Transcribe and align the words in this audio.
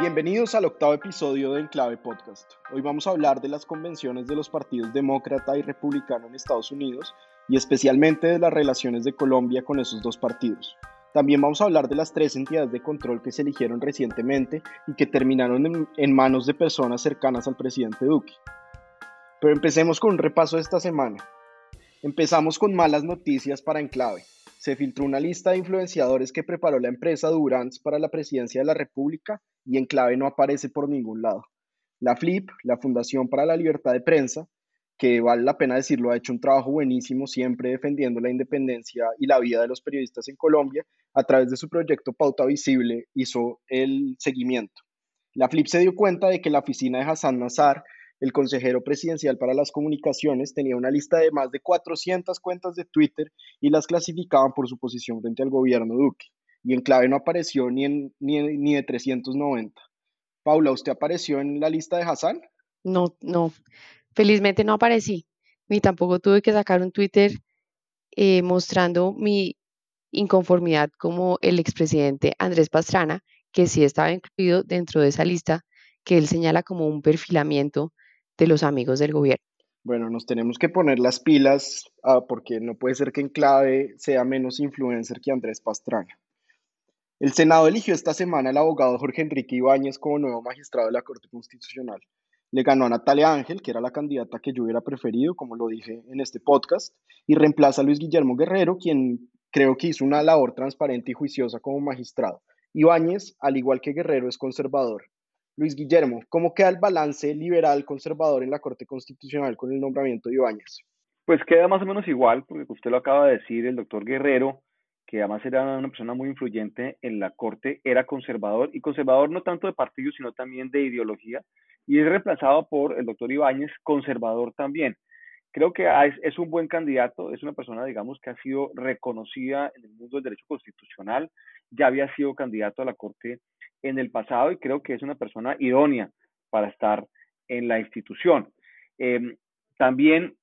Bienvenidos 0.00 0.54
al 0.54 0.64
octavo 0.64 0.94
episodio 0.94 1.52
de 1.52 1.60
Enclave 1.60 1.98
Podcast. 1.98 2.52
Hoy 2.72 2.80
vamos 2.80 3.06
a 3.06 3.10
hablar 3.10 3.42
de 3.42 3.48
las 3.48 3.66
convenciones 3.66 4.26
de 4.26 4.34
los 4.34 4.48
partidos 4.48 4.94
demócrata 4.94 5.58
y 5.58 5.60
republicano 5.60 6.26
en 6.26 6.34
Estados 6.34 6.72
Unidos 6.72 7.14
y 7.50 7.58
especialmente 7.58 8.26
de 8.26 8.38
las 8.38 8.50
relaciones 8.50 9.04
de 9.04 9.12
Colombia 9.12 9.62
con 9.62 9.78
esos 9.78 10.00
dos 10.00 10.16
partidos. 10.16 10.74
También 11.12 11.42
vamos 11.42 11.60
a 11.60 11.64
hablar 11.64 11.86
de 11.86 11.96
las 11.96 12.14
tres 12.14 12.34
entidades 12.34 12.72
de 12.72 12.82
control 12.82 13.20
que 13.20 13.30
se 13.30 13.42
eligieron 13.42 13.78
recientemente 13.78 14.62
y 14.86 14.94
que 14.94 15.04
terminaron 15.04 15.86
en, 15.98 16.14
manos 16.14 16.46
de 16.46 16.54
personas 16.54 17.02
cercanas 17.02 17.46
al 17.46 17.58
presidente 17.58 18.06
Duque. 18.06 18.32
Pero 19.38 19.52
empecemos 19.52 20.00
con 20.00 20.12
un 20.12 20.18
repaso 20.18 20.56
de 20.56 20.62
esta 20.62 20.80
semana. 20.80 21.22
Empezamos 22.02 22.58
con 22.58 22.72
malas 22.72 23.04
noticias 23.04 23.60
para 23.60 23.80
Enclave 23.80 24.24
se 24.60 24.76
filtró 24.76 25.06
una 25.06 25.20
lista 25.20 25.52
de 25.52 25.56
influenciadores 25.56 26.34
que 26.34 26.44
preparó 26.44 26.78
la 26.80 26.88
empresa 26.88 27.28
Durance 27.28 27.80
para 27.82 27.98
la 27.98 28.10
presidencia 28.10 28.60
de 28.60 28.66
la 28.66 28.74
República 28.74 29.40
y 29.64 29.78
en 29.78 29.86
clave 29.86 30.16
no 30.16 30.26
aparece 30.26 30.68
por 30.68 30.88
ningún 30.88 31.22
lado. 31.22 31.44
La 32.00 32.16
FLIP, 32.16 32.48
la 32.64 32.78
Fundación 32.78 33.28
para 33.28 33.46
la 33.46 33.56
Libertad 33.56 33.92
de 33.92 34.00
Prensa, 34.00 34.48
que 34.96 35.20
vale 35.20 35.42
la 35.42 35.56
pena 35.56 35.76
decirlo, 35.76 36.10
ha 36.10 36.16
hecho 36.16 36.32
un 36.32 36.40
trabajo 36.40 36.70
buenísimo 36.70 37.26
siempre 37.26 37.70
defendiendo 37.70 38.20
la 38.20 38.30
independencia 38.30 39.04
y 39.18 39.26
la 39.26 39.38
vida 39.38 39.62
de 39.62 39.68
los 39.68 39.80
periodistas 39.80 40.28
en 40.28 40.36
Colombia, 40.36 40.84
a 41.14 41.24
través 41.24 41.50
de 41.50 41.56
su 41.56 41.68
proyecto 41.68 42.12
Pauta 42.12 42.44
Visible 42.44 43.06
hizo 43.14 43.60
el 43.68 44.16
seguimiento. 44.18 44.82
La 45.34 45.48
FLIP 45.48 45.66
se 45.66 45.78
dio 45.78 45.94
cuenta 45.94 46.28
de 46.28 46.40
que 46.40 46.50
la 46.50 46.58
oficina 46.58 46.98
de 46.98 47.04
Hassan 47.04 47.38
Nazar 47.38 47.82
el 48.20 48.32
consejero 48.32 48.82
presidencial 48.84 49.38
para 49.38 49.54
las 49.54 49.72
comunicaciones 49.72 50.52
tenía 50.52 50.76
una 50.76 50.90
lista 50.90 51.18
de 51.18 51.30
más 51.30 51.50
de 51.50 51.60
400 51.60 52.38
cuentas 52.38 52.74
de 52.74 52.84
Twitter 52.84 53.32
y 53.60 53.70
las 53.70 53.86
clasificaban 53.86 54.52
por 54.52 54.68
su 54.68 54.76
posición 54.78 55.22
frente 55.22 55.42
al 55.42 55.48
gobierno 55.48 55.94
Duque. 55.94 56.26
Y 56.62 56.74
en 56.74 56.80
clave 56.80 57.08
no 57.08 57.16
apareció 57.16 57.70
ni, 57.70 57.84
en, 57.84 58.14
ni, 58.20 58.74
de 58.74 58.82
390. 58.82 59.80
Paula, 60.42 60.72
¿usted 60.72 60.92
apareció 60.92 61.40
en 61.40 61.60
la 61.60 61.70
lista 61.70 61.96
de 61.96 62.04
Hassan? 62.04 62.40
No, 62.84 63.16
no. 63.20 63.52
Felizmente 64.14 64.64
no 64.64 64.74
aparecí, 64.74 65.26
ni 65.68 65.80
tampoco 65.80 66.18
tuve 66.18 66.42
que 66.42 66.52
sacar 66.52 66.82
un 66.82 66.92
Twitter 66.92 67.32
eh, 68.12 68.42
mostrando 68.42 69.12
mi 69.12 69.56
inconformidad 70.10 70.90
como 70.98 71.38
el 71.42 71.58
expresidente 71.58 72.34
Andrés 72.38 72.68
Pastrana, 72.68 73.22
que 73.52 73.66
sí 73.66 73.84
estaba 73.84 74.12
incluido 74.12 74.62
dentro 74.62 75.00
de 75.00 75.08
esa 75.08 75.24
lista 75.24 75.64
que 76.04 76.18
él 76.18 76.26
señala 76.26 76.62
como 76.62 76.86
un 76.86 77.02
perfilamiento 77.02 77.92
de 78.36 78.46
los 78.46 78.62
amigos 78.62 78.98
del 78.98 79.12
gobierno. 79.12 79.44
Bueno, 79.82 80.10
nos 80.10 80.26
tenemos 80.26 80.58
que 80.58 80.68
poner 80.68 80.98
las 80.98 81.20
pilas 81.20 81.84
ah, 82.02 82.22
porque 82.28 82.60
no 82.60 82.74
puede 82.74 82.94
ser 82.94 83.12
que 83.12 83.20
en 83.20 83.28
clave 83.28 83.94
sea 83.96 84.24
menos 84.24 84.60
influencer 84.60 85.20
que 85.20 85.32
Andrés 85.32 85.60
Pastrana. 85.60 86.18
El 87.20 87.32
Senado 87.32 87.68
eligió 87.68 87.92
esta 87.92 88.14
semana 88.14 88.48
al 88.48 88.56
abogado 88.56 88.98
Jorge 88.98 89.20
Enrique 89.20 89.56
Ibáñez 89.56 89.98
como 89.98 90.18
nuevo 90.18 90.40
magistrado 90.40 90.88
de 90.88 90.92
la 90.94 91.02
Corte 91.02 91.28
Constitucional. 91.28 92.00
Le 92.50 92.62
ganó 92.62 92.86
a 92.86 92.88
Natalia 92.88 93.32
Ángel, 93.32 93.60
que 93.60 93.70
era 93.70 93.82
la 93.82 93.90
candidata 93.90 94.40
que 94.40 94.54
yo 94.54 94.64
hubiera 94.64 94.80
preferido, 94.80 95.34
como 95.34 95.54
lo 95.54 95.68
dije 95.68 96.02
en 96.10 96.20
este 96.20 96.40
podcast, 96.40 96.96
y 97.26 97.34
reemplaza 97.34 97.82
a 97.82 97.84
Luis 97.84 97.98
Guillermo 97.98 98.36
Guerrero, 98.36 98.78
quien 98.78 99.28
creo 99.52 99.76
que 99.76 99.88
hizo 99.88 100.02
una 100.02 100.22
labor 100.22 100.54
transparente 100.54 101.10
y 101.10 101.14
juiciosa 101.14 101.60
como 101.60 101.78
magistrado. 101.80 102.40
Ibáñez, 102.72 103.36
al 103.38 103.58
igual 103.58 103.82
que 103.82 103.92
Guerrero, 103.92 104.26
es 104.26 104.38
conservador 104.38 105.04
Luis 105.60 105.76
Guillermo, 105.76 106.22
¿cómo 106.30 106.54
queda 106.54 106.70
el 106.70 106.78
balance 106.78 107.34
liberal 107.34 107.84
conservador 107.84 108.42
en 108.42 108.50
la 108.50 108.60
Corte 108.60 108.86
Constitucional 108.86 109.58
con 109.58 109.70
el 109.70 109.78
nombramiento 109.78 110.30
de 110.30 110.36
Ibáñez? 110.36 110.80
Pues 111.26 111.44
queda 111.46 111.68
más 111.68 111.82
o 111.82 111.84
menos 111.84 112.08
igual, 112.08 112.44
porque 112.48 112.64
usted 112.72 112.90
lo 112.90 112.96
acaba 112.96 113.26
de 113.26 113.36
decir, 113.36 113.66
el 113.66 113.76
doctor 113.76 114.06
Guerrero, 114.06 114.62
que 115.10 115.18
además 115.18 115.44
era 115.44 115.76
una 115.76 115.88
persona 115.88 116.14
muy 116.14 116.28
influyente 116.28 116.96
en 117.02 117.18
la 117.18 117.30
Corte, 117.30 117.80
era 117.82 118.06
conservador, 118.06 118.70
y 118.72 118.80
conservador 118.80 119.28
no 119.28 119.42
tanto 119.42 119.66
de 119.66 119.72
partido, 119.72 120.12
sino 120.12 120.30
también 120.30 120.70
de 120.70 120.82
ideología, 120.82 121.42
y 121.84 121.98
es 121.98 122.06
reemplazado 122.06 122.68
por 122.68 122.96
el 122.96 123.06
doctor 123.06 123.32
Ibáñez, 123.32 123.72
conservador 123.82 124.52
también. 124.56 124.96
Creo 125.50 125.72
que 125.72 125.88
es, 126.22 126.38
un 126.38 126.48
buen 126.48 126.68
candidato, 126.68 127.34
es 127.34 127.42
una 127.42 127.54
persona, 127.54 127.84
digamos, 127.84 128.20
que 128.20 128.30
ha 128.30 128.36
sido 128.36 128.70
reconocida 128.76 129.72
en 129.74 129.86
el 129.86 129.90
mundo 129.90 130.18
del 130.18 130.22
derecho 130.22 130.44
constitucional, 130.46 131.28
ya 131.72 131.88
había 131.88 132.14
sido 132.14 132.36
candidato 132.36 132.82
a 132.82 132.84
la 132.84 132.94
Corte 132.94 133.40
en 133.82 133.98
el 133.98 134.12
pasado 134.12 134.52
y 134.52 134.58
creo 134.58 134.80
que 134.80 134.94
es 134.94 135.02
una 135.02 135.16
persona 135.16 135.56
idónea 135.58 136.08
para 136.50 136.68
estar 136.68 137.04
en 137.48 137.66
la 137.66 137.80
institución. 137.80 138.48
Em, 138.96 139.34
también 139.76 140.36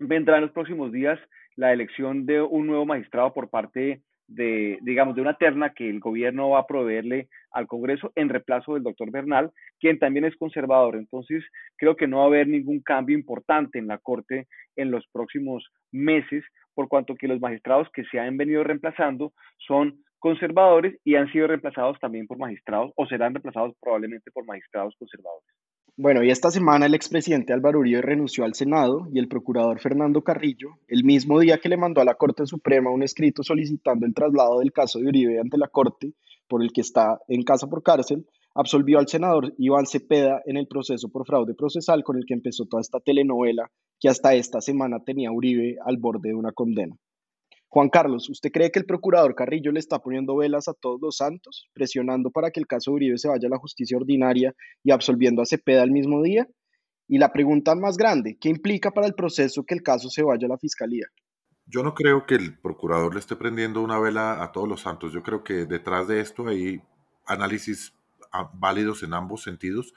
vendrá 0.00 0.38
en 0.38 0.42
los 0.42 0.50
próximos 0.50 0.90
días 0.90 1.20
la 1.60 1.74
elección 1.74 2.24
de 2.24 2.40
un 2.40 2.66
nuevo 2.66 2.86
magistrado 2.86 3.34
por 3.34 3.50
parte 3.50 4.00
de, 4.26 4.78
digamos, 4.80 5.14
de 5.14 5.20
una 5.20 5.36
terna 5.36 5.74
que 5.74 5.90
el 5.90 6.00
gobierno 6.00 6.48
va 6.48 6.60
a 6.60 6.66
proveerle 6.66 7.28
al 7.50 7.66
Congreso 7.66 8.12
en 8.14 8.30
reemplazo 8.30 8.72
del 8.72 8.82
doctor 8.82 9.10
Bernal, 9.10 9.50
quien 9.78 9.98
también 9.98 10.24
es 10.24 10.34
conservador. 10.36 10.96
Entonces, 10.96 11.44
creo 11.76 11.96
que 11.96 12.06
no 12.06 12.18
va 12.18 12.22
a 12.22 12.26
haber 12.28 12.48
ningún 12.48 12.80
cambio 12.80 13.14
importante 13.14 13.78
en 13.78 13.88
la 13.88 13.98
Corte 13.98 14.46
en 14.74 14.90
los 14.90 15.06
próximos 15.12 15.70
meses, 15.92 16.42
por 16.74 16.88
cuanto 16.88 17.14
que 17.14 17.28
los 17.28 17.40
magistrados 17.40 17.88
que 17.92 18.04
se 18.04 18.18
han 18.18 18.38
venido 18.38 18.64
reemplazando 18.64 19.34
son 19.58 20.02
conservadores 20.18 20.98
y 21.04 21.16
han 21.16 21.30
sido 21.30 21.46
reemplazados 21.46 21.98
también 22.00 22.26
por 22.26 22.38
magistrados 22.38 22.90
o 22.96 23.06
serán 23.06 23.34
reemplazados 23.34 23.74
probablemente 23.82 24.30
por 24.30 24.46
magistrados 24.46 24.96
conservadores. 24.98 25.54
Bueno, 25.96 26.22
y 26.22 26.30
esta 26.30 26.50
semana 26.50 26.86
el 26.86 26.94
expresidente 26.94 27.52
Álvaro 27.52 27.80
Uribe 27.80 28.00
renunció 28.00 28.44
al 28.44 28.54
Senado 28.54 29.08
y 29.12 29.18
el 29.18 29.28
procurador 29.28 29.80
Fernando 29.80 30.22
Carrillo, 30.22 30.78
el 30.88 31.04
mismo 31.04 31.38
día 31.40 31.58
que 31.58 31.68
le 31.68 31.76
mandó 31.76 32.00
a 32.00 32.04
la 32.04 32.14
Corte 32.14 32.46
Suprema 32.46 32.90
un 32.90 33.02
escrito 33.02 33.42
solicitando 33.42 34.06
el 34.06 34.14
traslado 34.14 34.60
del 34.60 34.72
caso 34.72 34.98
de 34.98 35.08
Uribe 35.08 35.40
ante 35.40 35.58
la 35.58 35.68
Corte, 35.68 36.14
por 36.48 36.62
el 36.62 36.72
que 36.72 36.80
está 36.80 37.20
en 37.28 37.42
casa 37.42 37.66
por 37.66 37.82
cárcel, 37.82 38.26
absolvió 38.54 38.98
al 38.98 39.08
senador 39.08 39.54
Iván 39.58 39.86
Cepeda 39.86 40.42
en 40.46 40.56
el 40.56 40.66
proceso 40.66 41.08
por 41.08 41.26
fraude 41.26 41.54
procesal 41.54 42.02
con 42.02 42.16
el 42.16 42.24
que 42.24 42.34
empezó 42.34 42.66
toda 42.66 42.80
esta 42.80 43.00
telenovela 43.00 43.70
que 43.98 44.08
hasta 44.08 44.34
esta 44.34 44.60
semana 44.60 45.04
tenía 45.04 45.30
Uribe 45.30 45.76
al 45.84 45.98
borde 45.98 46.30
de 46.30 46.34
una 46.34 46.52
condena. 46.52 46.96
Juan 47.72 47.88
Carlos, 47.88 48.28
¿usted 48.28 48.50
cree 48.50 48.72
que 48.72 48.80
el 48.80 48.84
procurador 48.84 49.36
Carrillo 49.36 49.70
le 49.70 49.78
está 49.78 50.00
poniendo 50.00 50.34
velas 50.34 50.66
a 50.66 50.74
todos 50.74 51.00
los 51.00 51.16
santos, 51.18 51.68
presionando 51.72 52.30
para 52.30 52.50
que 52.50 52.58
el 52.58 52.66
caso 52.66 52.90
Uribe 52.90 53.16
se 53.16 53.28
vaya 53.28 53.46
a 53.46 53.50
la 53.50 53.58
justicia 53.58 53.96
ordinaria 53.96 54.52
y 54.82 54.90
absolviendo 54.90 55.40
a 55.40 55.46
Cepeda 55.46 55.84
el 55.84 55.92
mismo 55.92 56.20
día? 56.20 56.48
Y 57.06 57.18
la 57.18 57.32
pregunta 57.32 57.76
más 57.76 57.96
grande, 57.96 58.36
¿qué 58.40 58.48
implica 58.48 58.90
para 58.90 59.06
el 59.06 59.14
proceso 59.14 59.62
que 59.62 59.74
el 59.74 59.84
caso 59.84 60.10
se 60.10 60.24
vaya 60.24 60.46
a 60.46 60.48
la 60.48 60.58
fiscalía? 60.58 61.06
Yo 61.64 61.84
no 61.84 61.94
creo 61.94 62.26
que 62.26 62.34
el 62.34 62.58
procurador 62.58 63.14
le 63.14 63.20
esté 63.20 63.36
prendiendo 63.36 63.82
una 63.82 64.00
vela 64.00 64.42
a 64.42 64.50
todos 64.50 64.68
los 64.68 64.80
santos. 64.80 65.12
Yo 65.12 65.22
creo 65.22 65.44
que 65.44 65.66
detrás 65.66 66.08
de 66.08 66.20
esto 66.20 66.48
hay 66.48 66.82
análisis 67.24 67.94
ah, 68.32 68.50
válidos 68.52 69.04
en 69.04 69.14
ambos 69.14 69.44
sentidos. 69.44 69.94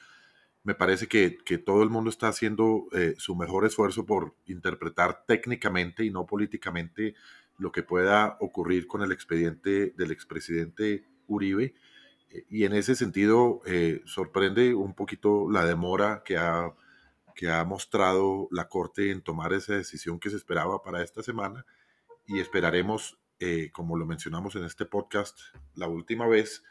Me 0.64 0.76
parece 0.76 1.08
que, 1.08 1.40
todo 1.58 1.82
el 1.82 1.90
mundo 1.90 2.12
está 2.12 2.28
haciendo 2.28 2.86
eh, 2.92 3.16
su 3.18 3.36
mejor 3.36 3.66
esfuerzo 3.66 4.06
por 4.06 4.36
interpretar 4.46 5.26
técnicamente 5.26 6.06
y 6.06 6.12
no 6.12 6.28
políticamente 6.28 7.16
lo 7.58 7.72
que 7.72 7.84
pueda 7.84 8.38
ocurrir 8.40 8.88
con 8.88 9.02
el 9.02 9.12
expediente 9.12 9.94
del 9.98 10.12
expresidente 10.12 11.06
Uribe. 11.28 11.74
Eh, 12.30 12.46
y 12.50 12.66
en 12.66 12.74
ese 12.74 12.96
sentido, 12.96 13.62
eh, 13.66 14.02
sorprende 14.06 14.74
un 14.74 14.94
poquito 14.94 15.50
la 15.50 15.66
demora 15.66 16.24
que 16.26 16.38
ha, 16.38 16.74
que 17.36 17.50
ha 17.50 17.64
mostrado 17.64 18.48
la 18.52 18.68
Corte 18.68 19.12
en 19.12 19.22
tomar 19.22 19.54
esa 19.54 19.76
decisión 19.76 20.20
que 20.20 20.30
se 20.30 20.38
esperaba 20.38 20.82
para 20.82 21.04
esta 21.04 21.24
semana. 21.24 21.66
Y 22.26 22.40
esperaremos, 22.40 23.20
eh, 23.40 23.70
como 23.72 23.98
lo 23.98 24.06
mencionamos 24.06 24.56
en 24.56 24.64
este 24.64 24.86
podcast 24.86 25.38
la 25.76 25.88
última 25.88 26.28
vez, 26.28 26.64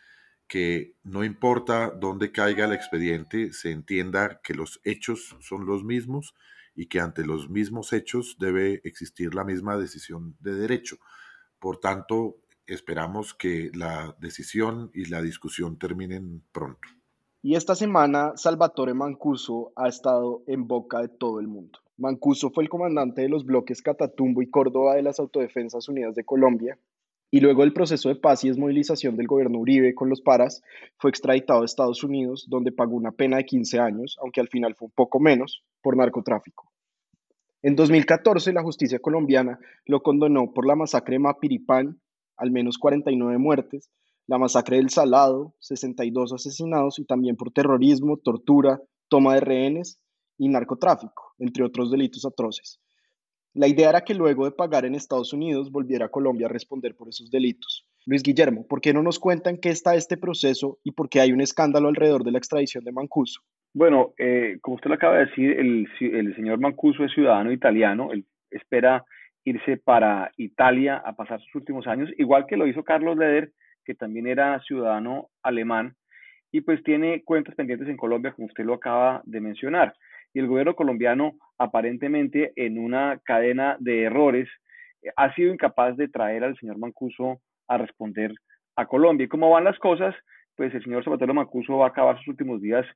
que 0.49 0.97
no 1.03 1.25
importa 1.25 1.91
dónde 1.91 2.33
caiga 2.33 2.67
el 2.67 2.73
expediente, 2.73 3.53
se 3.53 3.71
entienda 3.71 4.41
que 4.43 4.55
los 4.55 4.81
hechos 4.85 5.37
son 5.41 5.67
los 5.67 5.85
mismos 5.85 6.35
y 6.75 6.87
que 6.87 7.01
ante 7.01 7.25
los 7.25 7.51
mismos 7.51 7.93
hechos 7.93 8.37
debe 8.39 8.81
existir 8.85 9.35
la 9.35 9.45
misma 9.45 9.77
decisión 9.77 10.37
de 10.41 10.55
derecho. 10.55 10.97
Por 11.59 11.79
tanto, 11.79 12.39
esperamos 12.67 13.35
que 13.35 13.71
la 13.75 14.17
decisión 14.21 14.91
y 14.95 15.07
la 15.07 15.23
discusión 15.23 15.79
terminen 15.79 16.43
pronto. 16.53 16.89
Y 17.43 17.57
esta 17.57 17.75
semana 17.75 18.33
Salvatore 18.37 18.95
Mancuso 18.95 19.73
ha 19.75 19.89
estado 19.89 20.43
en 20.47 20.69
boca 20.69 21.01
de 21.01 21.09
todo 21.09 21.41
el 21.41 21.49
mundo. 21.49 21.81
Mancuso 21.97 22.51
fue 22.51 22.65
el 22.65 22.71
comandante 22.71 23.23
de 23.23 23.29
los 23.29 23.45
bloques 23.45 23.83
Catatumbo 23.83 24.43
y 24.43 24.51
Córdoba 24.51 24.95
de 24.95 25.03
las 25.03 25.19
Autodefensas 25.19 25.89
Unidas 25.89 26.15
de 26.15 26.25
Colombia 26.25 26.79
y 27.35 27.41
luego 27.41 27.63
del 27.63 27.73
proceso 27.73 28.11
de 28.11 28.17
paz 28.17 28.45
y 28.45 28.49
desmovilización 28.49 29.17
del 29.17 29.27
gobierno 29.27 29.59
Uribe 29.59 29.95
con 29.95 30.11
los 30.11 30.21
paras, 30.21 30.63
fue 30.99 31.11
extraditado 31.11 31.63
a 31.63 31.65
Estados 31.65 32.05
Unidos, 32.05 32.47
donde 32.49 32.73
pagó 32.73 32.95
una 32.95 33.11
pena 33.11 33.39
de 33.39 33.47
15 33.47 33.79
años, 33.81 34.19
aunque 34.21 34.43
al 34.43 34.49
final 34.49 34.75
fue 34.75 34.87
un 34.87 34.93
poco 34.93 35.19
menos, 35.19 35.65
por 35.83 35.97
narcotráfico. 35.97 36.73
En 37.63 37.77
2014, 37.77 38.53
la 38.53 38.63
justicia 38.63 38.99
colombiana 38.99 39.59
lo 39.87 40.03
condenó 40.03 40.53
por 40.53 40.67
la 40.67 40.75
masacre 40.75 41.15
de 41.15 41.21
Mapiripán, 41.21 42.01
al 42.37 42.51
menos 42.51 42.79
49 42.79 43.39
muertes, 43.39 43.91
la 44.27 44.39
masacre 44.39 44.77
del 44.77 44.91
Salado, 44.91 45.55
62 45.61 46.33
asesinados 46.33 46.99
y 46.99 47.05
también 47.05 47.37
por 47.37 47.53
terrorismo, 47.53 48.17
tortura, 48.17 48.81
toma 49.09 49.35
de 49.35 49.41
rehenes 49.41 50.01
y 50.39 50.49
narcotráfico, 50.49 51.35
entre 51.39 51.65
otros 51.65 51.91
delitos 51.91 52.25
atroces. 52.25 52.81
La 53.55 53.69
idea 53.69 53.91
era 53.91 54.03
que 54.03 54.15
luego 54.15 54.47
de 54.47 54.53
pagar 54.53 54.87
en 54.87 54.95
Estados 54.95 55.33
Unidos 55.33 55.71
volviera 55.71 56.07
a 56.07 56.11
Colombia 56.11 56.47
a 56.47 56.51
responder 56.51 56.97
por 56.97 57.09
esos 57.11 57.31
delitos. 57.31 57.87
Luis 58.07 58.23
Guillermo, 58.23 58.67
¿por 58.67 58.81
qué 58.81 58.95
no 58.95 59.03
nos 59.03 59.19
cuentan 59.19 59.59
qué 59.59 59.69
está 59.69 59.95
este 59.95 60.17
proceso 60.17 60.79
y 60.83 60.93
por 60.93 61.11
qué 61.11 61.21
hay 61.21 61.33
un 61.33 61.43
escándalo 61.43 61.89
alrededor 61.89 62.25
de 62.25 62.33
la 62.33 62.39
extradición 62.39 62.83
de 62.83 62.93
Mancuso? 62.93 63.43
Bueno, 63.75 64.13
eh, 64.19 64.59
como 64.61 64.77
usted 64.77 64.89
lo 64.89 64.95
acaba 64.95 65.19
de 65.19 65.27
decir, 65.27 65.59
el, 65.59 66.35
señor 66.37 66.59
Mancuso 66.59 67.05
es 67.05 67.13
ciudadano 67.13 67.53
italiano, 67.53 68.13
él 68.13 68.25
espera 68.51 69.05
irse 69.45 69.79
para 69.79 70.31
Italia 70.37 71.03
a 71.05 71.15
pasar 71.15 71.41
sus 71.41 71.55
últimos 71.57 71.87
años, 71.87 72.11
igual 72.19 72.47
que 72.47 72.57
lo 72.57 72.67
hizo 72.67 72.85
Carlos 72.85 73.17
Leder, 73.17 73.51
que 73.85 73.95
también 73.95 74.27
era 74.27 74.61
ciudadano 74.61 75.29
alemán, 75.43 75.95
y 76.53 76.61
pues 76.61 76.83
tiene 76.83 77.23
cuentas 77.25 77.55
pendientes 77.55 77.89
en 77.89 77.97
Colombia, 77.97 78.33
como 78.33 78.47
usted 78.47 78.65
lo 78.65 78.75
acaba 78.75 79.23
de 79.25 79.41
mencionar 79.41 79.95
y 80.35 80.39
el 80.39 80.49
gobierno 80.49 80.75
colombiano 80.75 81.35
aparentemente 81.59 82.53
en 82.57 82.79
una 82.79 83.21
cadena 83.25 83.77
de 83.81 84.05
errores 84.05 84.49
eh, 85.03 85.11
ha 85.17 85.35
sido 85.35 85.53
incapaz 85.53 85.97
de 85.97 86.09
traer 86.09 86.45
al 86.45 86.57
señor 86.59 86.79
Mancuso 86.79 87.41
a 87.69 87.79
responder 87.79 88.33
a 88.77 88.87
Colombia. 88.87 89.27
Y 89.27 89.29
cómo 89.29 89.51
van 89.51 89.65
las 89.65 89.79
cosas, 89.79 90.15
pues 90.57 90.75
el 90.75 90.83
señor 90.83 91.05
Zapatero 91.05 91.35
Mancuso 91.35 91.79
va 91.79 91.87
a 91.87 91.91
acabar 91.91 92.19
sus 92.19 92.29
últimos 92.29 92.61
días 92.61 92.87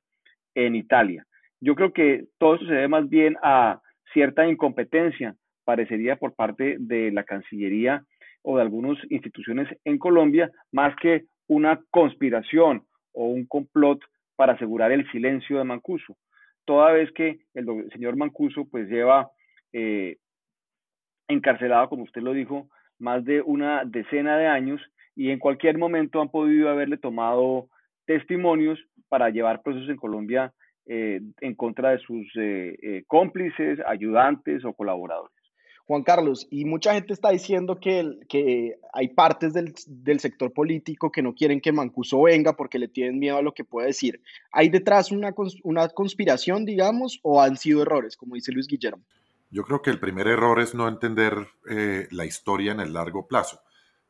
en 0.65 0.75
Italia. 0.75 1.25
Yo 1.61 1.75
creo 1.75 1.93
que 1.93 2.25
todo 2.37 2.55
esto 2.55 2.67
se 2.67 2.73
debe 2.73 2.87
más 2.87 3.09
bien 3.09 3.35
a 3.41 3.79
cierta 4.13 4.47
incompetencia, 4.47 5.35
parecería 5.63 6.15
por 6.15 6.33
parte 6.33 6.77
de 6.79 7.11
la 7.11 7.23
Cancillería 7.23 8.03
o 8.41 8.57
de 8.57 8.63
algunas 8.63 8.97
instituciones 9.09 9.67
en 9.85 9.97
Colombia, 9.97 10.49
más 10.71 10.95
que 11.01 11.25
una 11.47 11.79
conspiración 11.91 12.83
o 13.13 13.27
un 13.27 13.45
complot 13.45 13.99
para 14.35 14.53
asegurar 14.53 14.91
el 14.91 15.09
silencio 15.11 15.57
de 15.57 15.63
Mancuso 15.63 16.17
toda 16.67 16.91
vez 16.91 17.11
que 17.13 17.39
el, 17.55 17.89
señor 17.93 18.17
Mancuso 18.17 18.67
pues 18.69 18.89
lleva 18.89 19.31
eh, 19.71 20.17
encarcelado, 21.29 21.89
como 21.89 22.03
usted 22.03 22.21
lo 22.21 22.33
dijo, 22.33 22.69
más 22.99 23.23
de 23.23 23.41
una 23.41 23.85
decena 23.85 24.37
de 24.37 24.47
años 24.47 24.81
y 25.15 25.31
en 25.31 25.39
cualquier 25.39 25.77
momento 25.77 26.21
han 26.21 26.29
podido 26.29 26.69
haberle 26.69 26.97
tomado 26.97 27.69
testimonios 28.07 28.79
para 29.07 29.29
llevar 29.29 29.61
procesos 29.61 29.89
en 29.89 29.97
Colombia 29.97 30.51
eh, 30.87 31.21
en 31.41 31.53
contra 31.53 31.91
de 31.91 31.99
sus 31.99 32.25
eh, 32.35 33.03
cómplices, 33.05 33.79
ayudantes 33.85 34.65
o 34.65 34.73
colaboradores. 34.73 35.37
Juan 35.87 36.03
Carlos, 36.03 36.45
y 36.51 36.65
mucha 36.65 36.93
gente 36.93 37.13
está 37.13 37.29
diciendo 37.29 37.79
que, 37.79 38.19
que 38.27 38.77
hay 38.91 39.07
partes 39.07 39.53
del, 39.53 39.73
del, 39.87 40.19
sector 40.19 40.51
político 40.51 41.09
que 41.09 41.21
no 41.21 41.33
quieren 41.33 41.61
que 41.61 41.71
Mancuso 41.71 42.21
venga 42.23 42.57
porque 42.57 42.77
le 42.77 42.89
tienen 42.89 43.19
miedo 43.19 43.37
a 43.37 43.41
lo 43.41 43.53
que 43.53 43.63
puede 43.63 43.87
decir. 43.87 44.21
¿Hay 44.51 44.67
detrás 44.67 45.13
una, 45.13 45.33
una 45.63 45.87
conspiración, 45.87 46.65
digamos, 46.65 47.21
o 47.23 47.41
han 47.41 47.55
sido 47.55 47.83
errores, 47.83 48.17
como 48.17 48.35
dice 48.35 48.51
Luis 48.51 48.67
Guillermo? 48.67 49.01
Yo 49.49 49.63
creo 49.63 49.81
que 49.81 49.89
el 49.89 49.99
primer 49.99 50.27
error 50.27 50.59
es 50.59 50.75
no 50.75 50.89
entender 50.89 51.47
eh, 51.69 52.07
la 52.11 52.25
historia 52.25 52.73
en 52.73 52.81
el 52.81 52.91
largo 52.91 53.25
plazo. 53.25 53.61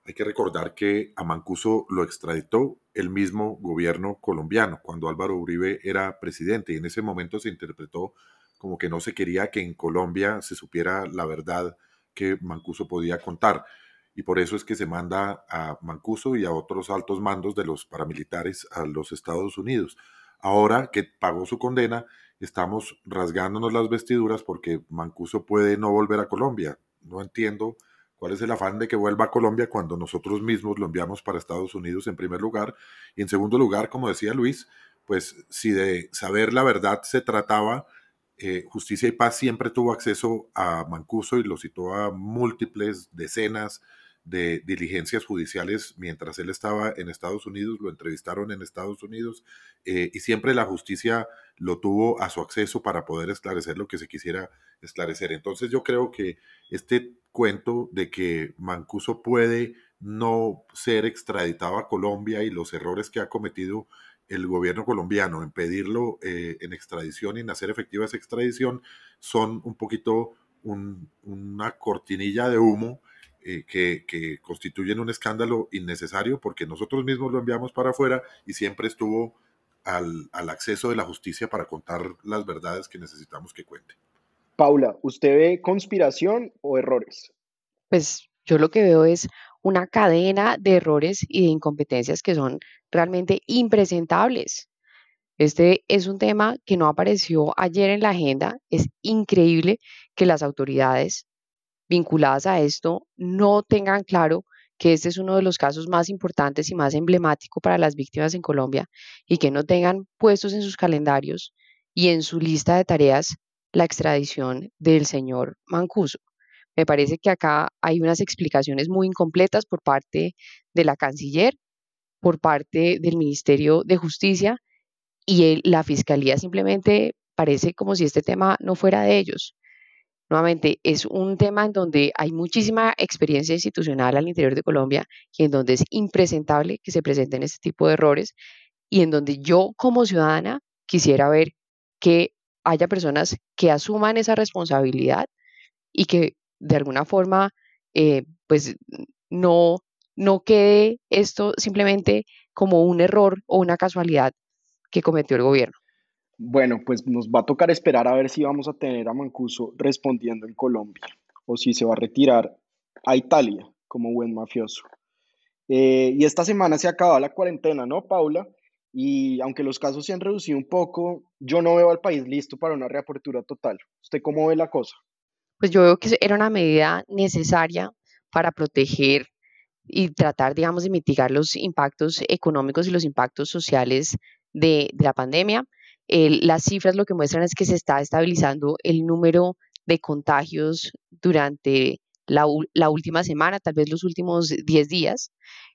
Hay 0.08 0.14
que 0.14 0.24
recordar 0.24 0.74
que 0.74 1.12
a 1.18 1.26
Mancuso 1.26 1.86
lo 1.90 2.02
extraditó 2.02 2.80
el 2.94 3.10
mismo 3.10 3.58
gobierno 3.58 4.20
colombiano 4.22 4.80
cuando 4.82 5.10
Álvaro 5.10 5.36
Uribe 5.36 5.82
era 5.84 6.22
presidente 6.22 6.72
y 6.72 6.78
en 6.78 6.86
ese 6.86 7.02
momento 7.02 7.42
se 7.42 7.50
interpretó 7.50 8.14
como 8.58 8.78
que 8.78 8.88
no 8.88 9.02
se 9.02 9.14
quería 9.14 9.52
que 9.52 9.60
en 9.60 9.74
Colombia 9.74 10.42
se 10.42 10.56
supiera 10.56 11.06
la 11.08 11.26
verdad 11.26 11.76
que 12.14 12.38
Mancuso 12.40 12.88
podía 12.88 13.20
contar. 13.20 13.66
Y 14.16 14.24
por 14.24 14.40
eso 14.40 14.56
es 14.56 14.64
que 14.64 14.76
se 14.76 14.86
manda 14.86 15.44
a 15.50 15.78
Mancuso 15.82 16.38
y 16.38 16.46
a 16.46 16.54
otros 16.54 16.90
altos 16.90 17.20
mandos 17.20 17.54
de 17.54 17.66
los 17.66 17.86
paramilitares 17.86 18.66
a 18.72 18.86
los 18.86 19.12
Estados 19.12 19.58
Unidos. 19.58 19.98
Ahora 20.40 20.90
que 20.90 21.04
pagó 21.04 21.46
su 21.46 21.60
condena, 21.60 22.06
estamos 22.40 22.98
rasgándonos 23.04 23.74
las 23.74 23.90
vestiduras 23.90 24.42
porque 24.42 24.80
Mancuso 24.88 25.46
puede 25.46 25.76
no 25.78 25.92
volver 25.92 26.22
a 26.22 26.30
Colombia. 26.30 26.80
No 27.02 27.22
entiendo 27.22 27.76
cuál 28.18 28.34
es 28.34 28.42
el 28.42 28.52
afán 28.52 28.80
de 28.80 28.88
que 28.88 28.96
vuelva 28.96 29.26
a 29.26 29.32
Colombia 29.32 29.70
cuando 29.70 29.96
nosotros 29.96 30.42
mismos 30.42 30.80
lo 30.80 30.88
enviamos 30.88 31.22
para 31.22 31.38
Estados 31.38 31.76
Unidos 31.76 32.08
en 32.08 32.16
primer 32.16 32.42
lugar. 32.42 32.76
Y 33.16 33.22
en 33.22 33.30
segundo 33.30 33.58
lugar, 33.58 33.90
como 33.90 34.10
decía 34.10 34.34
Luis, 34.34 34.68
pues 35.06 35.36
si 35.50 35.72
de 35.72 36.10
saber 36.12 36.54
la 36.54 36.64
verdad 36.64 37.02
se 37.04 37.22
trataba, 37.22 37.86
eh, 38.38 38.66
Justicia 38.68 39.08
y 39.08 39.14
Paz 39.14 39.38
siempre 39.38 39.70
tuvo 39.70 39.92
acceso 39.94 40.50
a 40.54 40.86
Mancuso 40.88 41.38
y 41.38 41.44
lo 41.44 41.58
citó 41.58 41.94
a 41.96 42.12
múltiples 42.12 43.10
decenas 43.12 43.82
de 44.28 44.62
diligencias 44.66 45.26
judiciales 45.26 45.94
mientras 45.98 46.38
él 46.40 46.50
estaba 46.50 46.94
en 46.98 47.08
Estados 47.08 47.46
Unidos, 47.46 47.78
lo 47.80 47.90
entrevistaron 47.90 48.52
en 48.52 48.62
Estados 48.62 49.02
Unidos 49.02 49.46
eh, 49.86 50.12
y 50.14 50.20
siempre 50.20 50.54
la 50.54 50.66
justicia 50.66 51.28
lo 51.56 51.80
tuvo 51.80 52.22
a 52.22 52.30
su 52.30 52.42
acceso 52.42 52.82
para 52.82 53.06
poder 53.06 53.30
esclarecer 53.30 53.78
lo 53.78 53.88
que 53.88 53.98
se 53.98 54.08
quisiera 54.08 54.50
esclarecer. 54.82 55.32
Entonces 55.32 55.72
yo 55.72 55.82
creo 55.82 56.12
que 56.12 56.38
este 56.70 57.14
cuento 57.32 57.90
de 57.94 58.10
que 58.10 58.54
Mancuso 58.58 59.22
puede 59.22 59.76
no 60.02 60.66
ser 60.74 61.06
extraditado 61.06 61.78
a 61.78 61.88
Colombia 61.88 62.44
y 62.44 62.50
los 62.50 62.74
errores 62.74 63.10
que 63.10 63.22
ha 63.22 63.30
cometido 63.30 63.88
el 64.28 64.46
gobierno 64.46 64.84
colombiano 64.84 65.42
en 65.42 65.52
pedirlo 65.52 66.20
eh, 66.22 66.58
en 66.60 66.74
extradición 66.74 67.38
y 67.38 67.40
en 67.40 67.50
hacer 67.50 67.70
efectiva 67.70 68.04
esa 68.04 68.18
extradición 68.18 68.82
son 69.20 69.62
un 69.64 69.76
poquito 69.76 70.34
una 70.64 71.72
cortinilla 71.78 72.50
de 72.50 72.58
humo 72.58 73.00
eh, 73.42 73.64
que, 73.66 74.40
constituyen 74.42 75.00
un 75.00 75.10
escándalo 75.10 75.70
innecesario 75.72 76.40
porque 76.40 76.66
nosotros 76.66 77.04
mismos 77.04 77.32
lo 77.32 77.40
enviamos 77.40 77.72
para 77.72 77.92
afuera 77.92 78.22
y 78.46 78.54
siempre 78.54 78.88
estuvo 78.88 79.36
al, 79.84 80.30
al 80.32 80.50
acceso 80.50 80.90
de 80.90 80.96
la 80.96 81.04
justicia 81.04 81.48
para 81.48 81.66
contar 81.66 82.16
las 82.24 82.46
verdades 82.46 82.88
que 82.88 83.00
necesitamos 83.00 83.54
que 83.54 83.64
cuente. 83.64 83.96
Paula, 84.56 84.98
¿usted 85.02 85.38
ve 85.38 85.62
conspiración 85.62 86.52
o 86.62 86.78
errores? 86.78 87.32
Pues 87.90 88.28
yo 88.46 88.58
lo 88.58 88.72
que 88.72 88.82
veo 88.82 89.06
es 89.06 89.28
una 89.62 89.86
cadena 89.88 90.58
de 90.60 90.78
errores 90.78 91.26
y 91.28 91.44
de 91.44 91.50
incompetencias 91.50 92.22
que 92.22 92.36
son 92.36 92.60
realmente 92.92 93.42
impresentables. 93.46 94.70
Este 95.38 95.84
es 95.88 96.08
un 96.08 96.18
tema 96.18 96.56
que 96.66 96.78
no 96.78 96.88
apareció 96.88 97.54
ayer 97.58 97.92
en 97.92 98.00
la 98.00 98.10
agenda. 98.10 98.58
Es 98.72 98.88
increíble 99.04 99.80
que 100.16 100.26
las 100.26 100.42
autoridades 100.42 101.27
vinculadas 101.90 102.46
a 102.46 102.60
esto 102.62 103.08
no 103.16 103.64
tengan 103.64 104.04
claro 104.04 104.44
que 104.78 104.94
este 104.94 105.10
es 105.10 105.18
uno 105.18 105.36
de 105.36 105.42
los 105.42 105.58
casos 105.58 105.88
más 105.88 106.10
importantes 106.10 106.70
y 106.70 106.76
más 106.76 106.94
emblemático 106.94 107.60
para 107.60 107.78
las 107.78 107.96
víctimas 107.96 108.34
en 108.34 108.42
Colombia 108.42 108.86
y 109.26 109.38
que 109.38 109.52
no 109.52 109.64
tengan 109.64 110.06
puestos 110.18 110.54
en 110.54 110.62
sus 110.62 110.78
calendarios 110.78 111.54
y 111.94 112.10
en 112.10 112.22
su 112.22 112.40
lista 112.40 112.78
de 112.78 112.86
tareas 112.86 113.36
la 113.74 113.86
extradición 113.86 114.70
del 114.78 115.06
señor 115.06 115.58
Mancuso. 115.66 116.20
Me 116.76 116.86
parece 116.86 117.18
que 117.18 117.32
acá 117.32 117.70
hay 117.82 118.02
unas 118.02 118.20
explicaciones 118.20 118.88
muy 118.88 119.08
incompletas 119.08 119.66
por 119.66 119.82
parte 119.82 120.36
de 120.74 120.84
la 120.84 120.96
canciller, 120.96 121.56
por 122.20 122.40
parte 122.40 123.00
del 123.02 123.18
Ministerio 123.18 123.82
de 123.84 123.98
Justicia 123.98 124.58
y 125.26 125.68
la 125.68 125.84
Fiscalía 125.84 126.38
simplemente 126.38 127.14
parece 127.36 127.74
como 127.74 127.96
si 127.96 128.06
este 128.06 128.22
tema 128.22 128.58
no 128.60 128.76
fuera 128.76 129.02
de 129.02 129.18
ellos. 129.18 129.56
Nuevamente, 130.30 130.80
es 130.84 131.06
un 131.06 131.38
tema 131.38 131.66
en 131.66 131.72
donde 131.72 132.12
hay 132.18 132.32
muchísima 132.32 132.94
experiencia 132.98 133.54
institucional 133.56 134.18
al 134.18 134.28
interior 134.28 134.56
de 134.56 134.64
Colombia 134.64 135.06
y 135.38 135.46
en 135.46 135.52
donde 135.52 135.74
es 135.74 135.86
impresentable 135.90 136.80
que 136.84 136.92
se 136.92 137.02
presenten 137.02 137.44
este 137.44 137.60
tipo 137.62 137.88
de 137.88 137.94
errores 137.94 138.34
y 138.90 139.02
en 139.02 139.12
donde 139.12 139.40
yo 139.40 139.72
como 139.78 140.06
ciudadana 140.06 140.60
quisiera 140.86 141.30
ver 141.30 141.50
que 142.00 142.32
haya 142.66 142.88
personas 142.88 143.38
que 143.56 143.72
asuman 143.72 144.18
esa 144.18 144.36
responsabilidad 144.36 145.28
y 145.94 146.06
que 146.06 146.34
de 146.60 146.76
alguna 146.76 147.06
forma, 147.06 147.52
eh, 147.94 148.26
pues 148.48 148.76
no, 149.30 149.78
no 150.16 150.42
quede 150.44 151.00
esto 151.10 151.54
simplemente 151.58 152.26
como 152.54 152.84
un 152.86 153.02
error 153.02 153.42
o 153.48 153.60
una 153.60 153.78
casualidad 153.78 154.34
que 154.92 155.02
cometió 155.02 155.38
el 155.38 155.44
gobierno. 155.44 155.77
Bueno, 156.38 156.82
pues 156.86 157.06
nos 157.08 157.30
va 157.30 157.42
a 157.42 157.46
tocar 157.46 157.72
esperar 157.72 158.08
a 158.08 158.16
ver 158.16 158.30
si 158.30 158.44
vamos 158.44 158.68
a 158.68 158.74
tener 158.74 159.08
a 159.08 159.14
Mancuso 159.14 159.74
respondiendo 159.78 160.48
en 160.48 160.54
Colombia 160.54 161.06
o 161.46 161.58
si 161.58 161.74
se 161.74 161.86
va 161.86 161.94
a 161.94 162.00
retirar 162.00 162.56
a 163.06 163.16
Italia 163.16 163.68
como 163.88 164.12
buen 164.12 164.34
mafioso. 164.34 164.84
Eh, 165.68 166.14
y 166.16 166.26
esta 166.26 166.46
semana 166.46 166.78
se 166.78 166.88
acaba 166.88 167.20
la 167.20 167.34
cuarentena, 167.34 167.86
¿no, 167.86 168.06
Paula? 168.06 168.48
Y 168.94 169.42
aunque 169.42 169.64
los 169.64 169.80
casos 169.80 170.06
se 170.06 170.14
han 170.14 170.20
reducido 170.20 170.58
un 170.58 170.68
poco, 170.68 171.24
yo 171.40 171.62
no 171.62 171.76
veo 171.76 171.92
al 171.92 172.00
país 172.00 172.28
listo 172.28 172.58
para 172.58 172.74
una 172.74 172.88
reapertura 172.88 173.44
total. 173.44 173.78
¿Usted 174.02 174.22
cómo 174.22 174.48
ve 174.48 174.56
la 174.56 174.70
cosa? 174.70 174.96
pues 175.60 175.72
yo 175.72 175.82
veo 175.82 175.98
que 175.98 176.18
era 176.22 176.36
una 176.36 176.50
medida 176.50 177.04
necesaria 177.08 177.92
para 178.32 178.52
proteger 178.52 179.28
y 179.84 180.10
tratar, 180.10 180.54
digamos, 180.54 180.84
de 180.84 180.90
mitigar 180.90 181.32
los 181.32 181.56
impactos 181.56 182.22
económicos 182.28 182.88
y 182.88 182.92
los 182.92 183.06
impactos 183.06 183.50
sociales 183.50 184.18
de, 184.54 184.90
la 185.00 185.14
pandemia. 185.14 185.64
Las 186.08 186.64
cifras 186.64 186.96
lo 186.96 187.06
que 187.06 187.14
muestran 187.14 187.44
es 187.44 187.54
que 187.54 187.66
se 187.66 187.76
está 187.76 188.00
estabilizando 188.02 188.78
el 188.84 189.06
número 189.06 189.58
de 189.86 190.00
contagios 190.00 190.92
durante 191.10 192.00
la, 192.28 192.46
última 192.90 193.24
semana, 193.24 193.60
tal 193.60 193.74
vez 193.74 193.90
los 193.90 194.04
últimos 194.04 194.50
10 194.50 194.88
días, 194.88 195.32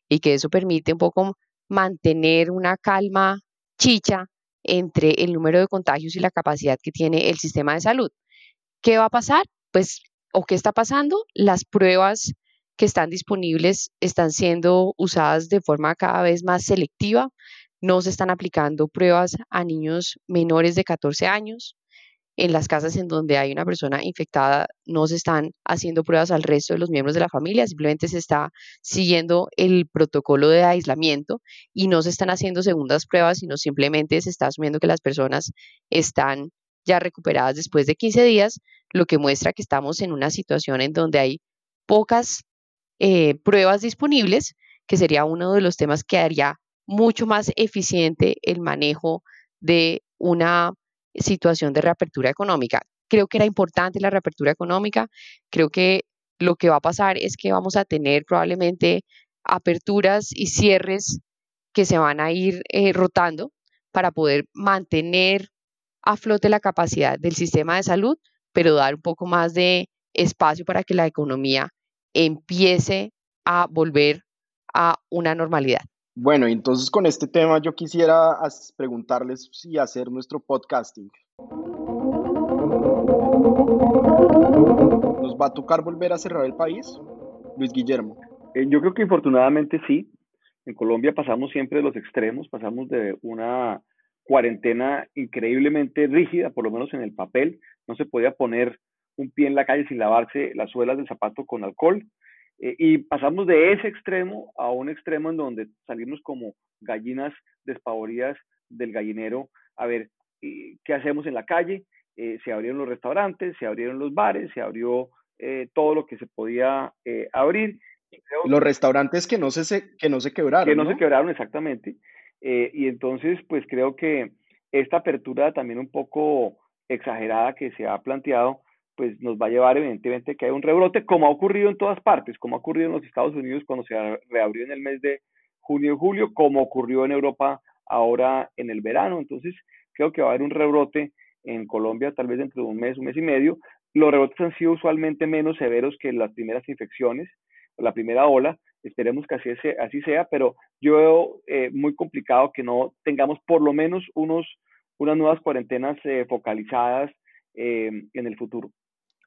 y 0.09 0.21
que 0.21 0.35
eso 0.35 0.49
permite 0.49 0.93
un 0.93 0.99
poco 0.99 1.37
mantener 1.69 2.51
una 2.51 2.77
calma 2.77 3.41
chicha 3.79 4.27
entre 4.63 5.13
el 5.13 5.33
número 5.33 5.59
de 5.59 5.67
contagios 5.67 6.15
y 6.15 6.21
la 6.21 6.31
capacidad 6.31 6.79
que 6.81 6.93
tiene 6.93 7.31
el 7.31 7.39
sistema 7.39 7.75
de 7.75 7.81
salud. 7.81 8.11
¿Qué 8.83 8.99
va 8.99 9.07
a 9.07 9.11
pasar? 9.11 9.45
Pues, 9.73 10.03
¿o 10.33 10.45
qué 10.45 10.55
está 10.55 10.73
pasando? 10.73 11.25
Las 11.35 11.65
pruebas 11.65 12.33
que 12.77 12.85
están 12.85 13.11
disponibles 13.11 13.91
están 14.01 14.31
siendo 14.31 14.95
usadas 14.97 15.49
de 15.49 15.61
forma 15.61 15.95
cada 15.95 16.23
vez 16.23 16.45
más 16.45 16.65
selectiva. 16.65 17.31
No 17.83 18.01
se 18.01 18.11
están 18.11 18.31
aplicando 18.31 18.89
pruebas 18.89 19.37
a 19.51 19.65
niños 19.65 20.19
menores 20.29 20.75
de 20.77 20.85
14 20.85 21.27
años. 21.27 21.77
En 22.37 22.53
las 22.53 22.67
casas 22.67 22.97
en 22.97 23.09
donde 23.09 23.37
hay 23.37 23.53
una 23.53 23.67
persona 23.67 24.03
infectada 24.03 24.67
no 24.87 25.07
se 25.07 25.17
están 25.17 25.51
haciendo 25.65 26.03
pruebas 26.03 26.31
al 26.31 26.43
resto 26.43 26.73
de 26.73 26.79
los 26.79 26.89
miembros 26.89 27.13
de 27.13 27.21
la 27.21 27.29
familia, 27.29 27.67
simplemente 27.67 28.09
se 28.09 28.17
está 28.17 28.51
siguiendo 28.81 29.49
el 29.57 29.87
protocolo 29.87 30.49
de 30.49 30.63
aislamiento 30.63 31.43
y 31.75 31.89
no 31.89 32.01
se 32.01 32.09
están 32.09 32.31
haciendo 32.31 32.63
segundas 32.63 33.05
pruebas, 33.07 33.39
sino 33.41 33.59
simplemente 33.59 34.23
se 34.23 34.31
está 34.31 34.47
asumiendo 34.47 34.79
que 34.79 34.87
las 34.87 35.03
personas 35.03 35.53
están 35.91 36.49
ya 36.87 37.01
recuperadas 37.01 37.57
después 37.57 37.87
de 37.87 37.97
15 37.97 38.25
días, 38.25 38.61
lo 38.93 39.05
que 39.07 39.19
muestra 39.19 39.53
que 39.53 39.63
estamos 39.63 40.01
en 40.01 40.13
una 40.13 40.31
situación 40.31 40.81
en 40.81 40.93
donde 40.93 41.19
hay 41.19 41.41
pocas 41.87 42.45
eh, 42.99 43.35
pruebas 43.45 43.83
disponibles, 43.83 44.55
que 44.87 44.97
sería 44.97 45.25
uno 45.25 45.53
de 45.53 45.61
los 45.61 45.77
temas 45.77 46.05
que 46.05 46.19
haría 46.19 46.57
mucho 46.87 47.27
más 47.27 47.53
eficiente 47.57 48.37
el 48.43 48.61
manejo 48.61 49.23
de 49.61 50.03
una 50.19 50.73
situación 51.15 51.73
de 51.73 51.81
reapertura 51.81 52.31
económica. 52.31 52.83
Creo 53.09 53.27
que 53.27 53.39
era 53.39 53.47
importante 53.47 54.01
la 54.01 54.11
reapertura 54.11 54.51
económica, 54.51 55.09
creo 55.51 55.69
que 55.71 56.03
lo 56.39 56.57
que 56.57 56.71
va 56.71 56.77
a 56.77 56.81
pasar 56.81 57.19
es 57.19 57.37
que 57.37 57.53
vamos 57.53 57.77
a 57.77 57.85
tener 57.85 58.25
probablemente 58.25 59.05
aperturas 59.45 60.29
y 60.33 60.47
cierres 60.47 61.21
que 61.73 61.85
se 61.85 61.99
van 61.99 62.21
a 62.21 62.33
ir 62.33 62.63
eh, 62.69 62.93
rotando 62.93 63.53
para 63.93 64.11
poder 64.11 64.47
mantener 64.53 65.49
a 66.03 66.17
flote 66.17 66.49
la 66.49 66.61
capacidad 66.61 67.19
del 67.19 67.35
sistema 67.35 67.77
de 67.77 67.83
salud, 67.85 68.17
pero 68.53 68.75
dar 68.75 68.95
un 68.97 69.03
poco 69.03 69.27
más 69.27 69.55
de 69.55 69.89
espacio 70.15 70.65
para 70.65 70.83
que 70.83 70.95
la 70.95 71.07
economía 71.07 71.71
empiece 72.15 73.13
a 73.45 73.67
volver 73.71 74.25
a 74.75 74.97
una 75.11 75.35
normalidad. 75.35 75.83
Bueno, 76.15 76.47
entonces 76.47 76.91
con 76.91 77.07
este 77.07 77.27
tema 77.27 77.59
yo 77.63 77.75
quisiera 77.75 78.37
preguntarles 78.77 79.49
si 79.51 79.79
hacer 79.79 80.11
nuestro 80.11 80.41
podcasting. 80.41 81.11
¿Nos 85.23 85.37
va 85.41 85.47
a 85.47 85.55
tocar 85.55 85.83
volver 85.83 86.13
a 86.13 86.19
cerrar 86.19 86.45
el 86.45 86.55
país? 86.55 87.01
Luis 87.57 87.73
Guillermo. 87.73 88.21
Eh, 88.55 88.67
yo 88.69 88.81
creo 88.81 88.93
que 88.93 89.03
infortunadamente 89.03 89.81
sí. 89.87 90.11
En 90.67 90.75
Colombia 90.75 91.15
pasamos 91.15 91.51
siempre 91.51 91.79
de 91.79 91.85
los 91.85 91.97
extremos, 91.97 92.47
pasamos 92.49 92.91
de 92.91 93.17
una 93.23 93.81
cuarentena 94.23 95.09
increíblemente 95.15 96.09
rígida, 96.09 96.51
por 96.51 96.65
lo 96.65 96.71
menos 96.71 96.93
en 96.93 97.01
el 97.01 97.15
papel. 97.15 97.59
No 97.89 97.97
se 97.97 98.05
podía 98.05 98.33
poner 98.33 98.79
un 99.17 99.31
pie 99.31 99.47
en 99.47 99.55
la 99.55 99.65
calle 99.65 99.87
sin 99.89 99.99
lavarse 99.99 100.53
las 100.55 100.71
suelas 100.71 100.99
del 100.99 101.09
zapato 101.09 101.47
con 101.47 101.65
alcohol. 101.65 102.05
Eh, 102.63 102.77
y 102.79 102.99
pasamos 102.99 103.47
de 103.47 103.73
ese 103.73 103.89
extremo 103.89 104.53
a 104.57 104.71
un 104.71 104.89
extremo 104.89 105.31
en 105.31 105.37
donde 105.37 105.67
salimos 105.87 106.21
como 106.23 106.55
gallinas 106.81 107.35
despavoridas 107.65 108.39
del 108.71 108.93
gallinero 108.93 109.51
a 109.77 109.87
ver 109.87 110.09
qué 110.41 110.95
hacemos 110.95 111.27
en 111.27 111.35
la 111.35 111.45
calle. 111.45 111.85
Eh, 112.17 112.39
se 112.45 112.53
abrieron 112.53 112.79
los 112.79 112.89
restaurantes, 112.89 113.57
se 113.59 113.67
abrieron 113.67 113.99
los 113.99 114.15
bares, 114.15 114.51
se 114.55 114.61
abrió 114.61 115.09
eh, 115.39 115.69
todo 115.75 115.95
lo 115.95 116.07
que 116.07 116.17
se 116.19 116.27
podía 116.27 116.93
abrir. 117.33 117.79
los 118.45 118.61
restaurantes 118.61 119.27
que 119.27 119.39
no 119.39 119.51
se, 119.51 119.97
que 119.97 120.09
no 120.09 120.21
se 120.21 120.33
quebraron. 120.33 120.69
Que 120.69 120.77
no, 120.77 120.89
se 120.89 120.97
quebraron, 120.97 121.31
exactamente. 121.31 121.97
y 122.41 122.87
entonces, 122.87 123.41
pues 123.49 123.65
creo 123.69 123.97
que 123.97 124.33
esta 124.71 124.99
apertura 124.99 125.53
también 125.53 125.79
un 125.79 125.91
poco 125.91 126.59
exagerada 126.89 127.55
que 127.55 127.73
se 127.73 127.87
ha 127.87 127.99
planteado, 128.03 128.61
pues 128.97 129.21
nos 129.21 129.37
va 129.37 129.47
a 129.47 129.51
llevar 129.51 129.77
evidentemente 129.79 130.37
que 130.37 130.47
haya 130.47 130.55
un 130.55 130.63
rebrote, 130.63 131.05
como 131.05 131.27
ha 131.27 131.31
ocurrido 131.31 131.71
en 131.71 131.77
todas 131.77 132.01
partes, 132.01 132.39
como 132.39 132.57
ha 132.57 132.59
ocurrido 132.59 132.87
en 132.87 132.93
los 132.93 133.05
Estados 133.05 133.35
Unidos 133.35 133.63
cuando 133.67 133.85
se 133.85 133.95
reabrió 134.29 134.65
en 134.65 134.73
el 134.73 134.81
mes 134.81 135.01
de 135.01 135.21
junio 135.61 135.95
y 135.95 135.97
julio, 135.97 136.35
como 136.35 136.61
ocurrió 136.61 137.05
en 137.05 137.13
Europa 137.13 137.61
ahora 137.87 138.51
en 138.57 138.71
el 138.71 138.81
verano. 138.81 139.19
Entonces, 139.19 139.55
creo 139.93 140.13
que 140.13 140.23
va 140.23 140.29
a 140.29 140.31
haber 140.31 140.43
un 140.43 140.51
rebrote 140.51 141.13
en 141.45 141.67
Colombia 141.67 142.13
tal 142.13 142.27
vez 142.27 142.39
dentro 142.39 142.63
de 142.63 142.69
un 142.69 142.77
mes, 142.77 142.99
un 142.99 143.07
mes 143.07 143.17
y 143.17 143.23
medio. 143.23 143.59
Los 143.95 144.11
rebrotes 144.11 144.41
han 144.41 144.57
sido 144.57 144.73
usualmente 144.73 145.27
menos 145.27 145.57
severos 145.57 145.97
que 146.01 146.13
las 146.13 146.33
primeras 146.33 146.69
infecciones, 146.69 147.29
la 147.79 147.93
primera 147.93 148.27
ola. 148.27 148.59
Esperemos 148.83 149.27
que 149.27 149.37
así, 149.37 149.51
así 149.81 150.03
sea, 150.03 150.27
pero 150.31 150.57
yo 150.81 150.97
veo 150.97 151.41
eh, 151.47 151.71
muy 151.73 151.95
complicado 151.95 152.51
que 152.53 152.63
no 152.63 152.95
tengamos 153.05 153.39
por 153.47 153.63
lo 153.63 153.73
menos 153.73 154.05
unos, 154.15 154.47
unas 154.99 155.17
nuevas 155.17 155.41
cuarentenas 155.41 155.97
eh, 156.05 156.27
focalizadas 156.29 157.11
eh, 157.55 157.91
en 158.13 158.27
el 158.27 158.37
futuro. 158.37 158.71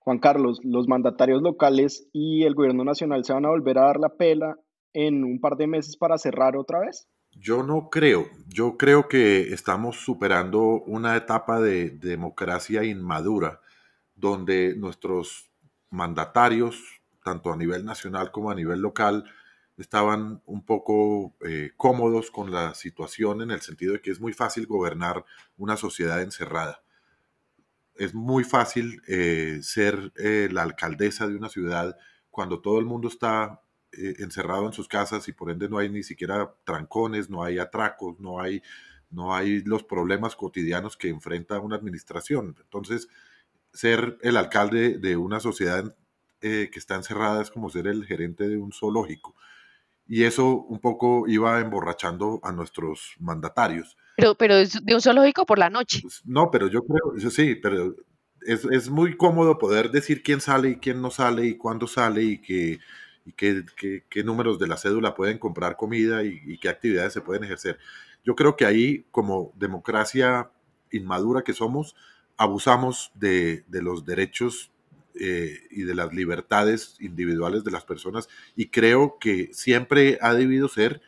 Juan 0.06 0.20
Carlos, 0.20 0.60
los 0.64 0.88
mandatarios 0.88 1.42
locales 1.42 2.08
y 2.14 2.44
el 2.44 2.54
gobierno 2.54 2.84
nacional 2.84 3.26
se 3.26 3.34
van 3.34 3.46
a 3.46 3.50
volver 3.50 3.80
a 3.80 3.88
dar 3.88 4.00
la 4.00 4.10
pela 4.10 4.56
en 4.94 5.24
un 5.24 5.42
par 5.42 5.58
de 5.58 5.66
meses 5.66 5.98
para 5.98 6.20
cerrar 6.20 6.56
otra 6.56 6.80
vez? 6.80 7.08
Yo 7.32 7.64
no 7.64 7.90
creo. 7.90 8.28
Yo 8.48 8.78
creo 8.78 9.08
que 9.08 9.52
estamos 9.52 9.98
superando 9.98 10.84
una 10.84 11.18
etapa 11.18 11.60
de 11.60 11.90
democracia 11.90 12.84
inmadura 12.84 13.62
donde 14.14 14.76
nuestros 14.78 15.50
mandatarios, 15.90 17.02
tanto 17.24 17.52
a 17.52 17.58
nivel 17.58 17.84
nacional 17.84 18.32
como 18.32 18.52
a 18.52 18.56
nivel 18.56 18.82
local, 18.82 19.26
estaban 19.76 20.44
un 20.46 20.64
poco 20.64 21.34
eh, 21.44 21.72
cómodos 21.78 22.30
con 22.30 22.52
la 22.52 22.76
situación 22.76 23.42
en 23.42 23.50
el 23.50 23.62
sentido 23.62 23.94
de 23.94 24.02
que 24.02 24.12
es 24.12 24.22
muy 24.22 24.34
fácil 24.34 24.68
gobernar 24.68 25.26
una 25.58 25.78
sociedad 25.78 26.22
encerrada 26.22 26.85
es 27.98 28.14
muy 28.14 28.44
fácil 28.44 29.02
eh, 29.08 29.60
ser 29.62 30.12
eh, 30.16 30.50
la 30.52 30.64
alcaldesa 30.64 31.28
de 31.28 31.36
una 31.36 31.50
ciudad 31.50 31.98
cuando 32.30 32.62
todo 32.62 32.80
el 32.80 32.86
mundo 32.86 33.08
está 33.08 33.62
eh, 33.92 34.16
encerrado 34.20 34.66
en 34.66 34.74
sus 34.74 34.88
casas 34.88 35.28
y 35.28 35.34
por 35.34 35.50
ende 35.50 35.70
no 35.70 35.78
hay 35.78 35.90
ni 35.90 36.04
siquiera 36.04 36.54
trancones, 36.66 37.30
no 37.30 37.44
hay 37.44 37.60
atracos, 37.60 38.20
no 38.20 38.42
hay, 38.42 38.62
no 39.10 39.34
hay 39.34 39.62
los 39.62 39.84
problemas 39.84 40.36
cotidianos 40.36 40.98
que 40.98 41.10
enfrenta 41.10 41.60
una 41.60 41.78
administración. 41.78 42.56
Entonces, 42.62 43.08
ser 43.74 44.18
el 44.22 44.38
alcalde 44.38 44.98
de 44.98 45.18
una 45.18 45.40
sociedad 45.40 45.96
que 46.42 46.70
está 46.76 46.94
encerrada 46.94 47.42
es 47.42 47.50
como 47.50 47.72
ser 47.72 47.88
el 47.88 48.06
gerente 48.06 48.48
de 48.48 48.60
un 48.60 48.72
zoológico. 48.72 49.36
Y 50.08 50.24
eso 50.24 50.58
un 50.58 50.80
poco 50.80 51.28
iba 51.28 51.60
emborrachando 51.60 52.40
a 52.44 52.52
nuestros 52.52 53.16
mandatarios. 53.20 53.98
Pero, 54.18 54.36
pero 54.36 54.56
es 54.56 54.86
de 54.86 54.94
un 54.94 55.02
zoológico 55.02 55.46
por 55.46 55.60
la 55.60 55.70
noche. 55.70 56.00
Pues, 56.02 56.22
no, 56.26 56.52
pero 56.52 56.68
yo 56.68 56.84
creo, 56.86 57.30
sí, 57.32 57.56
pero 57.56 57.96
es, 58.42 58.66
es, 58.66 58.90
muy 58.90 59.18
cómodo 59.18 59.58
poder 59.58 59.92
decir 59.92 60.22
quién 60.22 60.42
sale 60.42 60.70
y 60.70 60.76
quién 60.78 61.02
no 61.02 61.10
sale 61.10 61.48
y 61.48 61.58
cuándo 61.58 61.88
sale 61.88 62.24
y 62.24 62.38
qué 62.40 62.80
y 63.26 63.34
qué, 63.34 63.66
qué, 64.08 64.24
números 64.24 64.60
de 64.60 64.68
la 64.68 64.78
cédula 64.78 65.16
pueden 65.16 65.40
comprar 65.40 65.76
comida 65.76 66.24
y, 66.24 66.58
qué 66.60 66.70
actividades 66.70 67.14
se 67.14 67.22
pueden 67.22 67.44
ejercer. 67.44 67.80
Yo 68.24 68.36
creo 68.36 68.56
que 68.56 68.66
ahí, 68.66 69.06
como 69.12 69.52
democracia 69.56 70.52
inmadura 70.92 71.44
que 71.44 71.54
somos, 71.54 71.96
abusamos 72.38 73.12
de, 73.16 73.66
de 73.68 73.82
los 73.82 74.06
derechos 74.06 74.72
eh, 75.20 75.60
y 75.72 75.84
de 75.84 75.96
las 75.96 76.14
libertades 76.14 76.98
individuales 77.00 77.64
de 77.64 77.72
las 77.72 77.86
personas 77.86 78.28
y 78.56 78.68
creo 78.68 79.18
que 79.20 79.50
siempre 79.54 80.18
ha 80.22 80.34
debido 80.34 80.68
ser 80.68 81.02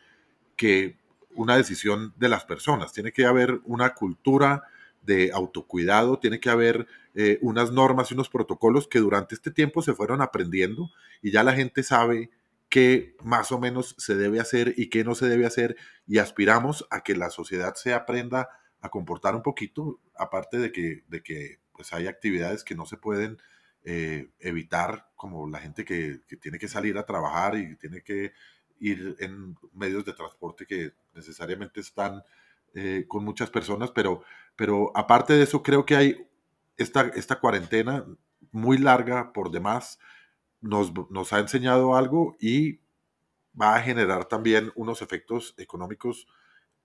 que 0.56 0.96
una 1.38 1.56
decisión 1.56 2.12
de 2.16 2.28
las 2.28 2.44
personas. 2.44 2.92
Tiene 2.92 3.12
que 3.12 3.24
haber 3.24 3.60
una 3.64 3.94
cultura 3.94 4.64
de 5.02 5.30
autocuidado, 5.32 6.18
tiene 6.18 6.40
que 6.40 6.50
haber 6.50 6.86
eh, 7.14 7.38
unas 7.40 7.70
normas 7.70 8.10
y 8.10 8.14
unos 8.14 8.28
protocolos 8.28 8.88
que 8.88 8.98
durante 8.98 9.34
este 9.34 9.50
tiempo 9.50 9.80
se 9.80 9.94
fueron 9.94 10.20
aprendiendo 10.20 10.90
y 11.22 11.30
ya 11.30 11.44
la 11.44 11.54
gente 11.54 11.82
sabe 11.82 12.30
qué 12.68 13.16
más 13.22 13.52
o 13.52 13.58
menos 13.58 13.94
se 13.98 14.16
debe 14.16 14.40
hacer 14.40 14.74
y 14.76 14.90
qué 14.90 15.04
no 15.04 15.14
se 15.14 15.28
debe 15.28 15.46
hacer 15.46 15.76
y 16.06 16.18
aspiramos 16.18 16.86
a 16.90 17.02
que 17.02 17.16
la 17.16 17.30
sociedad 17.30 17.74
se 17.74 17.94
aprenda 17.94 18.48
a 18.80 18.88
comportar 18.90 19.34
un 19.34 19.42
poquito, 19.42 20.00
aparte 20.16 20.58
de 20.58 20.72
que, 20.72 21.04
de 21.08 21.22
que 21.22 21.60
pues 21.72 21.92
hay 21.92 22.08
actividades 22.08 22.64
que 22.64 22.74
no 22.74 22.84
se 22.84 22.96
pueden 22.96 23.38
eh, 23.84 24.30
evitar, 24.40 25.10
como 25.16 25.48
la 25.48 25.58
gente 25.58 25.84
que, 25.84 26.20
tiene 26.40 26.58
que 26.58 26.68
salir 26.68 26.98
a 26.98 27.06
trabajar 27.06 27.56
y 27.56 27.76
tiene 27.76 28.02
que 28.02 28.32
ir 28.80 29.16
en 29.20 29.56
medios 29.72 30.04
de 30.04 30.12
transporte 30.12 30.66
que 30.66 30.92
necesariamente 31.14 31.80
están 31.80 32.22
eh, 32.74 33.06
con 33.08 33.24
muchas 33.24 33.50
personas, 33.50 33.90
pero, 33.90 34.22
pero 34.56 34.92
aparte 34.96 35.32
de 35.32 35.44
eso 35.44 35.62
creo 35.62 35.84
que 35.84 35.96
hay 35.96 36.28
esta, 36.76 37.02
esta 37.14 37.40
cuarentena 37.40 38.04
muy 38.52 38.78
larga 38.78 39.32
por 39.32 39.50
demás, 39.50 39.98
nos, 40.60 40.92
nos 41.10 41.32
ha 41.32 41.38
enseñado 41.38 41.96
algo 41.96 42.36
y 42.40 42.80
va 43.60 43.76
a 43.76 43.82
generar 43.82 44.26
también 44.26 44.72
unos 44.76 45.02
efectos 45.02 45.54
económicos 45.58 46.26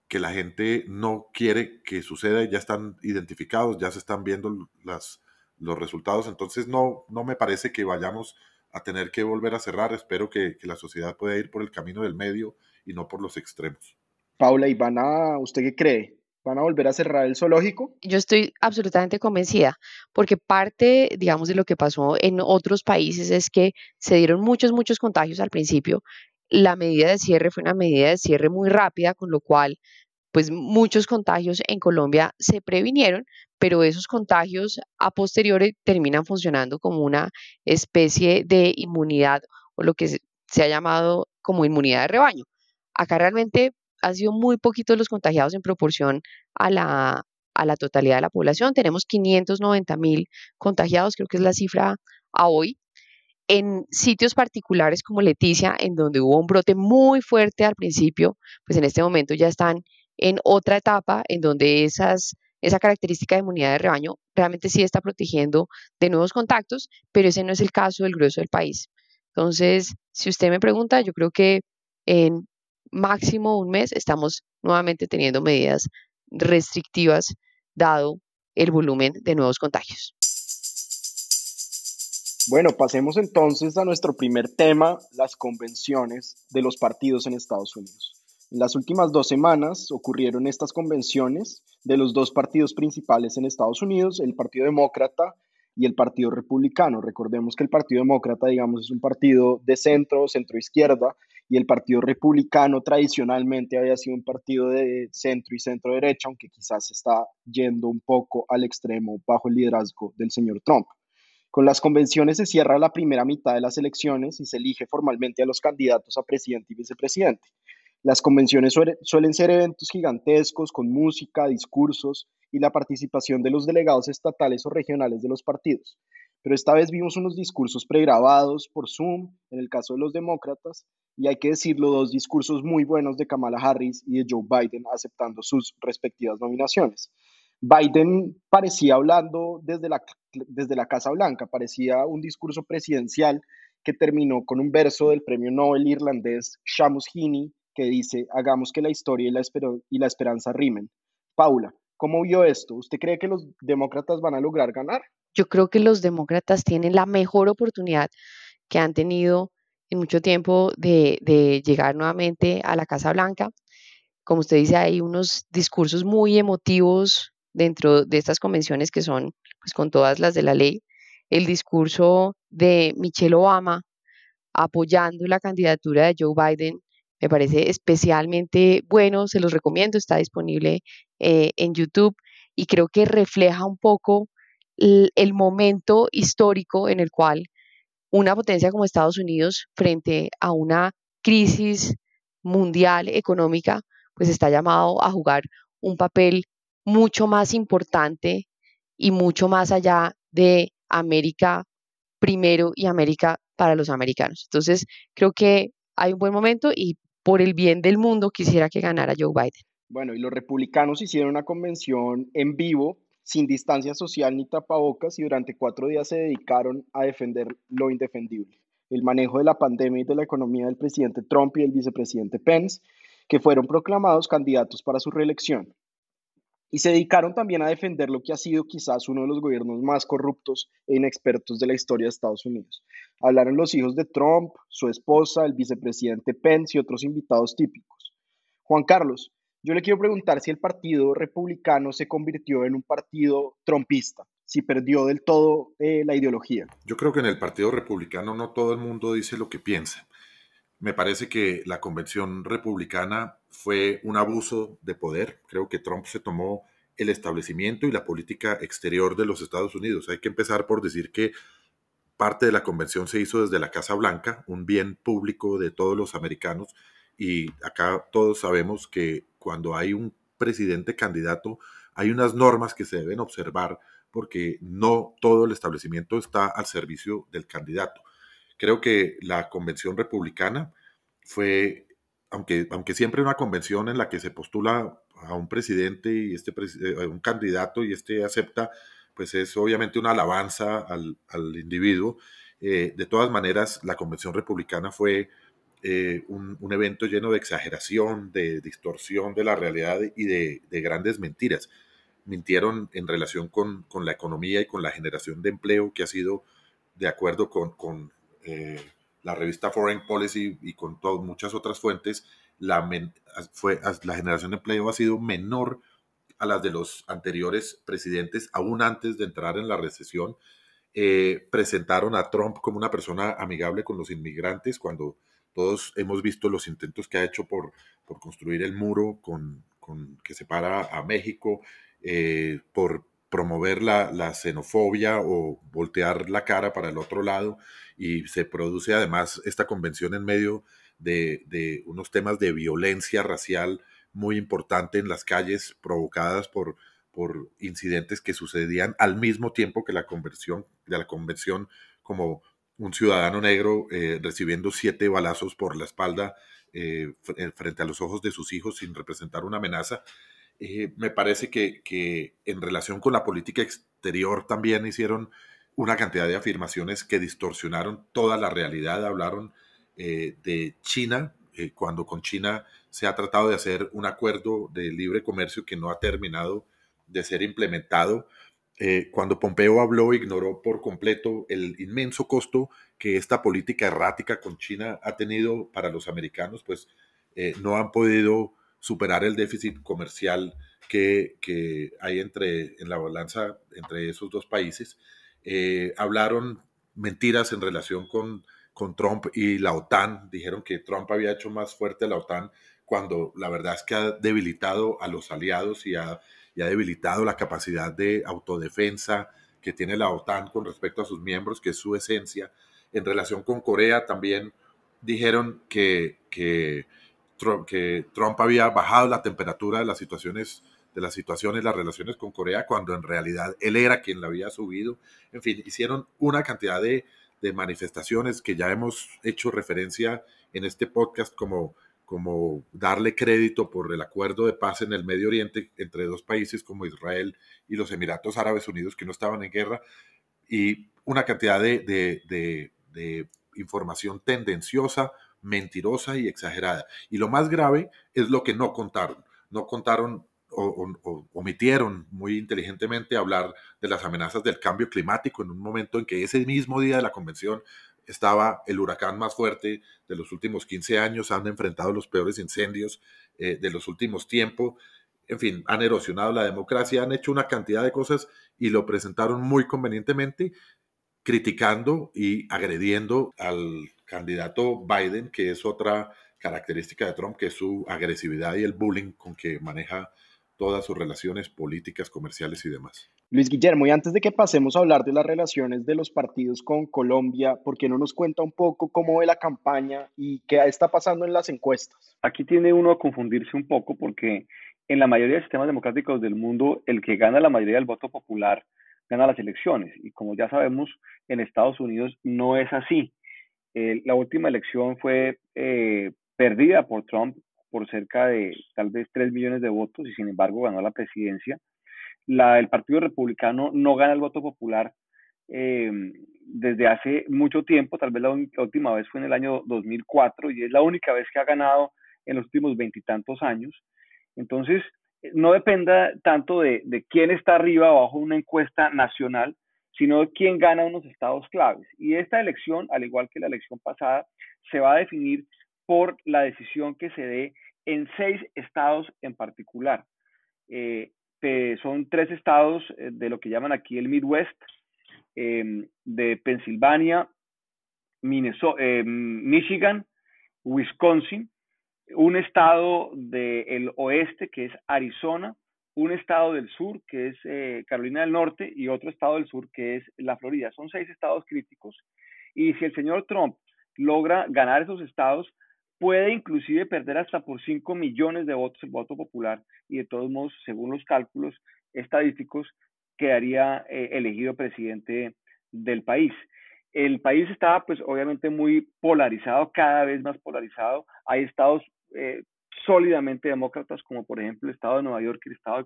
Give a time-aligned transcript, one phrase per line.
[0.08, 5.23] que la gente no quiere que suceda, ya están identificados, ya se están viendo las,
[5.64, 8.36] los resultados, entonces no, no me parece que vayamos
[8.72, 11.72] a tener que volver a cerrar, espero que, que la sociedad pueda ir por el
[11.72, 12.56] camino del medio
[12.86, 13.98] y no por los extremos.
[14.38, 16.18] Paula, ¿y van a, usted qué cree?
[16.44, 17.96] ¿Van a volver a cerrar el zoológico?
[18.02, 19.78] Yo estoy absolutamente convencida,
[20.12, 24.74] porque parte, digamos, de lo que pasó en otros países es que se dieron muchos,
[24.74, 26.04] muchos contagios al principio.
[26.50, 29.78] La medida de cierre fue una medida de cierre muy rápida, con lo cual,
[30.34, 33.24] pues muchos contagios en Colombia se previnieron,
[33.60, 37.30] pero esos contagios a posteriori terminan funcionando como una
[37.66, 39.44] especie de inmunidad
[39.76, 42.46] o lo que se ha llamado como inmunidad de rebaño.
[42.96, 46.22] Acá realmente han sido muy poquitos los contagiados en proporción
[46.56, 47.22] a la,
[47.54, 48.74] a la totalidad de la población.
[48.74, 51.96] Tenemos 590 mil contagiados, creo que es la cifra
[52.34, 52.78] a hoy.
[53.48, 58.78] En sitios particulares como Leticia, en donde hubo un brote muy fuerte al principio, pues
[58.80, 59.84] en este momento ya están
[60.18, 65.02] en otra etapa en donde esas, esa característica de inmunidad de rebaño realmente sí está
[65.02, 65.68] protegiendo
[66.00, 68.90] de nuevos contactos, pero ese no es el caso del grueso del país.
[69.36, 71.62] Entonces, si usted me pregunta, yo creo que
[72.06, 72.48] en
[72.92, 75.90] máximo un mes estamos nuevamente teniendo medidas
[76.30, 77.34] restrictivas
[77.76, 78.20] dado
[78.56, 80.16] el volumen de nuevos contagios.
[82.50, 88.13] Bueno, pasemos entonces a nuestro primer tema, las convenciones de los partidos en Estados Unidos.
[88.54, 93.82] En las últimas dos semanas ocurrieron estas convenciones de los dos partidos principales en Estados
[93.82, 95.34] Unidos, el Partido Demócrata
[95.76, 97.02] y el Partido Republicano.
[97.02, 101.16] Recordemos que el Partido Demócrata, digamos, es un partido de centro, centro izquierda,
[101.50, 106.50] y el Partido Republicano tradicionalmente había sido un partido de centro y centro derecha, aunque
[106.50, 110.86] quizás está yendo un poco al extremo bajo el liderazgo del señor Trump.
[111.54, 115.44] Con las convenciones se cierra la primera mitad de las elecciones y se elige formalmente
[115.44, 117.48] a los candidatos a presidente y vicepresidente.
[118.04, 124.10] Las convenciones suelen ser eventos gigantescos con música, discursos y la participación de los delegados
[124.10, 125.98] estatales o regionales de los partidos.
[126.42, 130.86] Pero esta vez vimos unos discursos pregrabados por Zoom, en el caso de los demócratas,
[131.16, 134.84] y hay que decirlo, dos discursos muy buenos de Kamala Harris y de Joe Biden
[134.94, 137.10] aceptando sus respectivas nominaciones.
[137.62, 143.40] Biden parecía hablando desde la, desde la Casa Blanca, parecía un discurso presidencial
[143.82, 148.82] que terminó con un verso del premio Nobel irlandés Shamus Heaney que dice, hagamos que
[148.82, 149.42] la historia y la,
[149.90, 150.90] y la esperanza rimen.
[151.36, 152.76] Paula, ¿cómo vio esto?
[152.76, 155.02] ¿Usted cree que los demócratas van a lograr ganar?
[155.34, 158.10] Yo creo que los demócratas tienen la mejor oportunidad
[158.70, 159.52] que han tenido
[159.96, 163.50] mucho tiempo de, llegar nuevamente a la Casa Blanca.
[164.24, 169.32] Como usted dice, hay unos discursos muy emotivos dentro de estas convenciones que son
[169.62, 170.82] pues, con todas las de la ley.
[171.30, 173.82] El discurso de Michelle Obama
[174.54, 176.80] apoyando la candidatura de Joe Biden
[177.24, 180.82] me parece especialmente bueno, se los recomiendo, está disponible
[181.20, 182.18] eh, en YouTube
[182.54, 184.28] y creo que refleja un poco
[184.76, 187.46] el momento histórico en el cual
[188.12, 190.92] una potencia como Estados Unidos frente a una
[191.24, 191.96] crisis
[192.44, 193.80] mundial económica,
[194.16, 195.44] pues está llamado a jugar
[195.80, 196.44] un papel
[196.84, 198.48] mucho más importante
[198.98, 201.64] y mucho más allá de América
[202.20, 204.48] primero y América para los americanos.
[204.48, 208.82] Entonces, creo que hay un buen momento y por el bien del mundo quisiera que
[208.82, 209.64] ganara Joe Biden.
[209.90, 215.24] Bueno, y los republicanos hicieron una convención en vivo sin distancia social ni tapabocas y
[215.24, 218.60] durante cuatro días se dedicaron a defender lo indefendible,
[218.90, 222.40] el manejo de la pandemia y de la economía del presidente Trump y el vicepresidente
[222.40, 222.82] Pence,
[223.28, 225.74] que fueron proclamados candidatos para su reelección.
[226.74, 229.84] Y se dedicaron también a defender lo que ha sido quizás uno de los gobiernos
[229.84, 232.84] más corruptos e inexpertos de la historia de Estados Unidos.
[233.22, 238.16] Hablaron los hijos de Trump, su esposa, el vicepresidente Pence y otros invitados típicos.
[238.64, 239.32] Juan Carlos,
[239.62, 244.64] yo le quiero preguntar si el Partido Republicano se convirtió en un partido trompista, si
[244.64, 246.66] perdió del todo eh, la ideología.
[246.86, 250.08] Yo creo que en el Partido Republicano no todo el mundo dice lo que piensa.
[250.80, 255.42] Me parece que la convención republicana fue un abuso de poder.
[255.48, 256.64] Creo que Trump se tomó
[256.98, 260.10] el establecimiento y la política exterior de los Estados Unidos.
[260.10, 261.32] Hay que empezar por decir que
[262.18, 265.96] parte de la convención se hizo desde la Casa Blanca, un bien público de todos
[265.96, 266.76] los americanos,
[267.18, 271.60] y acá todos sabemos que cuando hay un presidente candidato,
[271.94, 273.80] hay unas normas que se deben observar
[274.12, 278.02] porque no todo el establecimiento está al servicio del candidato.
[278.58, 280.74] Creo que la convención republicana
[281.22, 281.88] fue,
[282.34, 286.52] aunque, aunque siempre una convención en la que se postula a un presidente y este
[286.52, 288.72] eh, un candidato y este acepta,
[289.14, 291.16] pues es obviamente una alabanza al,
[291.56, 292.18] individuo.
[292.60, 295.30] Eh, de todas maneras, la convención republicana fue
[295.84, 301.70] eh, un, evento lleno de exageración, de distorsión de la realidad y de, grandes mentiras.
[302.26, 306.44] Mintieron en relación con, la economía y con la generación de empleo, que ha sido,
[306.96, 308.12] de acuerdo con,
[309.24, 312.26] la revista Foreign Policy y con muchas otras fuentes,
[312.60, 312.88] la,
[313.52, 315.82] fue, la generación de empleo ha sido menor
[316.38, 320.36] a las de los anteriores presidentes, aún antes de entrar en la recesión.
[320.94, 325.18] Eh, presentaron a Trump como una persona amigable con los inmigrantes cuando
[325.52, 327.72] todos hemos visto los intentos que ha hecho por,
[328.06, 331.62] por construir el muro con, con que separa a México,
[332.02, 337.58] eh, por promover la, la, xenofobia o voltear la cara para el otro lado
[337.98, 340.64] y se produce además esta convención en medio
[341.00, 346.76] de, de unos temas de violencia racial muy importante en las calles provocadas por,
[347.10, 351.70] por incidentes que sucedían al mismo tiempo que la conversión de la convención
[352.04, 352.44] como
[352.78, 356.36] un ciudadano negro eh, recibiendo siete balazos por la espalda
[356.72, 357.16] eh,
[357.56, 360.04] frente a los ojos de sus hijos sin representar una amenaza.
[360.96, 365.30] Me parece que, que, en relación con la política exterior también hicieron
[365.76, 369.06] una cantidad de afirmaciones que distorsionaron toda la realidad.
[369.06, 369.54] Hablaron
[369.96, 371.36] de China,
[371.76, 375.90] cuando con China se ha tratado de hacer un acuerdo de libre comercio que no
[375.90, 376.68] ha terminado
[377.08, 378.28] de ser implementado.
[378.78, 384.58] Eh, cuando Pompeo habló, ignoró por completo el inmenso costo que esta política errática con
[384.58, 386.88] China ha tenido para los americanos, pues
[387.36, 390.54] eh, no han podido superar el déficit comercial
[390.90, 391.38] que,
[392.02, 394.98] hay entre, en la balanza entre esos dos países.
[395.44, 396.62] Eh, hablaron
[396.96, 400.30] mentiras en relación con, con Trump y la OTAN.
[400.30, 402.52] Dijeron que Trump había hecho más fuerte a la OTAN
[402.86, 406.20] cuando la verdad es que ha debilitado a los aliados y ha
[406.56, 409.30] y ha debilitado la capacidad de autodefensa
[409.62, 412.52] que tiene la OTAN con respecto a sus miembros, que es su esencia.
[412.92, 414.54] En relación con Corea también
[415.02, 416.86] dijeron que, que,
[417.44, 420.64] Trump, que Trump había bajado la temperatura de las situaciones
[420.96, 424.52] de las situaciones, las relaciones con Corea, cuando en realidad él era quien la había
[424.52, 425.00] subido.
[425.32, 427.06] En fin, hicieron una cantidad de,
[427.54, 431.76] manifestaciones que ya hemos hecho referencia en este podcast como
[432.72, 436.86] darle crédito por el acuerdo de paz en el Medio Oriente entre dos países como
[436.86, 437.36] Israel
[437.68, 439.82] y los Emiratos Árabes Unidos que no estaban en guerra,
[440.48, 442.72] y una cantidad de,
[443.56, 445.12] información tendenciosa,
[445.44, 446.86] mentirosa y exagerada.
[447.10, 449.24] Y lo más grave es lo que no contaron.
[449.50, 450.26] No contaron
[450.56, 456.06] o, omitieron muy inteligentemente hablar de las amenazas del cambio climático en un momento en
[456.06, 457.64] que ese mismo día de la convención
[458.06, 463.02] estaba el huracán más fuerte de los últimos 15 años, han enfrentado los peores incendios
[463.38, 464.76] eh, de los últimos tiempos,
[465.28, 468.28] en fin, han erosionado la democracia, han hecho una cantidad de cosas
[468.60, 470.52] y lo presentaron muy convenientemente,
[471.24, 477.86] criticando y agrediendo al candidato Biden, que es otra característica de Trump, que es su
[477.88, 480.12] agresividad y el bullying con que maneja
[480.58, 483.10] todas sus relaciones políticas, comerciales y demás.
[483.32, 486.62] Luis Guillermo, y antes de que pasemos a hablar de las relaciones de los partidos
[486.62, 490.64] con Colombia, ¿por qué no nos cuenta un poco cómo ve la campaña y qué
[490.66, 492.16] está pasando en las encuestas?
[492.22, 494.46] Aquí tiene uno a confundirse un poco porque
[494.88, 498.10] en la mayoría de sistemas democráticos del mundo, el que gana la mayoría del voto
[498.10, 498.64] popular
[499.18, 499.94] gana las elecciones.
[500.04, 500.90] Y como ya sabemos,
[501.28, 503.14] en Estados Unidos no es así.
[503.74, 507.38] la última elección fue eh, perdida por Trump
[507.72, 511.58] por cerca de tal vez 3 millones de votos y sin embargo ganó la presidencia
[512.28, 514.94] la, el Partido Republicano no gana el voto popular
[515.50, 515.92] eh,
[516.46, 520.64] desde hace mucho tiempo, tal vez la, última vez fue en el año 2004 y
[520.64, 521.92] es la única vez que ha ganado
[522.26, 523.74] en los últimos veintitantos años.
[524.36, 524.84] Entonces,
[525.34, 529.56] no dependa tanto de, quién está arriba o abajo una encuesta nacional,
[529.98, 531.88] sino de quién gana unos estados claves.
[531.98, 534.26] Y esta elección, al igual que la elección pasada,
[534.72, 535.46] se va a definir
[535.86, 537.54] por la decisión que se dé
[537.86, 540.04] en seis estados en particular.
[540.70, 541.12] Eh,
[541.82, 544.58] son tres estados eh, de lo que llaman aquí el Midwest,
[545.36, 547.28] em, de Pensilvania,
[548.22, 550.06] em, Michigan,
[550.64, 551.50] Wisconsin,
[552.16, 555.56] un estado del oeste que es Arizona,
[555.96, 559.70] un estado del sur que es eh, Carolina del Norte y otro estado del sur
[559.72, 560.72] que es la Florida.
[560.72, 561.96] Son seis estados críticos.
[562.56, 563.56] Y si el señor Trump
[563.96, 565.48] logra ganar esos estados,
[566.00, 570.30] puede inclusive perder hasta por 5 millones de votos el voto popular y de todos
[570.30, 571.56] modos, según los cálculos
[571.94, 572.68] estadísticos,
[573.18, 575.36] quedaría eh, elegido presidente
[575.72, 576.34] del país.
[576.94, 581.06] El país está pues obviamente muy polarizado, cada vez más polarizado.
[581.26, 581.82] Hay estados
[582.16, 582.44] eh,
[582.86, 585.84] sólidamente demócratas como por ejemplo el estado de Nueva York y el estado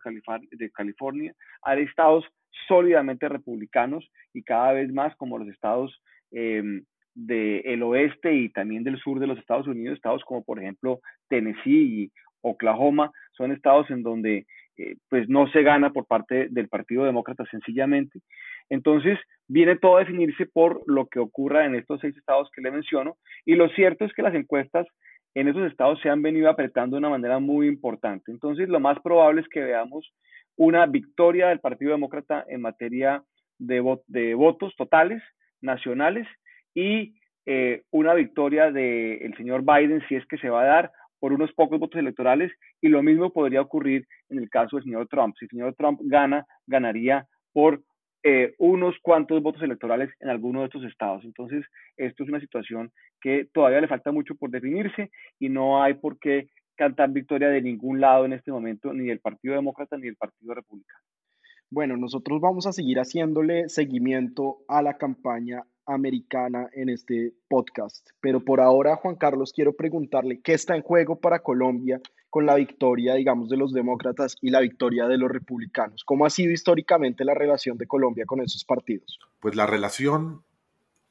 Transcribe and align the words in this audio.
de, 0.51 0.71
California. 0.71 1.33
Hay 1.61 1.83
estados 1.83 2.25
sólidamente 2.67 3.29
republicanos 3.29 4.09
y 4.33 4.43
cada 4.43 4.73
vez 4.73 4.91
más 4.91 5.15
como 5.15 5.37
los 5.37 5.47
estados 5.47 6.01
em, 6.31 6.83
del 7.13 7.81
oeste 7.83 8.33
y 8.33 8.49
también 8.49 8.83
del 8.83 8.99
sur 8.99 9.19
de 9.19 9.27
los 9.27 9.39
Estados 9.39 9.67
Unidos, 9.67 9.95
estados 9.95 10.23
como 10.23 10.43
por 10.43 10.59
ejemplo 10.59 10.99
Tennessee 11.29 12.03
y 12.03 12.11
Oklahoma, 12.41 13.11
son 13.31 13.51
estados 13.51 13.89
en 13.89 14.03
donde 14.03 14.45
eh, 14.77 14.95
pues 15.09 15.27
no 15.27 15.47
se 15.49 15.63
gana 15.63 15.91
por 15.91 16.05
parte 16.05 16.47
del 16.49 16.67
Partido 16.69 17.03
Demócrata 17.03 17.43
sencillamente. 17.49 18.19
Entonces, 18.69 19.17
viene 19.47 19.77
todo 19.77 19.97
a 19.97 19.99
definirse 19.99 20.45
por 20.45 20.82
lo 20.88 21.08
que 21.08 21.19
ocurra 21.19 21.65
en 21.65 21.75
estos 21.75 22.01
seis 22.01 22.15
estados 22.17 22.49
que 22.53 22.62
le 22.62 22.71
menciono. 22.71 23.17
Y 23.45 23.56
lo 23.56 23.69
cierto 23.69 24.06
es 24.06 24.13
que 24.13 24.21
las 24.21 24.36
encuestas 24.36 24.88
en 25.36 25.47
esos 25.47 25.69
estados 25.69 25.99
se 26.01 26.10
han 26.10 26.21
venido 26.21 26.49
apretando 26.49 26.95
de 26.95 26.99
una 26.99 27.10
manera 27.10 27.39
muy 27.39 27.67
importante. 27.67 28.32
Entonces, 28.32 28.69
lo 28.69 28.80
más 28.80 28.99
probable 29.01 29.41
es 29.41 29.47
que 29.49 29.62
veamos 29.62 30.12
una 30.56 30.86
victoria 30.86 31.49
del 31.49 31.60
Partido 31.60 31.91
Demócrata 31.91 32.43
en 32.49 32.62
materia 32.62 33.23
de, 33.60 33.97
de 34.08 34.34
votos 34.34 34.75
totales, 34.75 35.21
nacionales, 35.62 36.27
y 36.73 37.15
eh, 37.45 37.84
una 37.91 38.13
victoria 38.13 38.71
del 38.71 39.34
señor 39.38 39.63
Biden, 39.63 40.03
si 40.10 40.15
es 40.15 40.25
que 40.27 40.38
se 40.38 40.49
va 40.49 40.63
a 40.63 40.65
dar, 40.65 40.91
por 41.19 41.34
unos 41.34 41.51
pocos 41.53 41.80
votos 41.80 41.99
electorales, 41.99 42.51
y 42.82 42.89
lo 42.89 43.01
mismo 43.01 43.32
podría 43.32 43.62
ocurrir 43.62 44.06
en 44.30 44.39
el 44.39 44.49
caso 44.49 44.75
del 44.75 44.86
señor 44.86 45.08
Trump. 45.08 45.36
Si 45.38 45.45
el 45.45 45.49
señor 45.49 45.75
Trump 45.75 45.99
gana, 46.03 46.45
ganaría 46.67 47.25
por 47.53 47.82
eh, 48.23 48.56
unos 48.58 48.95
cuantos 49.01 49.41
votos 49.41 49.62
electorales 49.62 50.10
en 50.19 50.30
alguno 50.30 50.60
de 50.60 50.65
estos 50.65 50.84
estados. 50.84 51.23
Entonces, 51.23 51.65
esto 51.97 52.23
es 52.23 52.30
una 52.30 52.39
situación 52.39 52.91
que 53.21 53.47
todavía 53.53 53.82
le 53.82 53.88
falta 53.88 54.12
mucho 54.12 54.36
por 54.36 54.49
definirse 54.49 55.12
y 55.39 55.49
no 55.49 55.82
hay 55.82 55.95
por 55.95 56.19
qué 56.19 56.49
cantar 56.75 57.10
victoria 57.12 57.49
de 57.49 57.62
ningún 57.62 57.99
lado 57.99 58.25
en 58.25 58.34
este 58.34 58.51
momento, 58.51 58.93
ni 58.93 59.08
del 59.08 59.19
Partido 59.19 59.56
Demócrata 59.56 59.97
ni 59.97 60.06
del 60.06 60.15
Partido 60.15 60.53
Republicano. 60.53 60.99
Bueno, 61.69 61.97
nosotros 61.97 62.39
vamos 62.39 62.65
a 62.65 62.71
seguir 62.71 62.97
haciéndole 62.99 63.67
seguimiento 63.67 64.60
a 64.67 64.82
la 64.82 64.97
campaña 64.97 65.63
americana 65.88 66.69
en 66.73 66.89
este 66.89 67.34
podcast, 67.47 68.10
pero 68.19 68.43
por 68.43 68.62
ahora, 68.62 68.97
Juan 68.97 69.15
Carlos, 69.15 69.54
quiero 69.54 69.73
preguntarle 69.73 70.41
qué 70.41 70.54
está 70.54 70.76
en 70.76 70.84
juego 70.84 71.19
para 71.19 71.39
Colombia 71.39 72.02
con 72.30 72.45
la 72.45 72.56
victoria, 72.56 73.15
digamos, 73.15 73.50
de 73.50 73.58
los 73.58 73.73
demócratas 73.73 74.36
y 74.41 74.50
la 74.50 74.60
victoria 74.60 75.08
de 75.08 75.17
los 75.17 75.32
republicanos. 75.32 76.04
¿Cómo 76.04 76.26
ha 76.26 76.30
sido 76.30 76.52
históricamente 76.52 77.23
la 77.23 77.34
relación 77.34 77.78
de 77.78 77.88
Colombia 77.88 78.26
con 78.26 78.41
esos 78.41 78.63
partidos? 78.65 79.17
Pues 79.39 79.56
la 79.56 79.65
relación 79.65 80.43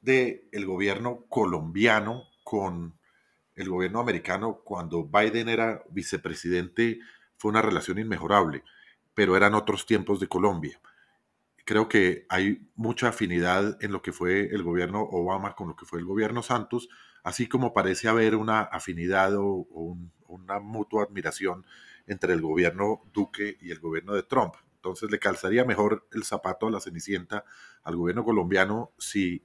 del 0.00 0.42
el 0.52 0.66
gobierno 0.66 1.24
colombiano 1.28 2.24
con 2.44 2.94
el 3.56 3.68
gobierno 3.70 4.00
americano 4.00 4.60
cuando 4.62 5.04
Biden 5.04 5.48
era 5.48 5.82
vicepresidente 5.90 7.00
fue 7.38 7.50
una 7.50 7.62
relación 7.62 7.98
inmejorable, 7.98 8.62
pero 9.14 9.36
eran 9.36 9.54
otros 9.54 9.86
tiempos 9.86 10.20
de 10.20 10.28
Colombia. 10.28 10.78
Creo 11.66 11.88
que 11.88 12.26
hay 12.28 12.70
mucha 12.76 13.08
afinidad 13.08 13.76
en 13.82 13.90
lo 13.90 14.00
que 14.00 14.12
fue 14.12 14.54
el 14.54 14.62
gobierno 14.62 15.02
Obama 15.02 15.56
con 15.56 15.66
lo 15.66 15.74
que 15.74 15.84
fue 15.84 15.98
el 15.98 16.04
gobierno 16.04 16.40
Santos, 16.44 16.88
así 17.24 17.48
como 17.48 17.74
parece 17.74 18.06
haber 18.06 18.36
una 18.36 18.60
afinidad 18.60 19.32
o, 19.34 19.66
una 20.28 20.60
mutua 20.60 21.02
admiración 21.02 21.66
entre 22.06 22.34
el 22.34 22.40
gobierno 22.40 23.02
Duque 23.12 23.58
y 23.60 23.72
el 23.72 23.80
gobierno 23.80 24.14
de 24.14 24.22
Trump. 24.22 24.54
Entonces 24.76 25.10
le 25.10 25.18
calzaría 25.18 25.64
mejor 25.64 26.06
el 26.12 26.22
zapato 26.22 26.68
a 26.68 26.70
la 26.70 26.78
cenicienta 26.78 27.44
al 27.82 27.96
gobierno 27.96 28.24
colombiano 28.24 28.92
si 28.96 29.44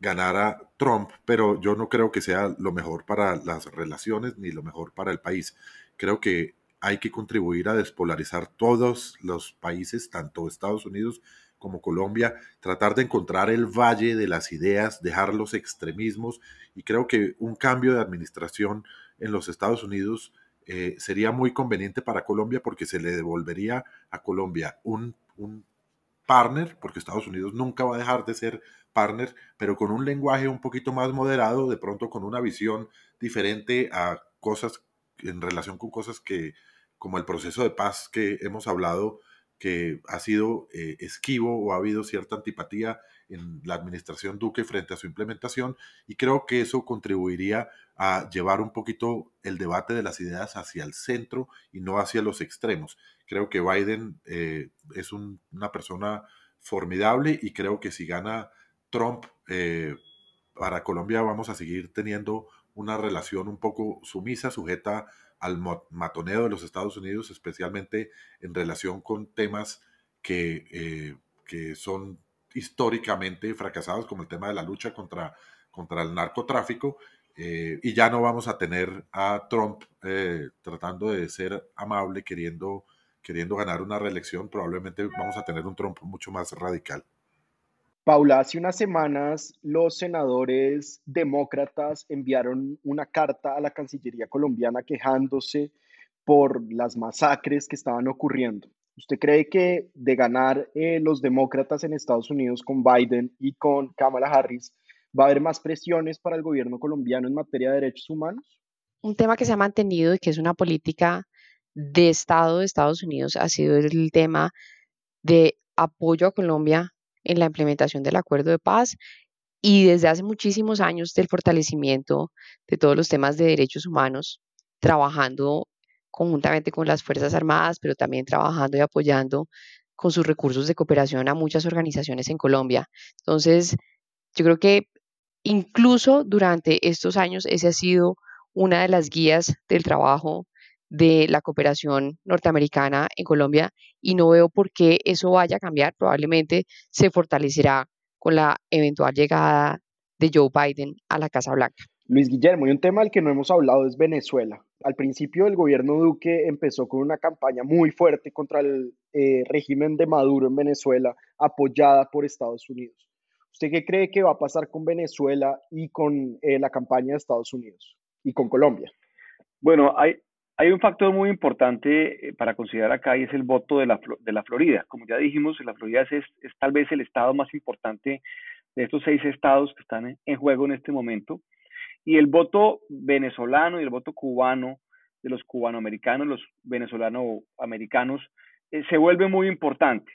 ganara 0.00 0.70
Trump, 0.78 1.10
pero 1.26 1.60
yo 1.60 1.74
no 1.74 1.90
creo 1.90 2.10
que 2.10 2.22
sea 2.22 2.54
lo 2.58 2.72
mejor 2.72 3.04
para 3.04 3.36
las 3.36 3.66
relaciones 3.66 4.38
ni 4.38 4.50
lo 4.50 4.62
mejor 4.62 4.92
para 4.94 5.12
el 5.12 5.20
país. 5.20 5.54
Creo 5.98 6.20
que 6.20 6.54
hay 6.84 6.98
que 6.98 7.10
contribuir 7.10 7.70
a 7.70 7.74
despolarizar 7.74 8.46
todos 8.46 9.16
los 9.22 9.54
países, 9.54 10.10
tanto 10.10 10.46
Estados 10.46 10.84
Unidos 10.84 11.22
como 11.58 11.80
Colombia, 11.80 12.34
tratar 12.60 12.94
de 12.94 13.04
encontrar 13.04 13.48
el 13.48 13.64
valle 13.64 14.14
de 14.16 14.28
las 14.28 14.52
ideas, 14.52 15.00
dejar 15.00 15.32
los 15.32 15.54
extremismos 15.54 16.42
y 16.74 16.82
creo 16.82 17.06
que 17.06 17.36
un 17.38 17.56
cambio 17.56 17.94
de 17.94 18.02
administración 18.02 18.84
en 19.18 19.32
los 19.32 19.48
Estados 19.48 19.82
Unidos 19.82 20.34
eh, 20.66 20.94
sería 20.98 21.32
muy 21.32 21.54
conveniente 21.54 22.02
para 22.02 22.26
Colombia 22.26 22.60
porque 22.62 22.84
se 22.84 23.00
le 23.00 23.12
devolvería 23.12 23.86
a 24.10 24.22
Colombia 24.22 24.78
un, 24.82 25.14
un 25.38 25.64
partner, 26.26 26.76
porque 26.78 26.98
Estados 26.98 27.26
Unidos 27.26 27.54
nunca 27.54 27.84
va 27.84 27.94
a 27.94 27.98
dejar 27.98 28.26
de 28.26 28.34
ser 28.34 28.60
partner, 28.92 29.34
pero 29.56 29.76
con 29.76 29.90
un 29.90 30.04
lenguaje 30.04 30.48
un 30.48 30.60
poquito 30.60 30.92
más 30.92 31.10
moderado, 31.14 31.66
de 31.70 31.78
pronto 31.78 32.10
con 32.10 32.24
una 32.24 32.42
visión 32.42 32.90
diferente 33.20 33.88
a 33.90 34.22
cosas 34.38 34.82
en 35.20 35.40
relación 35.40 35.78
con 35.78 35.90
cosas 35.90 36.20
que, 36.20 36.52
como 37.04 37.18
el 37.18 37.26
proceso 37.26 37.62
de 37.62 37.68
paz 37.68 38.08
que 38.10 38.38
hemos 38.40 38.66
hablado, 38.66 39.20
que 39.58 40.00
ha 40.08 40.18
sido 40.20 40.68
eh, 40.72 40.96
esquivo 41.00 41.62
o 41.62 41.74
ha 41.74 41.76
habido 41.76 42.02
cierta 42.02 42.36
antipatía 42.36 42.98
en 43.28 43.60
la 43.62 43.74
administración 43.74 44.38
Duque 44.38 44.64
frente 44.64 44.94
a 44.94 44.96
su 44.96 45.06
implementación 45.06 45.76
y 46.06 46.16
creo 46.16 46.46
que 46.46 46.62
eso 46.62 46.86
contribuiría 46.86 47.68
a 47.94 48.30
llevar 48.30 48.62
un 48.62 48.72
poquito 48.72 49.30
el 49.42 49.58
debate 49.58 49.92
de 49.92 50.02
las 50.02 50.18
ideas 50.18 50.56
hacia 50.56 50.82
el 50.82 50.94
centro 50.94 51.48
y 51.72 51.80
no 51.80 51.98
hacia 51.98 52.22
los 52.22 52.40
extremos. 52.40 52.96
Creo 53.26 53.50
que 53.50 53.60
Biden 53.60 54.18
eh, 54.24 54.70
es 54.94 55.12
una 55.12 55.72
persona 55.72 56.22
formidable 56.58 57.38
y 57.42 57.52
creo 57.52 57.80
que 57.80 57.92
si 57.92 58.06
gana 58.06 58.48
Trump, 58.88 59.26
eh, 59.48 59.94
para 60.54 60.82
Colombia 60.82 61.20
vamos 61.20 61.50
a 61.50 61.54
seguir 61.54 61.92
teniendo 61.92 62.48
una 62.72 62.96
relación 62.96 63.46
un 63.48 63.58
poco 63.58 64.00
sumisa, 64.04 64.50
sujeta 64.50 65.04
al 65.40 65.58
matoneo 65.90 66.44
de 66.44 66.50
los 66.50 66.62
Estados 66.62 66.96
Unidos, 66.96 67.30
especialmente 67.30 68.10
en 68.40 68.54
relación 68.54 69.00
con 69.00 69.26
temas 69.26 69.82
que, 70.22 70.66
eh, 70.70 71.16
que 71.46 71.74
son 71.74 72.18
históricamente 72.54 73.54
fracasados, 73.54 74.06
como 74.06 74.22
el 74.22 74.28
tema 74.28 74.48
de 74.48 74.54
la 74.54 74.62
lucha 74.62 74.94
contra, 74.94 75.34
contra 75.70 76.02
el 76.02 76.14
narcotráfico, 76.14 76.98
eh, 77.36 77.80
y 77.82 77.94
ya 77.94 78.08
no 78.10 78.22
vamos 78.22 78.46
a 78.46 78.56
tener 78.56 79.06
a 79.10 79.46
Trump 79.50 79.82
tratando 80.62 81.10
de 81.10 81.28
ser 81.28 81.70
amable, 81.74 82.22
queriendo, 82.22 82.84
queriendo 83.22 83.56
ganar 83.56 83.82
una 83.82 83.98
reelección, 83.98 84.48
probablemente 84.48 85.04
vamos 85.06 85.36
a 85.36 85.44
tener 85.44 85.66
un 85.66 85.74
Trump 85.74 85.98
mucho 86.02 86.30
más 86.30 86.52
radical. 86.52 87.04
Paula, 88.04 88.40
hace 88.40 88.58
unas 88.58 88.76
semanas 88.76 89.54
los 89.62 89.96
senadores 89.96 91.00
demócratas 91.06 92.04
enviaron 92.10 92.78
una 92.82 93.06
carta 93.06 93.56
a 93.56 93.60
la 93.62 93.70
Cancillería 93.70 94.26
colombiana 94.26 94.82
quejándose 94.82 95.72
por 96.22 96.70
las 96.70 96.98
masacres 96.98 97.66
que 97.66 97.76
estaban 97.76 98.06
ocurriendo. 98.06 98.68
¿Usted 98.98 99.18
cree 99.18 99.48
que 99.48 99.88
de 99.94 100.16
ganar 100.16 100.68
eh, 100.74 101.00
los 101.00 101.22
demócratas 101.22 101.82
en 101.82 101.94
Estados 101.94 102.30
Unidos 102.30 102.62
con 102.62 102.84
Biden 102.84 103.34
y 103.38 103.54
con 103.54 103.94
Kamala 103.94 104.26
Harris, 104.26 104.74
va 105.18 105.24
a 105.24 105.26
haber 105.28 105.40
más 105.40 105.60
presiones 105.60 106.18
para 106.18 106.36
el 106.36 106.42
gobierno 106.42 106.78
colombiano 106.78 107.26
en 107.26 107.32
materia 107.32 107.70
de 107.70 107.80
derechos 107.80 108.10
humanos? 108.10 108.44
Un 109.02 109.16
tema 109.16 109.38
que 109.38 109.46
se 109.46 109.52
ha 109.54 109.56
mantenido 109.56 110.12
y 110.12 110.18
que 110.18 110.28
es 110.28 110.36
una 110.36 110.52
política 110.52 111.26
de 111.72 112.10
Estado 112.10 112.58
de 112.58 112.66
Estados 112.66 113.02
Unidos 113.02 113.36
ha 113.36 113.48
sido 113.48 113.78
el 113.78 114.10
tema 114.12 114.50
de 115.22 115.56
apoyo 115.74 116.26
a 116.26 116.32
Colombia 116.32 116.93
en 117.24 117.38
la 117.38 117.46
implementación 117.46 118.02
del 118.02 118.16
acuerdo 118.16 118.50
de 118.50 118.58
paz 118.58 118.96
y 119.62 119.86
desde 119.86 120.08
hace 120.08 120.22
muchísimos 120.22 120.80
años 120.80 121.14
del 121.14 121.28
fortalecimiento 121.28 122.30
de 122.68 122.76
todos 122.76 122.96
los 122.96 123.08
temas 123.08 123.36
de 123.36 123.46
derechos 123.46 123.86
humanos, 123.86 124.40
trabajando 124.78 125.68
conjuntamente 126.10 126.70
con 126.70 126.86
las 126.86 127.02
Fuerzas 127.02 127.34
Armadas, 127.34 127.78
pero 127.80 127.94
también 127.94 128.24
trabajando 128.24 128.76
y 128.76 128.80
apoyando 128.80 129.48
con 129.96 130.12
sus 130.12 130.26
recursos 130.26 130.66
de 130.66 130.74
cooperación 130.74 131.28
a 131.28 131.34
muchas 131.34 131.66
organizaciones 131.66 132.28
en 132.28 132.36
Colombia. 132.38 132.88
Entonces, 133.20 133.76
yo 134.36 134.44
creo 134.44 134.58
que 134.58 134.88
incluso 135.44 136.24
durante 136.24 136.86
estos 136.88 137.16
años 137.16 137.46
ese 137.46 137.68
ha 137.68 137.72
sido 137.72 138.16
una 138.52 138.82
de 138.82 138.88
las 138.88 139.10
guías 139.10 139.54
del 139.68 139.82
trabajo 139.82 140.46
de 140.94 141.26
la 141.28 141.40
cooperación 141.40 142.18
norteamericana 142.24 143.08
en 143.16 143.24
Colombia 143.24 143.70
y 144.00 144.14
no 144.14 144.28
veo 144.28 144.48
por 144.48 144.70
qué 144.70 144.98
eso 145.04 145.32
vaya 145.32 145.56
a 145.56 145.60
cambiar. 145.60 145.94
Probablemente 145.98 146.64
se 146.90 147.10
fortalecerá 147.10 147.86
con 148.18 148.36
la 148.36 148.56
eventual 148.70 149.12
llegada 149.12 149.80
de 150.18 150.30
Joe 150.32 150.50
Biden 150.54 150.94
a 151.08 151.18
la 151.18 151.28
Casa 151.28 151.52
Blanca. 151.52 151.84
Luis 152.06 152.28
Guillermo, 152.28 152.66
y 152.66 152.70
un 152.70 152.80
tema 152.80 153.00
del 153.00 153.10
que 153.10 153.22
no 153.22 153.30
hemos 153.30 153.50
hablado 153.50 153.86
es 153.86 153.96
Venezuela. 153.96 154.62
Al 154.84 154.94
principio 154.94 155.46
el 155.46 155.56
gobierno 155.56 155.94
Duque 155.94 156.46
empezó 156.46 156.86
con 156.86 157.00
una 157.00 157.16
campaña 157.16 157.64
muy 157.64 157.90
fuerte 157.90 158.30
contra 158.30 158.60
el 158.60 158.94
eh, 159.12 159.42
régimen 159.48 159.96
de 159.96 160.06
Maduro 160.06 160.46
en 160.46 160.54
Venezuela, 160.54 161.16
apoyada 161.38 162.08
por 162.10 162.24
Estados 162.24 162.68
Unidos. 162.68 162.96
¿Usted 163.52 163.70
qué 163.70 163.84
cree 163.84 164.10
que 164.10 164.22
va 164.22 164.32
a 164.32 164.38
pasar 164.38 164.68
con 164.68 164.84
Venezuela 164.84 165.60
y 165.70 165.88
con 165.88 166.38
eh, 166.42 166.58
la 166.58 166.70
campaña 166.70 167.12
de 167.12 167.16
Estados 167.16 167.52
Unidos 167.52 167.96
y 168.22 168.32
con 168.32 168.48
Colombia? 168.48 168.92
Bueno, 169.60 169.94
hay, 169.96 170.16
hay 170.56 170.70
un 170.70 170.80
factor 170.80 171.12
muy 171.12 171.30
importante 171.30 172.28
eh, 172.28 172.32
para 172.32 172.54
considerar 172.54 172.92
acá 172.92 173.16
y 173.16 173.24
es 173.24 173.32
el 173.32 173.42
voto 173.42 173.78
de 173.78 173.86
la, 173.86 174.00
de 174.20 174.32
la 174.32 174.42
Florida. 174.44 174.84
Como 174.88 175.06
ya 175.06 175.16
dijimos, 175.16 175.58
la 175.64 175.74
Florida 175.74 176.02
es, 176.02 176.24
es, 176.42 176.52
tal 176.58 176.72
vez 176.72 176.90
el 176.92 177.00
estado 177.00 177.34
más 177.34 177.52
importante 177.54 178.22
de 178.76 178.84
estos 178.84 179.02
seis 179.04 179.24
estados 179.24 179.74
que 179.74 179.82
están 179.82 180.16
en, 180.24 180.36
juego 180.36 180.66
en 180.66 180.72
este 180.72 180.92
momento. 180.92 181.40
Y 182.04 182.16
el 182.16 182.26
voto 182.26 182.80
venezolano 182.88 183.80
y 183.80 183.84
el 183.84 183.90
voto 183.90 184.12
cubano, 184.12 184.78
de 185.22 185.30
los 185.30 185.42
cubanoamericanos, 185.44 186.26
los 186.26 186.44
venezolano-americanos, 186.62 188.20
eh, 188.70 188.84
se 188.90 188.98
vuelve 188.98 189.26
muy 189.26 189.48
importante. 189.48 190.12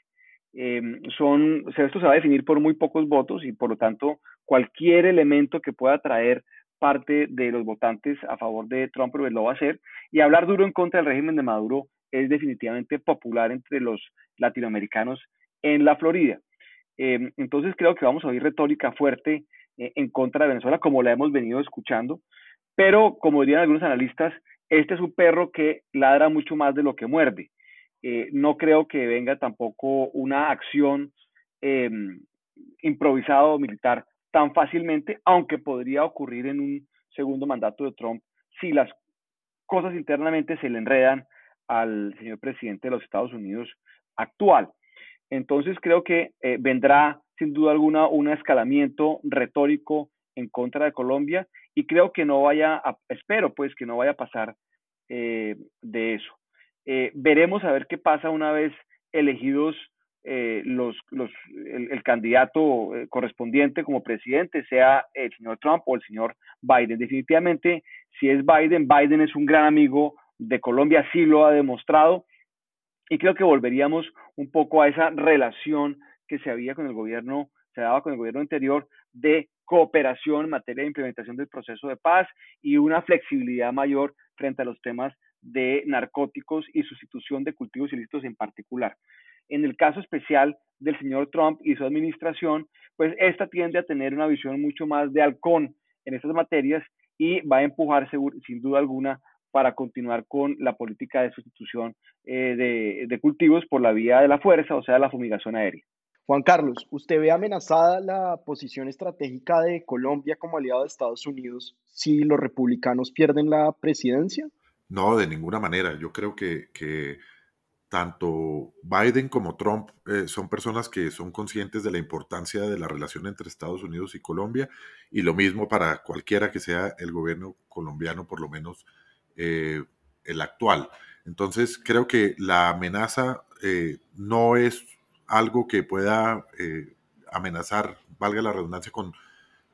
Em, 0.54 1.02
son, 1.17 1.65
esto 1.75 1.99
se 1.99 2.06
va 2.06 2.13
a 2.13 2.15
definir 2.15 2.45
por 2.45 2.60
muy 2.60 2.73
pocos 2.73 3.08
votos 3.08 3.43
y 3.43 3.52
por 3.52 3.69
lo 3.69 3.78
tanto 3.78 4.19
cualquier 4.45 5.06
elemento 5.06 5.62
que 5.62 5.73
pueda 5.73 5.99
traer 5.99 6.43
parte 6.79 7.27
de 7.29 7.51
los 7.51 7.63
votantes 7.65 8.17
a 8.27 8.37
favor 8.37 8.67
de 8.67 8.87
Trump 8.89 9.15
lo 9.15 9.43
va 9.43 9.51
a 9.51 9.55
hacer 9.55 9.79
y 10.11 10.21
hablar 10.21 10.47
duro 10.47 10.65
en 10.65 10.71
contra 10.71 10.99
del 10.99 11.07
régimen 11.07 11.35
de 11.35 11.43
Maduro 11.43 11.87
es 12.11 12.29
definitivamente 12.29 12.99
popular 12.99 13.51
entre 13.51 13.79
los 13.79 14.01
latinoamericanos 14.37 15.21
en 15.61 15.85
la 15.85 15.95
Florida. 15.97 16.39
Em, 16.97 17.31
entonces 17.37 17.75
creo 17.77 17.95
que 17.95 18.05
vamos 18.05 18.23
a 18.23 18.29
oír 18.29 18.41
retórica 18.41 18.91
fuerte 18.93 19.43
eh, 19.77 19.91
en 19.95 20.09
contra 20.09 20.45
de 20.45 20.49
Venezuela 20.49 20.79
como 20.79 21.03
la 21.03 21.11
hemos 21.11 21.31
venido 21.31 21.59
escuchando, 21.59 22.19
pero 22.75 23.17
como 23.19 23.41
dirían 23.41 23.61
algunos 23.61 23.83
analistas, 23.83 24.33
este 24.69 24.93
es 24.93 24.99
un 24.99 25.13
perro 25.13 25.51
que 25.51 25.81
ladra 25.93 26.29
mucho 26.29 26.55
más 26.55 26.75
de 26.75 26.83
lo 26.83 26.95
que 26.95 27.07
muerde. 27.07 27.51
Eh, 28.01 28.29
no 28.31 28.57
creo 28.57 28.87
que 28.87 29.07
venga 29.07 29.37
tampoco 29.37 30.09
una 30.09 30.51
acción 30.51 31.11
eh, 31.61 31.89
improvisada 32.81 33.43
o 33.43 33.59
militar 33.59 34.05
tan 34.31 34.53
fácilmente, 34.53 35.19
aunque 35.25 35.57
podría 35.57 36.03
ocurrir 36.03 36.47
en 36.47 36.59
un 36.59 36.87
segundo 37.15 37.45
mandato 37.45 37.85
de 37.85 37.93
Trump 37.93 38.21
si 38.59 38.71
las 38.71 38.89
cosas 39.65 39.93
internamente 39.93 40.57
se 40.57 40.69
le 40.69 40.77
enredan 40.77 41.25
al 41.67 42.15
señor 42.17 42.39
presidente 42.39 42.87
de 42.87 42.91
los 42.91 43.03
Estados 43.03 43.33
Unidos 43.33 43.69
actual. 44.15 44.69
Entonces 45.29 45.77
creo 45.81 46.03
que 46.03 46.31
eh, 46.41 46.57
vendrá 46.59 47.21
sin 47.37 47.53
duda 47.53 47.71
alguna 47.71 48.07
un 48.07 48.29
escalamiento 48.29 49.19
retórico 49.23 50.09
en 50.35 50.49
contra 50.49 50.85
de 50.85 50.91
Colombia 50.91 51.47
y 51.75 51.85
creo 51.85 52.11
que 52.11 52.25
no 52.25 52.41
vaya, 52.41 52.75
a, 52.75 52.97
espero 53.07 53.53
pues 53.53 53.73
que 53.75 53.85
no 53.85 53.97
vaya 53.97 54.11
a 54.11 54.15
pasar 54.15 54.55
de 55.07 56.13
eso. 56.13 56.39
Eh, 56.85 57.11
veremos 57.13 57.63
a 57.63 57.71
ver 57.71 57.85
qué 57.87 57.97
pasa 57.97 58.31
una 58.31 58.51
vez 58.51 58.73
elegidos 59.11 59.75
eh, 60.23 60.62
los, 60.65 60.97
los, 61.12 61.32
el, 61.49 62.03
candidato 62.03 62.95
eh, 62.95 63.08
correspondiente 63.08 63.84
como 63.84 64.03
presidente, 64.03 64.65
sea 64.65 65.05
el 65.13 65.32
señor 65.38 65.58
Trump 65.60 65.84
o 65.86 65.95
el 65.95 66.01
señor 66.01 66.36
Biden. 66.62 66.99
Definitivamente, 66.99 67.84
si 68.19 68.29
es 68.29 68.45
Biden, 68.45 68.88
Biden 68.88 69.21
es 69.21 69.36
un 69.36 69.45
gran 69.45 69.65
amigo 69.65 70.15
de 70.38 70.60
Colombia, 70.60 71.08
sí 71.13 71.25
lo 71.25 71.45
ha 71.45 71.51
demostrado. 71.51 72.25
Y 73.10 73.17
creo 73.17 73.34
que 73.34 73.43
volveríamos 73.43 74.05
un 74.36 74.51
poco 74.51 74.82
a 74.82 74.88
esa 74.88 75.10
relación 75.10 75.99
que 76.27 76.39
se 76.39 76.51
había 76.51 76.75
con 76.75 76.86
el 76.86 76.93
gobierno, 76.93 77.49
se 77.73 77.82
daba 77.82 78.01
con 78.03 78.13
el 78.13 78.19
gobierno 78.19 78.41
anterior 78.41 78.88
de 79.13 79.49
cooperación 79.65 80.45
en 80.45 80.51
materia 80.51 80.84
de 80.84 80.88
implementación 80.88 81.38
del 81.38 81.47
proceso 81.47 81.88
de 81.88 81.95
paz 81.95 82.27
y 82.62 82.77
una 82.77 83.01
flexibilidad 83.01 83.71
mayor 83.71 84.13
frente 84.36 84.62
a 84.62 84.65
los 84.65 84.82
temas 84.82 85.13
de 85.41 85.84
narcóticos 85.86 86.65
y 86.73 86.84
sustitución 86.84 87.43
de 87.43 87.53
cultivos 87.53 87.93
ilícitos 87.93 88.23
en 88.23 88.36
particular. 88.36 88.95
En 89.49 89.65
el 89.65 89.75
caso 89.75 89.99
especial 89.99 90.57
del 90.79 90.97
señor 90.99 91.29
Trump 91.31 91.59
y 91.63 91.75
su 91.75 91.83
administración, 91.83 92.67
pues 92.95 93.13
esta 93.19 93.47
tiende 93.47 93.79
a 93.79 93.83
tener 93.83 94.13
una 94.13 94.27
visión 94.27 94.62
mucho 94.62 94.88
más 94.88 95.12
de 95.13 95.21
halcón 95.21 95.75
en 96.05 96.13
estas 96.13 96.31
materias 96.31 96.83
y 97.17 97.41
va 97.41 97.57
a 97.57 97.63
empujar 97.63 98.09
sin 98.45 98.62
duda 98.62 98.79
alguna 98.79 99.19
para 99.51 99.73
continuar 99.73 100.25
con 100.27 100.55
la 100.59 100.73
política 100.73 101.21
de 101.21 101.31
sustitución 101.31 101.95
eh, 102.23 102.55
de, 102.55 103.05
de 103.07 103.19
cultivos 103.19 103.65
por 103.69 103.81
la 103.81 103.91
vía 103.91 104.21
de 104.21 104.27
la 104.27 104.39
fuerza, 104.39 104.75
o 104.75 104.83
sea, 104.83 104.99
la 104.99 105.09
fumigación 105.09 105.55
aérea. 105.55 105.83
Juan 106.29 106.43
Carlos, 106.43 106.88
¿usted 106.91 107.19
ve 107.19 107.31
amenazada 107.31 107.99
la 107.99 108.38
posición 108.45 108.88
estratégica 108.88 109.62
de 109.62 109.83
Colombia 109.83 110.35
como 110.38 110.59
aliado 110.59 110.81
de 110.81 110.88
Estados 110.88 111.25
Unidos 111.25 111.75
si 111.85 112.19
los 112.19 112.39
republicanos 112.39 113.12
pierden 113.12 113.49
la 113.49 113.71
presidencia? 113.71 114.47
No, 114.89 115.17
de 115.17 115.25
ninguna 115.25 115.59
manera. 115.59 115.97
Yo 115.99 116.12
creo 116.12 116.35
que, 116.35 116.67
que 116.71 117.17
tanto 117.89 118.71
Biden 118.84 119.30
como 119.30 119.56
Trump 119.56 119.89
eh, 120.06 120.28
son 120.28 120.47
personas 120.47 120.89
que 120.89 121.10
son 121.10 121.32
conscientes 121.32 121.84
de 121.84 121.91
la 121.91 121.97
importancia 121.97 122.62
de 122.62 122.78
la 122.78 122.88
relación 122.88 123.25
entre 123.25 123.49
Estados 123.49 123.84
Unidos 123.84 124.13
y 124.13 124.19
Colombia 124.19 124.69
y 125.12 125.23
lo 125.23 125.34
mismo 125.34 125.67
para 125.67 126.04
cualquiera 126.04 126.52
que 126.52 126.60
sea 126.60 126.95
el 126.99 127.12
gobierno 127.12 127.56
colombiano, 127.67 128.28
por 128.28 128.39
lo 128.39 128.47
menos 128.47 128.86
eh, 129.36 129.84
el 130.23 130.41
actual. 130.41 130.89
Entonces 131.25 131.80
creo 131.84 132.08
que 132.08 132.36
la 132.38 132.69
amenaza 132.69 133.43
eh, 133.63 133.97
no 134.15 134.56
es 134.56 134.86
algo 135.28 135.67
que 135.67 135.84
pueda 135.84 136.45
amenazar, 137.32 137.99
valga 138.17 138.41
la 138.41 138.52
redundancia, 138.52 138.91
con 138.91 139.13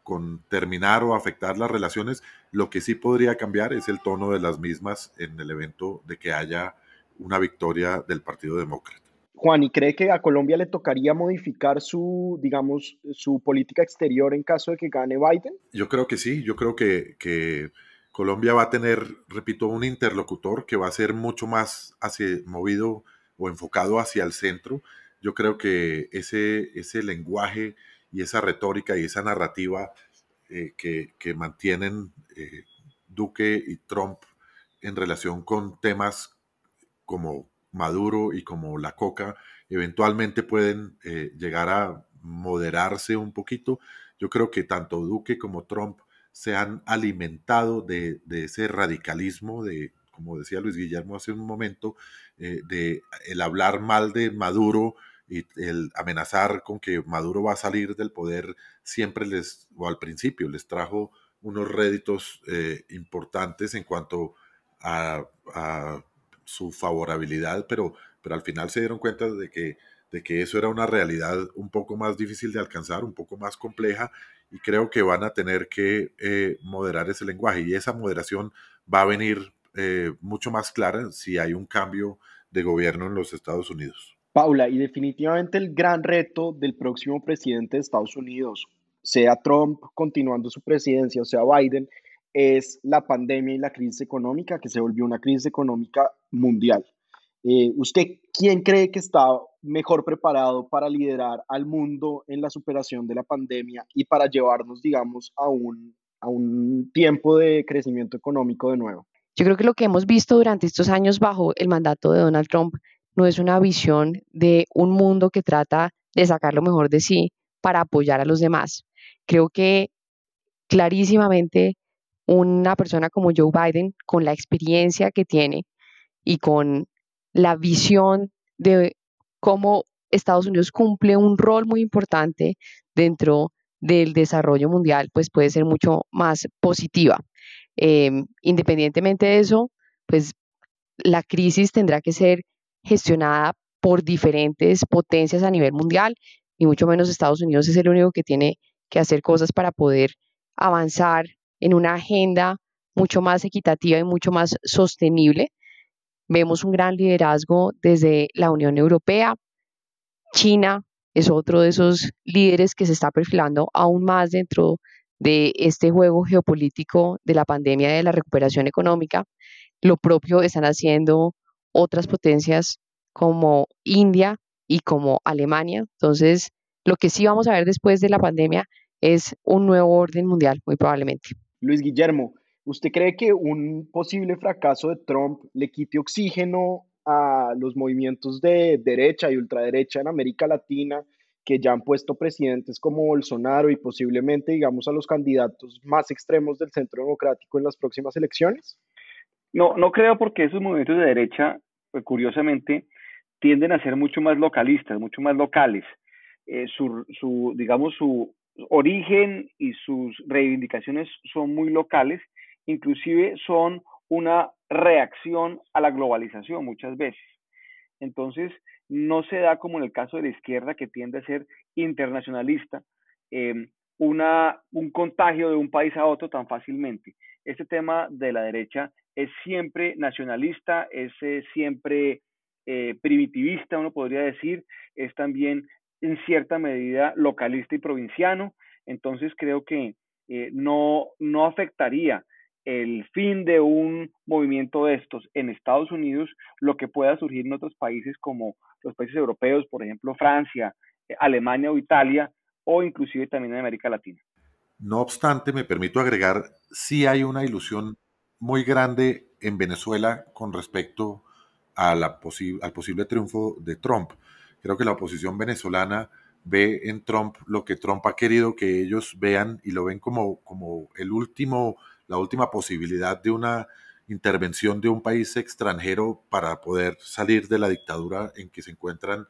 con 0.04 0.43
terminar 0.49 1.04
o 1.04 1.15
afectar 1.15 1.58
las 1.58 1.71
relaciones. 1.71 2.21
Lo 2.51 2.69
que 2.69 2.80
sí 2.80 2.93
podría 2.93 3.38
cambiar 3.38 3.73
es 3.73 3.89
el 3.89 3.99
tono 4.01 4.30
de 4.30 4.39
las 4.39 4.60
mismas 4.60 5.12
en 5.17 5.39
el 5.39 5.49
evento 5.49 6.04
de 6.06 6.19
que 6.19 6.32
haya 6.32 6.75
una 7.19 7.39
victoria 7.39 8.04
del 8.08 8.21
Partido 8.21 8.58
Demócrata. 8.58 9.06
Juan, 9.36 9.63
¿y 9.63 9.69
cree 9.69 9.95
que 9.95 10.12
a 10.12 10.21
Colombia 10.21 10.58
le 10.58 10.65
tocaría 10.65 11.13
modificar 11.13 11.82
su, 11.82 12.39
digamos, 12.41 12.97
su 13.12 13.41
política 13.41 13.84
exterior 13.84 14.34
en 14.34 14.43
caso 14.43 14.71
de 14.71 14.78
que 14.78 14.89
gane 14.89 15.17
Biden? 15.17 15.54
Yo 15.73 15.89
creo 15.89 16.08
que 16.08 16.17
sí, 16.17 16.41
yo 16.43 16.56
creo 16.56 16.75
que, 16.75 17.17
que 17.19 17.71
Colombia 18.12 18.54
va 18.54 18.63
a 18.63 18.69
tener, 18.69 19.06
repito, 19.28 19.67
un 19.67 19.84
interlocutor 19.84 20.65
que 20.65 20.78
va 20.78 20.88
a 20.88 20.91
ser 20.91 21.13
mucho 21.13 21.47
más 21.47 21.97
hacia, 21.99 22.28
movido 22.45 23.04
o 23.38 23.49
enfocado 23.49 23.99
hacia 23.99 24.23
el 24.23 24.32
centro. 24.32 24.82
Yo 25.21 25.34
creo 25.34 25.58
que 25.58 26.08
ese, 26.13 26.71
ese 26.80 27.04
lenguaje 27.04 27.75
y 28.12 28.21
esa 28.21 28.39
retórica 28.39 28.97
y 28.97 29.04
esa 29.04 29.21
narrativa 29.21 29.91
eh, 30.49 30.73
que, 30.78 31.34
mantienen 31.34 32.13
eh, 32.38 32.63
Duque 33.08 33.62
y 33.67 33.78
Trump 33.78 34.19
en 34.82 34.95
relación 34.95 35.41
con 35.41 35.80
temas 35.82 36.34
como 37.05 37.49
Maduro 37.71 38.33
y 38.33 38.43
como 38.43 38.77
la 38.77 38.95
coca, 38.95 39.35
eventualmente 39.69 40.43
pueden 40.43 40.97
eh, 41.03 41.31
llegar 41.37 41.69
a 41.69 42.05
moderarse 42.21 43.17
un 43.17 43.33
poquito. 43.33 43.79
Yo 44.19 44.29
creo 44.29 44.51
que 44.51 44.63
tanto 44.63 45.01
Duque 45.01 45.37
como 45.37 45.65
Trump 45.65 45.99
se 46.31 46.55
han 46.55 46.83
alimentado 46.85 47.81
de, 47.81 48.21
ese 48.29 48.67
radicalismo, 48.67 49.63
de, 49.63 49.93
como 50.11 50.37
decía 50.37 50.59
Luis 50.59 50.75
Guillermo 50.75 51.15
hace 51.15 51.31
un 51.31 51.39
momento, 51.39 51.95
de 52.37 53.01
el 53.27 53.41
hablar 53.41 53.79
mal 53.79 54.11
de 54.11 54.31
Maduro 54.31 54.95
y 55.27 55.45
el 55.55 55.91
amenazar 55.95 56.63
con 56.63 56.79
que 56.79 57.01
Maduro 57.03 57.43
va 57.43 57.53
a 57.53 57.57
salir 57.57 57.95
del 57.95 58.11
poder 58.11 58.55
siempre 58.83 59.25
les, 59.25 59.67
o 59.75 59.87
al 59.87 59.97
principio, 59.97 60.49
les 60.49 60.67
trajo 60.67 61.11
unos 61.41 61.67
réditos 61.67 62.41
eh, 62.47 62.85
importantes 62.89 63.73
en 63.75 63.83
cuanto 63.83 64.35
a, 64.81 65.23
su 66.45 66.71
favorabilidad, 66.71 67.67
pero, 67.67 67.93
pero 68.21 68.36
al 68.36 68.41
final 68.41 68.69
se 68.69 68.79
dieron 68.79 68.99
cuenta 68.99 69.29
de 69.29 69.49
que, 69.49 69.77
de 70.12 70.23
que 70.23 70.41
eso 70.41 70.58
era 70.58 70.69
una 70.69 70.86
realidad 70.86 71.38
un 71.55 71.69
poco 71.69 71.97
más 71.97 72.15
difícil 72.15 72.53
de 72.53 72.60
alcanzar, 72.60 73.03
un 73.03 73.13
poco 73.13 73.36
más 73.36 73.58
compleja, 73.58 74.12
y 74.49 74.60
creo 74.60 74.89
que 74.89 75.01
van 75.01 75.23
a 75.23 75.31
tener 75.31 75.67
que 75.67 76.13
eh, 76.19 76.58
moderar 76.62 77.10
ese 77.10 77.25
lenguaje, 77.25 77.62
y 77.62 77.73
esa 77.73 77.91
moderación 77.91 78.53
va 78.91 79.01
a 79.01 79.05
venir 79.05 79.51
eh, 79.75 80.13
mucho 80.21 80.51
más 80.51 80.71
clara 80.71 81.12
si 81.12 81.38
hay 81.38 81.53
un 81.53 81.65
cambio 81.65 82.17
de 82.51 82.63
gobierno 82.63 83.08
en 83.08 83.15
los 83.15 83.34
Estados 83.34 83.69
Unidos. 83.69 84.15
Paula, 84.31 84.69
y 84.69 84.77
definitivamente 84.77 85.58
el 85.58 85.73
gran 85.73 86.03
reto 86.03 86.53
del 86.53 86.75
próximo 86.75 87.23
presidente 87.23 87.77
de 87.77 87.81
Estados 87.81 88.15
Unidos, 88.15 88.67
sea 89.01 89.36
Trump 89.38 89.79
continuando 89.93 90.49
su 90.49 90.62
presidencia 90.62 91.21
o 91.21 91.25
sea 91.25 91.41
Biden, 91.43 91.88
es 92.35 92.81
la 92.83 92.99
pandemia 92.99 93.55
y 93.55 93.57
la 93.57 93.71
crisis 93.71 94.01
económica 94.01 94.59
que 94.59 94.67
se 94.67 94.81
volvió 94.81 95.05
una 95.05 95.19
crisis 95.19 95.45
económica 95.45 96.11
mundial. 96.31 96.85
Eh, 97.45 97.71
¿Usted 97.77 98.19
quién 98.33 98.61
cree 98.61 98.91
que 98.91 98.99
está 98.99 99.25
mejor 99.61 100.03
preparado 100.03 100.67
para 100.67 100.89
liderar 100.89 101.43
al 101.47 101.65
mundo 101.65 102.25
en 102.27 102.41
la 102.41 102.49
superación 102.49 103.07
de 103.07 103.15
la 103.15 103.23
pandemia 103.23 103.85
y 103.93 104.03
para 104.03 104.25
llevarnos, 104.25 104.81
digamos, 104.81 105.31
a 105.37 105.47
un, 105.47 105.95
a 106.19 106.27
un 106.27 106.91
tiempo 106.93 107.37
de 107.37 107.63
crecimiento 107.65 108.17
económico 108.17 108.69
de 108.69 108.77
nuevo? 108.77 109.07
Yo 109.37 109.45
creo 109.45 109.55
que 109.55 109.63
lo 109.63 109.73
que 109.73 109.85
hemos 109.85 110.05
visto 110.05 110.35
durante 110.35 110.67
estos 110.67 110.89
años 110.89 111.19
bajo 111.19 111.53
el 111.55 111.69
mandato 111.69 112.11
de 112.11 112.19
Donald 112.19 112.49
Trump 112.49 112.73
no 113.15 113.25
es 113.25 113.39
una 113.39 113.61
visión 113.61 114.11
de 114.33 114.65
un 114.75 114.91
mundo 114.91 115.29
que 115.29 115.41
trata 115.41 115.91
de 116.13 116.25
sacar 116.25 116.53
lo 116.53 116.61
mejor 116.61 116.89
de 116.89 116.99
sí 116.99 117.31
para 117.61 117.79
apoyar 117.79 118.19
a 118.19 118.25
los 118.25 118.41
demás. 118.41 118.83
Creo 119.25 119.47
que 119.47 119.88
clarísimamente 120.67 121.75
una 122.28 122.76
persona 122.76 123.09
como 123.09 123.32
Joe 123.36 123.51
Biden, 123.51 123.93
con 124.05 124.26
la 124.26 124.34
experiencia 124.34 125.11
que 125.11 125.26
tiene 125.26 125.63
y 126.23 126.38
con 126.38 126.88
la 127.34 127.55
visión 127.55 128.32
de 128.57 128.95
cómo 129.39 129.86
Estados 130.09 130.47
Unidos 130.47 130.71
cumple 130.71 131.17
un 131.17 131.38
rol 131.38 131.65
muy 131.65 131.82
importante 131.82 132.57
dentro 132.95 133.51
del 133.80 134.13
desarrollo 134.13 134.69
mundial, 134.69 135.09
pues 135.13 135.30
puede 135.30 135.49
ser 135.49 135.65
mucho 135.65 136.03
más 136.11 136.47
positiva. 136.59 137.19
Em, 137.76 138.26
independientemente 138.41 139.26
de 139.26 139.39
eso, 139.39 139.69
pues 140.07 140.32
la 140.97 141.23
crisis 141.23 141.71
tendrá 141.71 142.01
que 142.01 142.13
ser 142.13 142.41
gestionada 142.84 143.53
por 143.82 144.03
diferentes 144.03 144.82
potencias 144.89 145.43
a 145.43 145.51
nivel 145.51 145.73
mundial 145.73 146.15
y 146.57 146.65
mucho 146.65 146.88
menos 146.88 147.09
Estados 147.09 147.41
Unidos 147.41 147.67
es 147.67 147.78
el 147.78 147.89
único 147.89 148.11
que 148.11 148.23
tiene 148.23 148.57
que 148.89 148.99
hacer 148.99 149.21
cosas 149.21 149.51
para 149.51 149.71
poder 149.71 150.11
avanzar 150.55 151.26
en 151.60 151.74
una 151.74 151.93
agenda 151.95 152.58
mucho 152.95 153.22
más 153.22 153.45
equitativa 153.45 153.99
y 153.99 154.03
mucho 154.03 154.32
más 154.32 154.56
sostenible. 154.64 155.49
Vemos 156.28 156.64
un 156.64 156.72
gran 156.72 156.95
liderazgo 156.95 157.72
desde 157.82 158.30
la 158.34 158.51
Unión 158.51 158.78
Europea. 158.78 159.36
China 160.34 160.84
es 161.14 161.30
otro 161.30 161.62
de 161.62 161.70
esos 161.70 162.12
líderes 162.24 162.76
que 162.76 162.86
se 162.86 162.93
está 162.93 163.12
perfilando 163.12 163.70
aún 163.74 164.03
más 164.03 164.32
dentro 164.32 164.78
de 165.20 165.53
este 165.56 165.91
juego 165.91 166.24
geopolítico 166.24 167.20
de 167.24 167.36
la 167.36 167.45
pandemia 167.45 167.89
de 167.89 168.03
la 168.03 168.12
recuperación 168.12 168.68
económica. 168.68 169.24
Lo 169.82 169.97
propio 169.97 170.41
están 170.41 170.66
haciendo 170.66 171.34
otras 171.72 172.08
potencias 172.08 172.80
como 173.14 173.68
India 173.84 174.38
y 174.68 174.80
como 174.80 175.20
Alemania. 175.24 175.86
Entonces, 175.99 176.49
lo 176.84 176.95
que 176.95 177.10
sí 177.10 177.26
vamos 177.26 177.47
a 177.47 177.53
ver 177.53 177.66
después 177.66 178.01
de 178.01 178.10
la 178.10 178.20
pandemia 178.20 178.66
es 179.01 179.36
un 179.43 179.66
nuevo 179.68 179.97
orden 179.97 180.26
mundial, 180.26 180.60
muy 180.66 180.76
probablemente. 180.76 181.30
Luis 181.66 181.82
Guillermo, 181.82 182.36
¿usted 182.63 182.91
cree 182.91 183.16
que 183.16 183.34
un 183.34 183.89
posible 183.91 184.38
fracaso 184.38 184.89
de 184.89 184.97
Trump 185.05 185.39
le 185.53 185.70
quite 185.70 185.97
oxígeno 185.97 186.84
a 187.05 187.53
los 187.57 187.76
movimientos 187.76 188.39
de 188.39 188.80
derecha 188.84 189.32
y 189.32 189.38
ultraderecha 189.38 190.01
en 190.01 190.07
América 190.07 190.47
Latina 190.47 191.03
que 191.43 191.59
ya 191.59 191.72
han 191.72 191.82
puesto 191.82 192.16
presidentes 192.16 192.80
como 192.80 193.05
Bolsonaro 193.05 193.70
y 193.70 193.76
posiblemente, 193.76 194.53
digamos, 194.53 194.88
a 194.88 194.91
los 194.91 195.05
candidatos 195.05 195.80
más 195.84 196.09
extremos 196.09 196.57
del 196.57 196.72
centro 196.72 197.03
democrático 197.03 197.57
en 197.57 197.63
las 197.63 197.78
próximas 197.78 198.16
elecciones? 198.16 198.80
No, 199.53 199.76
no 199.78 199.91
creo 199.91 200.18
porque 200.18 200.45
esos 200.45 200.61
movimientos 200.61 200.97
de 200.97 201.05
derecha, 201.05 201.57
pues, 201.91 202.03
curiosamente, 202.03 202.88
tienden 203.39 203.72
a 203.72 203.84
ser 203.84 203.95
mucho 203.95 204.22
más 204.22 204.38
localistas, 204.38 204.99
mucho 204.99 205.22
más 205.22 205.36
locales. 205.36 205.84
Eh, 206.47 206.66
su, 206.76 207.05
su, 207.20 207.53
digamos, 207.55 207.93
su 207.95 208.34
origen 208.70 209.49
y 209.58 209.74
sus 209.74 210.16
reivindicaciones 210.28 211.10
son 211.34 211.53
muy 211.53 211.70
locales, 211.70 212.22
inclusive 212.66 213.36
son 213.45 213.82
una 214.10 214.49
reacción 214.70 215.60
a 215.74 215.82
la 215.82 215.91
globalización 215.91 216.66
muchas 216.66 216.97
veces. 216.97 217.22
Entonces, 217.99 218.51
no 218.89 219.24
se 219.24 219.38
da 219.38 219.58
como 219.58 219.78
en 219.78 219.86
el 219.86 219.91
caso 219.91 220.18
de 220.18 220.24
la 220.24 220.30
izquierda 220.30 220.76
que 220.76 220.88
tiende 220.88 221.20
a 221.20 221.26
ser 221.26 221.45
internacionalista, 221.76 222.84
em, 223.32 223.68
una, 223.97 224.60
un 224.72 224.91
contagio 224.91 225.49
de 225.49 225.56
un 225.56 225.70
país 225.70 225.95
a 225.97 226.06
otro 226.06 226.30
tan 226.30 226.47
fácilmente. 226.47 227.16
Este 227.45 227.66
tema 227.66 228.08
de 228.10 228.34
la 228.34 228.43
derecha 228.43 228.91
es 229.16 229.30
siempre 229.43 229.95
nacionalista, 229.97 230.88
es 230.91 231.12
eh, 231.22 231.43
siempre 231.53 232.22
eh, 232.66 232.95
primitivista, 233.01 233.78
uno 233.78 233.91
podría 233.91 234.22
decir, 234.22 234.66
es 234.95 235.14
también 235.16 235.68
en 236.06 236.18
cierta 236.26 236.60
medida 236.60 237.14
localista 237.16 237.76
y 237.76 237.80
provinciano, 237.80 238.53
entonces 238.86 239.34
creo 239.38 239.64
que 239.64 239.95
eh, 240.28 240.49
no, 240.53 241.08
no 241.20 241.45
afectaría 241.45 242.24
el 242.64 243.08
fin 243.14 243.45
de 243.45 243.60
un 243.60 244.12
movimiento 244.26 244.86
de 244.86 244.95
estos 244.95 245.28
en 245.34 245.49
Estados 245.49 245.91
Unidos, 245.91 246.30
lo 246.60 246.78
que 246.78 246.88
pueda 246.88 247.18
surgir 247.18 247.45
en 247.45 247.53
otros 247.53 247.74
países 247.78 248.16
como 248.20 248.56
los 248.82 248.95
países 248.95 249.16
europeos, 249.16 249.66
por 249.70 249.84
ejemplo 249.84 250.16
Francia, 250.16 250.74
eh, 251.08 251.16
Alemania 251.20 251.72
o 251.72 251.78
Italia, 251.78 252.32
o 252.64 252.84
inclusive 252.84 253.28
también 253.28 253.53
en 253.53 253.60
América 253.60 253.89
Latina. 253.89 254.20
No 254.80 254.99
obstante, 254.99 255.53
me 255.53 255.64
permito 255.64 255.99
agregar, 255.99 256.43
sí 256.72 257.06
hay 257.06 257.24
una 257.24 257.45
ilusión 257.45 257.97
muy 258.39 258.64
grande 258.64 259.28
en 259.41 259.58
Venezuela 259.58 260.26
con 260.34 260.51
respecto 260.51 261.24
al 261.76 262.20
posible 262.20 263.06
triunfo 263.06 263.58
de 263.60 263.76
Trump. 263.76 264.12
Creo 264.66 264.78
que 264.78 264.84
la 264.84 264.93
oposición 264.93 265.38
venezolana 265.38 266.09
ve 266.43 266.82
en 266.86 267.05
Trump 267.05 267.36
lo 267.45 267.63
que 267.63 267.76
Trump 267.76 268.03
ha 268.07 268.16
querido 268.16 268.55
que 268.55 268.82
ellos 268.82 269.13
vean 269.20 269.61
y 269.63 269.70
lo 269.70 269.84
ven 269.84 269.99
como, 269.99 270.38
como 270.38 270.89
el 270.95 271.11
último 271.11 271.78
la 272.07 272.18
última 272.18 272.49
posibilidad 272.49 273.22
de 273.22 273.30
una 273.30 273.68
intervención 274.07 274.82
de 274.82 274.89
un 274.89 275.03
país 275.03 275.38
extranjero 275.38 276.24
para 276.32 276.61
poder 276.61 276.97
salir 276.99 277.47
de 277.47 277.59
la 277.59 277.70
dictadura 277.70 278.34
en 278.38 278.49
que 278.49 278.63
se 278.63 278.72
encuentran 278.72 279.28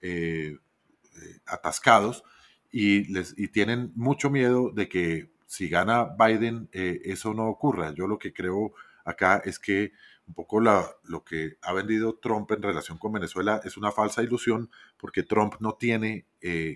eh, 0.00 0.56
eh, 0.56 1.38
atascados 1.44 2.24
y, 2.72 3.12
les, 3.12 3.38
y 3.38 3.48
tienen 3.48 3.92
mucho 3.94 4.30
miedo 4.30 4.70
de 4.70 4.88
que 4.88 5.30
si 5.44 5.68
gana 5.68 6.16
Biden 6.18 6.70
eh, 6.72 7.02
eso 7.04 7.34
no 7.34 7.48
ocurra. 7.48 7.92
Yo 7.92 8.06
lo 8.06 8.18
que 8.18 8.32
creo 8.32 8.72
acá 9.04 9.42
es 9.44 9.58
que 9.58 9.92
un 10.28 10.34
poco 10.34 10.60
la, 10.60 10.86
lo 11.04 11.24
que 11.24 11.56
ha 11.62 11.72
vendido 11.72 12.14
Trump 12.14 12.50
en 12.52 12.62
relación 12.62 12.98
con 12.98 13.12
Venezuela 13.12 13.60
es 13.64 13.76
una 13.76 13.90
falsa 13.90 14.22
ilusión 14.22 14.70
porque 14.96 15.22
Trump 15.22 15.54
no 15.58 15.72
tiene, 15.72 16.26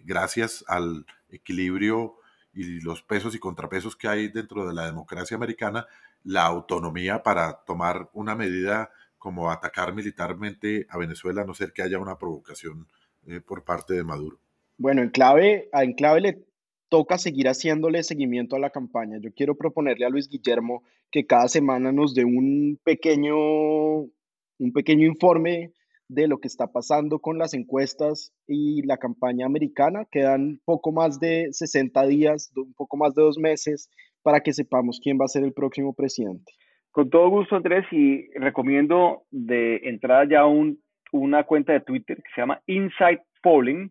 gracias 0.04 0.64
al 0.66 1.06
equilibrio 1.28 2.16
y 2.54 2.80
los 2.80 3.02
pesos 3.02 3.34
y 3.34 3.38
contrapesos 3.38 3.96
que 3.96 4.08
hay 4.08 4.28
dentro 4.28 4.66
de 4.66 4.74
la 4.74 4.86
democracia 4.86 5.36
americana, 5.36 5.86
la 6.24 6.44
autonomía 6.44 7.22
para 7.22 7.64
tomar 7.64 8.10
una 8.12 8.34
medida 8.34 8.90
como 9.18 9.50
atacar 9.50 9.94
militarmente 9.94 10.86
a 10.90 10.98
Venezuela, 10.98 11.42
a 11.42 11.44
no 11.44 11.54
ser 11.54 11.72
que 11.72 11.82
haya 11.82 11.98
una 11.98 12.18
provocación 12.18 12.88
eh, 13.26 13.40
por 13.40 13.64
parte 13.64 13.94
de 13.94 14.04
Maduro. 14.04 14.38
Bueno, 14.78 15.02
en 15.02 15.10
clave, 15.10 15.68
en 15.72 15.92
clave 15.92 16.20
le 16.20 16.44
toca 16.92 17.16
seguir 17.16 17.48
haciéndole 17.48 18.02
seguimiento 18.02 18.54
a 18.54 18.58
la 18.58 18.68
campaña. 18.68 19.16
Yo 19.18 19.30
quiero 19.34 19.56
proponerle 19.56 20.04
a 20.04 20.10
Luis 20.10 20.28
Guillermo 20.28 20.82
que 21.10 21.24
cada 21.24 21.48
semana 21.48 21.90
nos 21.90 22.12
dé 22.12 22.26
un 22.26 22.78
pequeño, 22.84 23.34
un 23.34 24.72
pequeño 24.74 25.06
informe 25.06 25.72
de 26.08 26.28
lo 26.28 26.36
que 26.36 26.48
está 26.48 26.66
pasando 26.66 27.18
con 27.18 27.38
las 27.38 27.54
encuestas 27.54 28.34
y 28.46 28.82
la 28.82 28.98
campaña 28.98 29.46
americana. 29.46 30.04
Quedan 30.10 30.60
poco 30.66 30.92
más 30.92 31.18
de 31.18 31.48
60 31.52 32.06
días, 32.08 32.52
un 32.54 32.74
poco 32.74 32.98
más 32.98 33.14
de 33.14 33.22
dos 33.22 33.38
meses 33.38 33.88
para 34.20 34.40
que 34.40 34.52
sepamos 34.52 35.00
quién 35.02 35.18
va 35.18 35.24
a 35.24 35.28
ser 35.28 35.44
el 35.44 35.54
próximo 35.54 35.94
presidente. 35.94 36.52
Con 36.90 37.08
todo 37.08 37.30
gusto, 37.30 37.56
Andrés, 37.56 37.86
y 37.90 38.30
recomiendo 38.34 39.22
de 39.30 39.76
entrada 39.84 40.26
ya 40.28 40.44
un, 40.44 40.78
una 41.10 41.44
cuenta 41.44 41.72
de 41.72 41.80
Twitter 41.80 42.18
que 42.18 42.30
se 42.34 42.42
llama 42.42 42.60
Inside 42.66 43.22
Polling, 43.42 43.90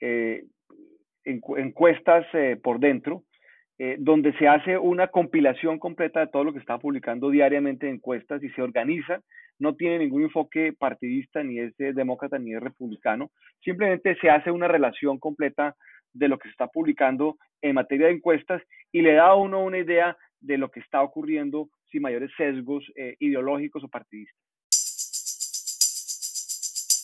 eh, 0.00 0.46
encuestas 1.26 2.26
eh, 2.32 2.58
por 2.62 2.80
dentro, 2.80 3.24
eh, 3.78 3.96
donde 3.98 4.32
se 4.38 4.48
hace 4.48 4.78
una 4.78 5.08
compilación 5.08 5.78
completa 5.78 6.20
de 6.20 6.28
todo 6.28 6.44
lo 6.44 6.52
que 6.52 6.60
está 6.60 6.78
publicando 6.78 7.30
diariamente 7.30 7.90
encuestas 7.90 8.42
y 8.42 8.48
se 8.50 8.62
organiza 8.62 9.20
no 9.58 9.74
tiene 9.74 9.98
ningún 9.98 10.22
enfoque 10.22 10.74
partidista, 10.78 11.42
ni 11.42 11.58
es 11.58 11.74
demócrata, 11.76 12.38
ni 12.38 12.54
es 12.54 12.60
republicano. 12.60 13.30
Simplemente 13.64 14.16
se 14.20 14.30
hace 14.30 14.50
una 14.50 14.68
relación 14.68 15.18
completa 15.18 15.74
de 16.12 16.28
lo 16.28 16.38
que 16.38 16.48
se 16.48 16.52
está 16.52 16.68
publicando 16.68 17.36
en 17.62 17.74
materia 17.74 18.06
de 18.06 18.14
encuestas 18.14 18.62
y 18.92 19.02
le 19.02 19.14
da 19.14 19.28
a 19.28 19.34
uno 19.34 19.62
una 19.62 19.78
idea 19.78 20.16
de 20.40 20.58
lo 20.58 20.70
que 20.70 20.80
está 20.80 21.02
ocurriendo 21.02 21.68
sin 21.90 22.02
mayores 22.02 22.30
sesgos 22.36 22.84
eh, 22.96 23.16
ideológicos 23.18 23.84
o 23.84 23.88
partidistas. 23.88 24.45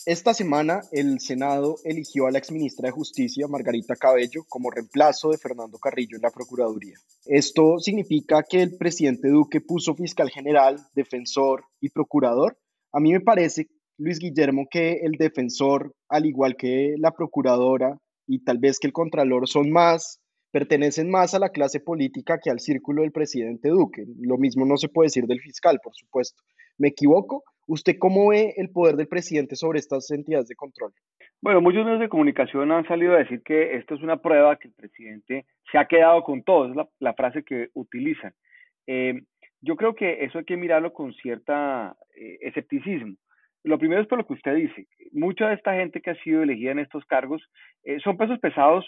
Esta 0.05 0.34
semana 0.34 0.80
el 0.90 1.20
Senado 1.20 1.76
eligió 1.84 2.26
a 2.26 2.32
la 2.32 2.38
exministra 2.38 2.88
de 2.88 2.92
Justicia, 2.92 3.46
Margarita 3.46 3.94
Cabello, 3.94 4.42
como 4.48 4.68
reemplazo 4.68 5.30
de 5.30 5.38
Fernando 5.38 5.78
Carrillo 5.78 6.16
en 6.16 6.22
la 6.22 6.32
Procuraduría. 6.32 6.96
Esto 7.24 7.78
significa 7.78 8.42
que 8.42 8.62
el 8.62 8.76
presidente 8.76 9.28
Duque 9.28 9.61
puso 9.61 9.94
fiscal 9.94 10.28
general, 10.28 10.80
defensor 10.96 11.66
y 11.80 11.90
procurador. 11.90 12.59
A 12.92 12.98
mí 12.98 13.12
me 13.12 13.20
parece, 13.20 13.68
Luis 13.96 14.18
Guillermo, 14.18 14.66
que 14.68 14.94
el 15.05 15.12
defensor, 15.12 15.94
al 16.09 16.26
igual 16.26 16.57
que 16.57 16.96
la 16.98 17.12
procuradora 17.12 17.96
y 18.26 18.42
tal 18.42 18.59
vez 18.59 18.80
que 18.80 18.88
el 18.88 18.92
contralor, 18.92 19.46
son 19.46 19.70
más, 19.70 20.18
pertenecen 20.50 21.11
más 21.11 21.32
a 21.34 21.38
la 21.38 21.50
clase 21.50 21.78
política 21.78 22.40
que 22.42 22.50
al 22.50 22.59
círculo 22.59 23.03
del 23.03 23.12
presidente 23.12 23.68
Duque. 23.68 24.05
Lo 24.18 24.36
mismo 24.36 24.66
no 24.66 24.76
se 24.78 24.88
puede 24.88 25.07
decir 25.07 25.26
del 25.26 25.40
fiscal, 25.40 25.78
por 25.80 25.94
supuesto. 25.94 26.42
¿Me 26.76 26.88
equivoco? 26.88 27.44
¿Usted 27.73 27.97
cómo 27.99 28.29
ve 28.29 28.53
el 28.59 28.68
poder 28.68 28.97
del 28.97 29.09
presidente 29.09 29.57
sobre 29.57 29.79
estas 29.79 30.11
entidades 30.11 30.47
de 30.47 30.55
control? 30.55 30.93
Bueno, 31.41 31.62
muchos 31.62 31.87
medios 31.87 32.01
de 32.01 32.11
comunicación 32.11 32.70
han 32.70 32.87
salido 32.87 33.14
a 33.14 33.20
decir 33.20 33.41
que 33.43 33.77
esto 33.77 33.95
es 33.95 34.03
una 34.03 34.18
prueba 34.18 34.57
que 34.57 34.68
el 34.68 34.75
presidente 34.75 35.47
se 35.70 35.79
ha 35.79 35.87
quedado 35.87 36.23
con 36.23 36.43
todo, 36.43 36.68
es 36.68 36.89
la, 37.01 37.14
frase 37.14 37.43
que 37.43 37.70
utilizan. 37.73 38.35
Eh, 38.87 39.23
yo 39.62 39.77
creo 39.77 39.95
que 39.95 40.23
eso 40.23 40.37
hay 40.37 40.45
que 40.45 40.59
mirarlo 40.59 40.93
con 40.93 41.14
cierta 41.14 41.97
eh, 42.14 42.41
escepticismo. 42.43 43.16
Lo 43.64 43.79
primero 43.79 44.03
es 44.03 44.07
por 44.07 44.18
lo 44.18 44.27
que 44.27 44.35
usted 44.35 44.55
dice. 44.55 44.87
Mucha 45.11 45.49
de 45.49 45.55
esta 45.55 45.73
gente 45.73 46.03
que 46.03 46.11
ha 46.11 46.23
sido 46.23 46.43
elegida 46.43 46.73
en 46.73 46.81
estos 46.81 47.07
cargos 47.07 47.43
eh, 47.85 48.01
son 48.01 48.18
pesos 48.18 48.39
pesados 48.39 48.87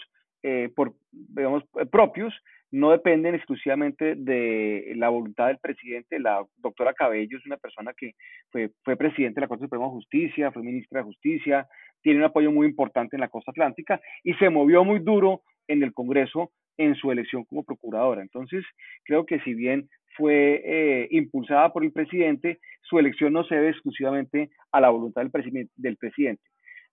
por, 0.75 0.93
digamos, 1.11 1.63
propios 1.91 2.31
no 2.75 2.91
dependen 2.91 3.35
exclusivamente 3.35 4.15
de 4.15 4.91
la 4.97 5.07
voluntad 5.07 5.47
del 5.47 5.59
presidente. 5.59 6.19
La 6.19 6.45
doctora 6.57 6.93
Cabello 6.93 7.37
es 7.37 7.45
una 7.45 7.55
persona 7.55 7.93
que 7.93 8.15
fue, 8.51 8.71
fue 8.83 8.97
presidente 8.97 9.35
de 9.35 9.41
la 9.41 9.47
Corte 9.47 9.63
Suprema 9.63 9.85
de 9.85 9.91
Justicia, 9.91 10.51
fue 10.51 10.61
ministra 10.61 10.99
de 10.99 11.05
Justicia, 11.05 11.67
tiene 12.01 12.19
un 12.19 12.25
apoyo 12.25 12.51
muy 12.51 12.67
importante 12.67 13.15
en 13.15 13.21
la 13.21 13.29
costa 13.29 13.51
atlántica 13.51 14.01
y 14.23 14.33
se 14.33 14.49
movió 14.49 14.83
muy 14.83 14.99
duro 14.99 15.41
en 15.69 15.83
el 15.83 15.93
Congreso 15.93 16.51
en 16.77 16.95
su 16.95 17.13
elección 17.13 17.45
como 17.45 17.63
procuradora. 17.63 18.21
Entonces, 18.21 18.65
creo 19.05 19.25
que 19.25 19.39
si 19.39 19.53
bien 19.53 19.87
fue 20.17 20.61
eh, 20.65 21.07
impulsada 21.11 21.71
por 21.71 21.85
el 21.85 21.93
presidente, 21.93 22.59
su 22.81 22.99
elección 22.99 23.31
no 23.31 23.45
se 23.45 23.55
debe 23.55 23.69
exclusivamente 23.69 24.49
a 24.73 24.81
la 24.81 24.89
voluntad 24.89 25.21
del, 25.21 25.69
del 25.77 25.95
presidente. 25.95 26.43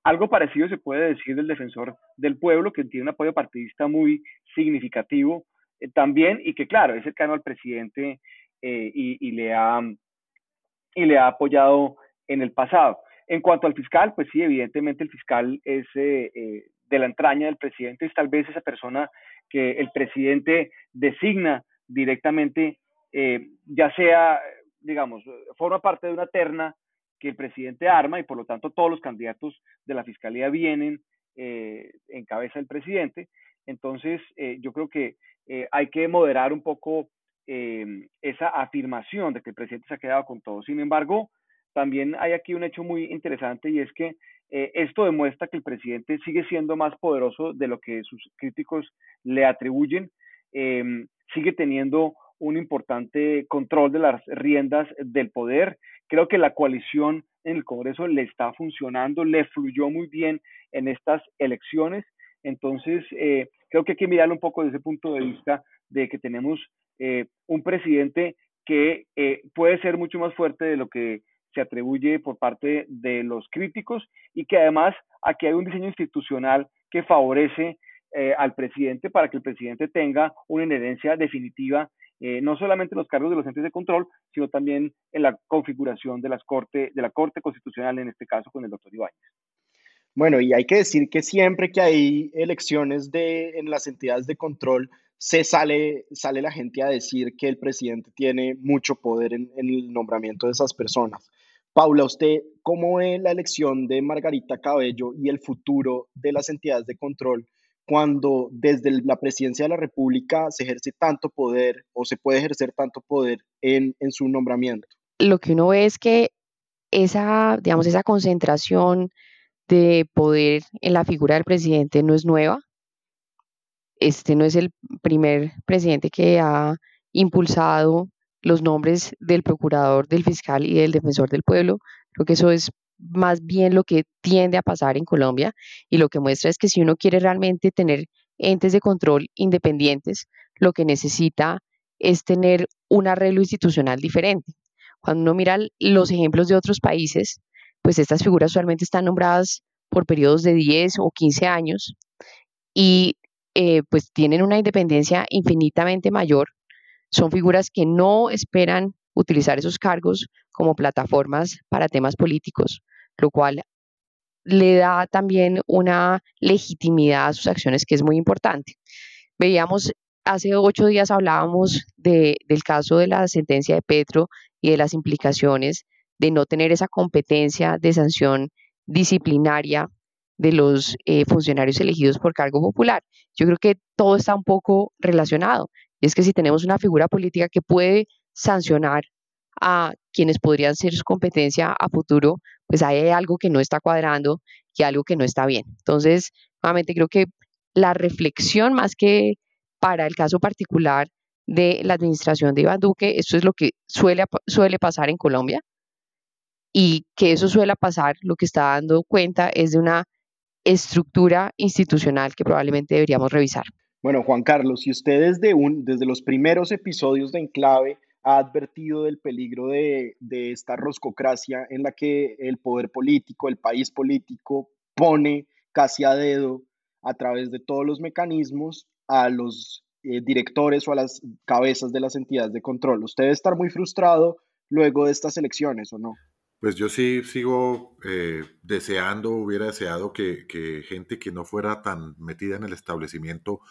Algo 0.05 0.31
parecido 0.31 0.69
se 0.69 0.79
puede 0.79 1.15
decir 1.15 1.35
del 1.35 1.49
defensor 1.49 1.97
del 2.17 2.39
pueblo, 2.39 2.73
que 2.73 2.85
tiene 2.85 3.03
un 3.03 3.09
apoyo 3.09 3.33
partidista 3.33 3.89
muy 3.89 4.23
significativo 4.55 5.45
eh, 5.83 5.91
también 5.93 6.41
y 6.45 6.55
que 6.55 6.67
claro, 6.67 6.95
es 6.95 7.05
cercano 7.05 7.35
al 7.35 7.43
presidente 7.43 8.21
eh, 8.63 8.91
y, 8.95 9.31
le 9.33 9.53
ha, 9.53 9.81
y 10.95 11.05
le 11.05 11.19
ha 11.19 11.27
apoyado 11.27 11.97
en 12.29 12.43
el 12.43 12.53
pasado. 12.53 12.99
En 13.27 13.41
cuanto 13.41 13.67
al 13.67 13.75
fiscal, 13.75 14.13
pues 14.15 14.29
sí, 14.33 14.43
evidentemente 14.43 15.05
el 15.05 15.11
fiscal 15.11 15.61
es 15.65 15.87
eh, 15.95 16.31
eh, 16.35 16.67
de 16.87 16.99
la 16.99 17.07
entraña 17.07 17.47
del 17.47 17.57
presidente, 17.57 18.07
es 18.07 18.15
tal 18.15 18.29
vez 18.29 18.49
esa 18.49 18.61
persona 18.61 19.09
que 19.49 19.73
el 19.73 19.91
presidente 19.93 20.71
designa 20.93 21.63
directamente, 21.87 22.79
eh, 23.13 23.49
ya 23.67 23.91
sea, 23.95 24.41
digamos, 24.81 25.23
forma 25.57 25.81
parte 25.81 26.07
de 26.07 26.13
una 26.13 26.27
terna 26.27 26.75
que 27.19 27.29
el 27.29 27.37
presidente 27.37 27.89
arma 27.89 28.19
y 28.19 28.25
por 28.25 28.37
lo 28.37 28.45
tanto 28.45 28.71
todos 28.71 28.91
los 28.91 29.01
candidatos 29.01 29.63
de 29.87 29.95
la 29.95 30.05
fiscalía 30.05 30.49
vienen 30.49 31.01
en 31.35 32.25
cabeza 32.27 32.59
del 32.59 32.67
presidente. 32.67 33.29
Entonces, 33.67 34.21
yo 34.61 34.73
creo 34.73 34.89
que 34.89 35.17
hay 35.71 35.89
que 35.89 36.09
moderar 36.09 36.53
un 36.53 36.63
poco 36.63 37.09
esa 37.47 38.49
afirmación 38.49 39.35
de 39.35 39.43
que 39.43 39.51
el 39.51 39.55
presidente 39.55 39.87
se 39.89 39.95
ha 39.95 39.99
quedado 39.99 40.25
con 40.25 40.41
todo. 40.41 40.63
Sin 40.63 40.81
embargo, 40.81 41.31
también 41.73 42.17
hay 42.19 42.33
aquí 42.33 42.55
un 42.55 42.65
hecho 42.65 42.83
muy 42.83 43.05
interesante 43.05 43.71
y 43.71 43.81
es 43.81 43.93
que 43.93 44.17
eh, 44.51 44.71
esto 44.75 45.07
demuestra 45.07 45.49
que 45.49 45.57
el 45.57 45.63
presidente 45.63 46.19
sigue 46.25 46.45
siendo 46.45 46.77
más 46.77 46.95
poderoso 46.99 47.55
de 47.55 47.69
lo 47.69 47.81
que 47.81 48.03
sus 48.03 48.23
críticos 48.37 48.87
le 49.25 49.47
atribuyen, 49.47 50.11
em, 50.53 51.07
sigue 51.33 51.53
teniendo 51.53 52.13
un 52.39 52.59
importante 52.59 53.47
control 53.49 53.93
de 53.93 53.99
las 54.01 54.23
riendas 54.27 54.87
del 54.99 55.31
poder. 55.31 55.79
Creo 56.07 56.29
que 56.29 56.37
la 56.37 56.53
coalición 56.53 57.25
en 57.45 57.57
el 57.57 57.65
Congreso 57.65 58.07
le 58.07 58.23
está 58.23 58.53
funcionando, 58.53 59.25
le 59.25 59.47
fluyó 59.47 59.89
muy 59.89 60.07
bien 60.09 60.43
en 60.73 60.89
estas 60.89 61.23
elecciones. 61.39 62.05
Entonces, 62.43 63.05
eh, 63.13 63.49
creo 63.71 63.85
que 63.85 63.93
hay 63.93 63.97
que 63.97 64.09
mirarlo 64.09 64.35
un 64.35 64.41
poco 64.41 64.63
desde 64.63 64.77
ese 64.77 64.83
punto 64.83 65.15
de 65.15 65.21
vista 65.21 65.63
de 65.89 66.09
que 66.09 66.19
tenemos 66.19 66.61
eh, 66.99 67.27
un 67.47 67.63
presidente 67.63 68.37
que 68.65 69.07
puede 69.55 69.81
ser 69.81 69.99
mucho 69.99 70.21
más 70.21 70.33
fuerte 70.35 70.65
de 70.65 70.77
lo 70.77 70.89
que 70.89 71.23
se 71.53 71.61
atribuye 71.61 72.21
por 72.21 72.39
parte 72.39 72.87
de 72.89 73.25
los 73.25 73.47
críticos 73.51 74.09
y 74.35 74.45
que 74.45 74.57
además 74.57 74.95
aquí 75.23 75.47
hay 75.47 75.53
un 75.53 75.65
diseño 75.65 75.89
institucional 75.89 76.69
que 76.91 77.03
favorece 77.03 77.79
eh, 78.15 78.35
al 78.37 78.55
presidente 78.55 79.09
para 79.09 79.29
que 79.29 79.39
el 79.39 79.43
presidente 79.43 79.89
tenga 79.89 80.35
una 80.49 80.65
inherencia 80.65 81.17
definitiva, 81.17 81.89
eh, 82.21 82.41
no 82.43 82.57
solamente 82.59 82.95
en 82.95 82.99
los 82.99 83.09
cargos 83.09 83.31
de 83.31 83.37
los 83.37 83.47
entes 83.47 83.63
de 83.63 83.71
control, 83.71 84.07
sino 84.35 84.49
también 84.49 84.93
en 85.13 85.23
la 85.23 85.39
configuración 85.47 86.21
de, 86.21 86.29
las 86.29 86.45
corte, 86.45 86.91
de 86.95 87.03
la 87.03 87.09
Corte 87.09 87.41
Constitucional, 87.41 87.99
en 87.99 88.09
este 88.09 88.27
caso 88.27 88.51
con 88.51 88.65
el 88.65 88.71
doctor 88.71 88.95
Ibáñez. 88.95 89.17
Bueno, 90.15 90.41
y 90.41 90.53
hay 90.53 90.65
que 90.65 90.77
decir 90.77 91.09
que 91.11 91.23
siempre 91.23 91.71
que 91.71 91.81
hay 91.81 92.31
elecciones 92.35 93.11
de, 93.11 93.59
en 93.59 93.71
las 93.71 93.87
entidades 93.87 94.27
de 94.27 94.37
control, 94.37 94.91
se 95.17 95.45
sale, 95.45 96.07
sale 96.13 96.43
la 96.43 96.51
gente 96.51 96.83
a 96.83 96.89
decir 96.89 97.35
que 97.37 97.49
el 97.49 97.59
presidente 97.59 98.11
tiene 98.15 98.57
mucho 98.61 98.97
poder 98.97 99.33
en, 99.33 99.51
en 99.57 99.69
el 99.69 99.93
nombramiento 99.93 100.47
de 100.47 100.53
esas 100.53 100.75
personas. 100.75 101.31
Paula, 101.73 102.05
¿usted 102.05 102.43
cómo 102.63 102.97
ve 102.97 103.19
la 103.19 103.31
elección 103.31 103.87
de 103.87 104.03
Margarita 104.03 104.59
Cabello 104.59 105.15
y 105.17 105.31
el 105.31 105.39
futuro 105.39 106.09
de 106.15 106.33
las 106.33 106.51
entidades 106.51 106.87
de 106.87 106.97
control 106.97 107.47
cuando 107.87 108.49
desde 108.53 108.91
la 109.03 109.17
presidencia 109.17 109.65
de 109.65 109.71
la 109.71 109.77
República 109.77 110.51
se 110.51 110.65
ejerce 110.65 110.93
tanto 110.93 111.31
poder 111.31 111.85
o 111.93 112.05
se 112.05 112.17
puede 112.17 112.39
ejercer 112.39 112.73
tanto 112.73 113.01
poder 113.01 113.39
en, 113.61 113.95
su 114.11 114.29
nombramiento? 114.29 114.87
Lo 115.19 115.39
que 115.39 115.53
uno 115.53 115.69
ve 115.69 115.87
es 115.87 115.99
que 115.99 116.31
esa, 116.91 117.59
digamos, 117.61 117.87
esa 117.87 118.03
concentración 118.03 119.11
de 119.69 120.07
poder 120.13 120.63
en 120.81 120.93
la 120.93 121.05
figura 121.05 121.35
del 121.35 121.45
presidente 121.45 122.03
no 122.03 122.15
es 122.15 122.25
nueva. 122.25 122.61
Este 123.99 124.35
no 124.35 124.45
es 124.45 124.57
el 124.57 124.71
primer 125.03 125.53
presidente 125.65 126.11
que 126.11 126.41
ha 126.41 126.77
impulsado 127.13 128.09
los 128.43 128.63
nombres 128.63 129.15
del 129.21 129.43
procurador, 129.43 130.09
del 130.09 130.25
fiscal 130.25 130.67
y 130.67 130.75
del 130.75 130.93
defensor 130.93 131.31
del 131.31 131.43
pueblo. 131.43 131.79
Creo 132.13 132.27
que 132.27 132.33
eso 132.35 132.51
es 132.51 132.71
más 132.99 133.45
bien 133.45 133.75
lo 133.75 133.85
que 133.85 134.05
tiende 134.21 134.59
a 134.59 134.63
pasar 134.63 134.97
en 134.97 135.05
Colombia 135.05 135.53
y 135.89 135.99
lo 135.99 136.09
que 136.09 136.21
muestra 136.21 136.51
es 136.51 136.59
que 136.59 136.69
si 136.69 136.81
uno 136.81 136.97
quiere 136.97 137.21
realmente 137.21 137.71
tener 137.71 138.07
entes 138.39 138.73
de 138.73 138.81
control 138.81 139.29
independientes, 139.35 140.27
lo 140.57 140.73
que 140.73 140.85
necesita 140.85 141.59
es 141.99 142.25
tener 142.25 142.67
un 142.89 143.07
arreglo 143.07 143.41
institucional 143.41 143.99
diferente. 144.01 144.53
Cuando 145.01 145.23
uno 145.23 145.35
mira 145.35 145.59
los 145.79 146.11
ejemplos 146.11 146.49
de 146.49 146.57
otros 146.57 146.81
países, 146.81 147.41
pues 147.83 147.99
estas 147.99 148.23
figuras 148.23 148.53
usualmente 148.53 148.85
están 148.85 149.05
nombradas 149.05 149.63
por 149.91 150.07
periodos 150.07 150.43
de 150.43 150.55
10 150.55 150.95
o 151.01 151.11
15 151.11 151.47
años 151.47 151.95
y 152.75 153.17
eh, 153.55 153.83
pues 153.91 154.11
tienen 154.13 154.43
una 154.43 154.59
independencia 154.59 155.27
infinitamente 155.29 156.11
mayor 156.11 156.49
son 157.13 157.31
figuras 157.31 157.71
que 157.71 157.85
no 157.85 158.31
esperan 158.31 158.95
utilizar 159.15 159.59
esos 159.59 159.79
cargos 159.79 160.27
como 160.51 160.75
plataformas 160.75 161.59
para 161.69 161.89
temas 161.89 162.17
políticos, 162.17 162.81
lo 163.19 163.31
cual 163.31 163.63
le 164.45 164.77
da 164.77 165.07
también 165.07 165.61
una 165.67 166.21
legitimidad 166.41 167.29
a 167.29 167.33
sus 167.35 167.47
acciones 167.47 167.85
que 167.85 167.95
es 167.95 168.03
muy 168.03 168.17
importante. 168.17 168.75
Veíamos, 169.39 169.93
hace 170.25 170.57
ocho 170.57 170.87
días 170.87 171.11
hablábamos 171.11 171.85
del 171.97 172.63
caso 172.65 172.97
de 172.97 173.09
la 173.09 173.29
sentencia 173.29 173.75
de 173.75 173.83
Petro 173.83 174.29
y 174.63 174.71
de 174.71 174.79
las 174.79 174.95
implicaciones 174.95 175.85
de 176.19 176.31
no 176.31 176.47
tener 176.47 176.73
esa 176.73 176.89
competencia 176.89 177.79
de 177.81 177.93
sanción 177.93 178.49
disciplinaria 178.87 179.89
de 180.39 180.53
los 180.53 180.97
eh, 181.05 181.25
funcionarios 181.27 181.81
elegidos 181.81 182.19
por 182.19 182.33
cargo 182.33 182.61
popular. 182.61 183.03
Yo 183.35 183.47
creo 183.47 183.59
que 183.59 183.77
todo 183.97 184.17
está 184.17 184.35
un 184.35 184.45
poco 184.45 184.93
relacionado 184.99 185.69
es 186.03 186.15
que 186.15 186.23
si 186.23 186.33
tenemos 186.33 186.65
una 186.65 186.79
figura 186.79 187.09
política 187.09 187.49
que 187.49 187.63
puede 187.63 188.07
sancionar 188.35 189.05
a 189.61 189.95
quienes 190.13 190.39
podrían 190.39 190.75
ser 190.75 190.93
su 190.93 191.05
competencia 191.05 191.73
a 191.73 191.89
futuro, 191.89 192.41
pues 192.67 192.83
hay 192.83 193.09
algo 193.09 193.39
que 193.39 193.51
no 193.51 193.61
está 193.61 193.81
cuadrando 193.81 194.41
y 194.77 194.83
algo 194.83 195.05
que 195.05 195.17
no 195.17 195.25
está 195.25 195.47
bien. 195.47 195.63
Entonces, 195.79 196.33
nuevamente 196.63 196.95
creo 196.95 197.09
que 197.09 197.27
la 197.75 197.95
reflexión 197.95 198.75
más 198.75 198.95
que 198.97 199.35
para 199.79 200.07
el 200.07 200.15
caso 200.17 200.41
particular 200.41 201.09
de 201.47 201.83
la 201.85 201.95
administración 201.95 202.55
de 202.55 202.63
Iván 202.63 202.81
Duque, 202.81 203.19
esto 203.19 203.37
es 203.37 203.45
lo 203.45 203.53
que 203.53 203.71
suele, 203.87 204.25
suele 204.47 204.79
pasar 204.79 205.09
en 205.09 205.17
Colombia 205.17 205.61
y 206.73 207.07
que 207.17 207.33
eso 207.33 207.49
suele 207.49 207.75
pasar, 207.77 208.17
lo 208.23 208.37
que 208.37 208.47
está 208.47 208.75
dando 208.75 209.03
cuenta 209.03 209.49
es 209.49 209.73
de 209.73 209.79
una 209.79 210.05
estructura 210.65 211.53
institucional 211.57 212.35
que 212.35 212.45
probablemente 212.45 212.95
deberíamos 212.95 213.33
revisar. 213.33 213.65
Bueno, 214.03 214.23
Juan 214.23 214.43
Carlos, 214.43 214.81
si 214.81 214.91
usted 214.91 215.21
desde, 215.21 215.55
un, 215.55 215.85
desde 215.85 216.07
los 216.07 216.23
primeros 216.23 216.73
episodios 216.73 217.33
de 217.33 217.41
Enclave 217.41 217.99
ha 218.25 218.39
advertido 218.39 219.05
del 219.05 219.19
peligro 219.19 219.69
de, 219.69 220.17
esta 220.31 220.77
roscocracia 220.77 221.67
en 221.71 221.83
la 221.83 221.93
que 221.93 222.37
el 222.39 222.59
poder 222.59 222.91
político, 222.91 223.49
el 223.49 223.57
país 223.57 223.91
político 223.91 224.71
pone 224.95 225.47
casi 225.73 226.05
a 226.05 226.15
dedo 226.15 226.63
a 227.03 227.15
través 227.15 227.51
de 227.51 227.59
todos 227.59 227.85
los 227.85 228.01
mecanismos 228.01 228.87
a 229.09 229.29
los 229.29 229.85
eh, 230.05 230.21
directores 230.21 230.87
o 230.87 230.93
a 230.93 230.97
las 230.97 231.21
cabezas 231.45 231.93
de 231.93 232.01
las 232.01 232.15
entidades 232.15 232.53
de 232.53 232.63
control. 232.63 233.05
¿Usted 233.05 233.25
debe 233.25 233.35
estar 233.35 233.57
muy 233.57 233.71
frustrado 233.71 234.37
luego 234.69 235.07
de 235.07 235.13
estas 235.13 235.37
elecciones 235.37 235.93
o 235.93 235.99
no? 235.99 236.15
Pues 236.63 236.77
yo 236.77 236.89
sí 236.89 237.25
sigo 237.25 237.97
eh, 238.05 238.45
deseando, 238.63 239.31
hubiera 239.31 239.67
deseado 239.67 240.13
que, 240.13 240.47
gente 240.89 241.19
que 241.19 241.33
no 241.33 241.45
fuera 241.45 241.83
tan 241.83 242.15
metida 242.21 242.55
en 242.55 242.63
el 242.63 242.73
establecimiento 242.73 243.63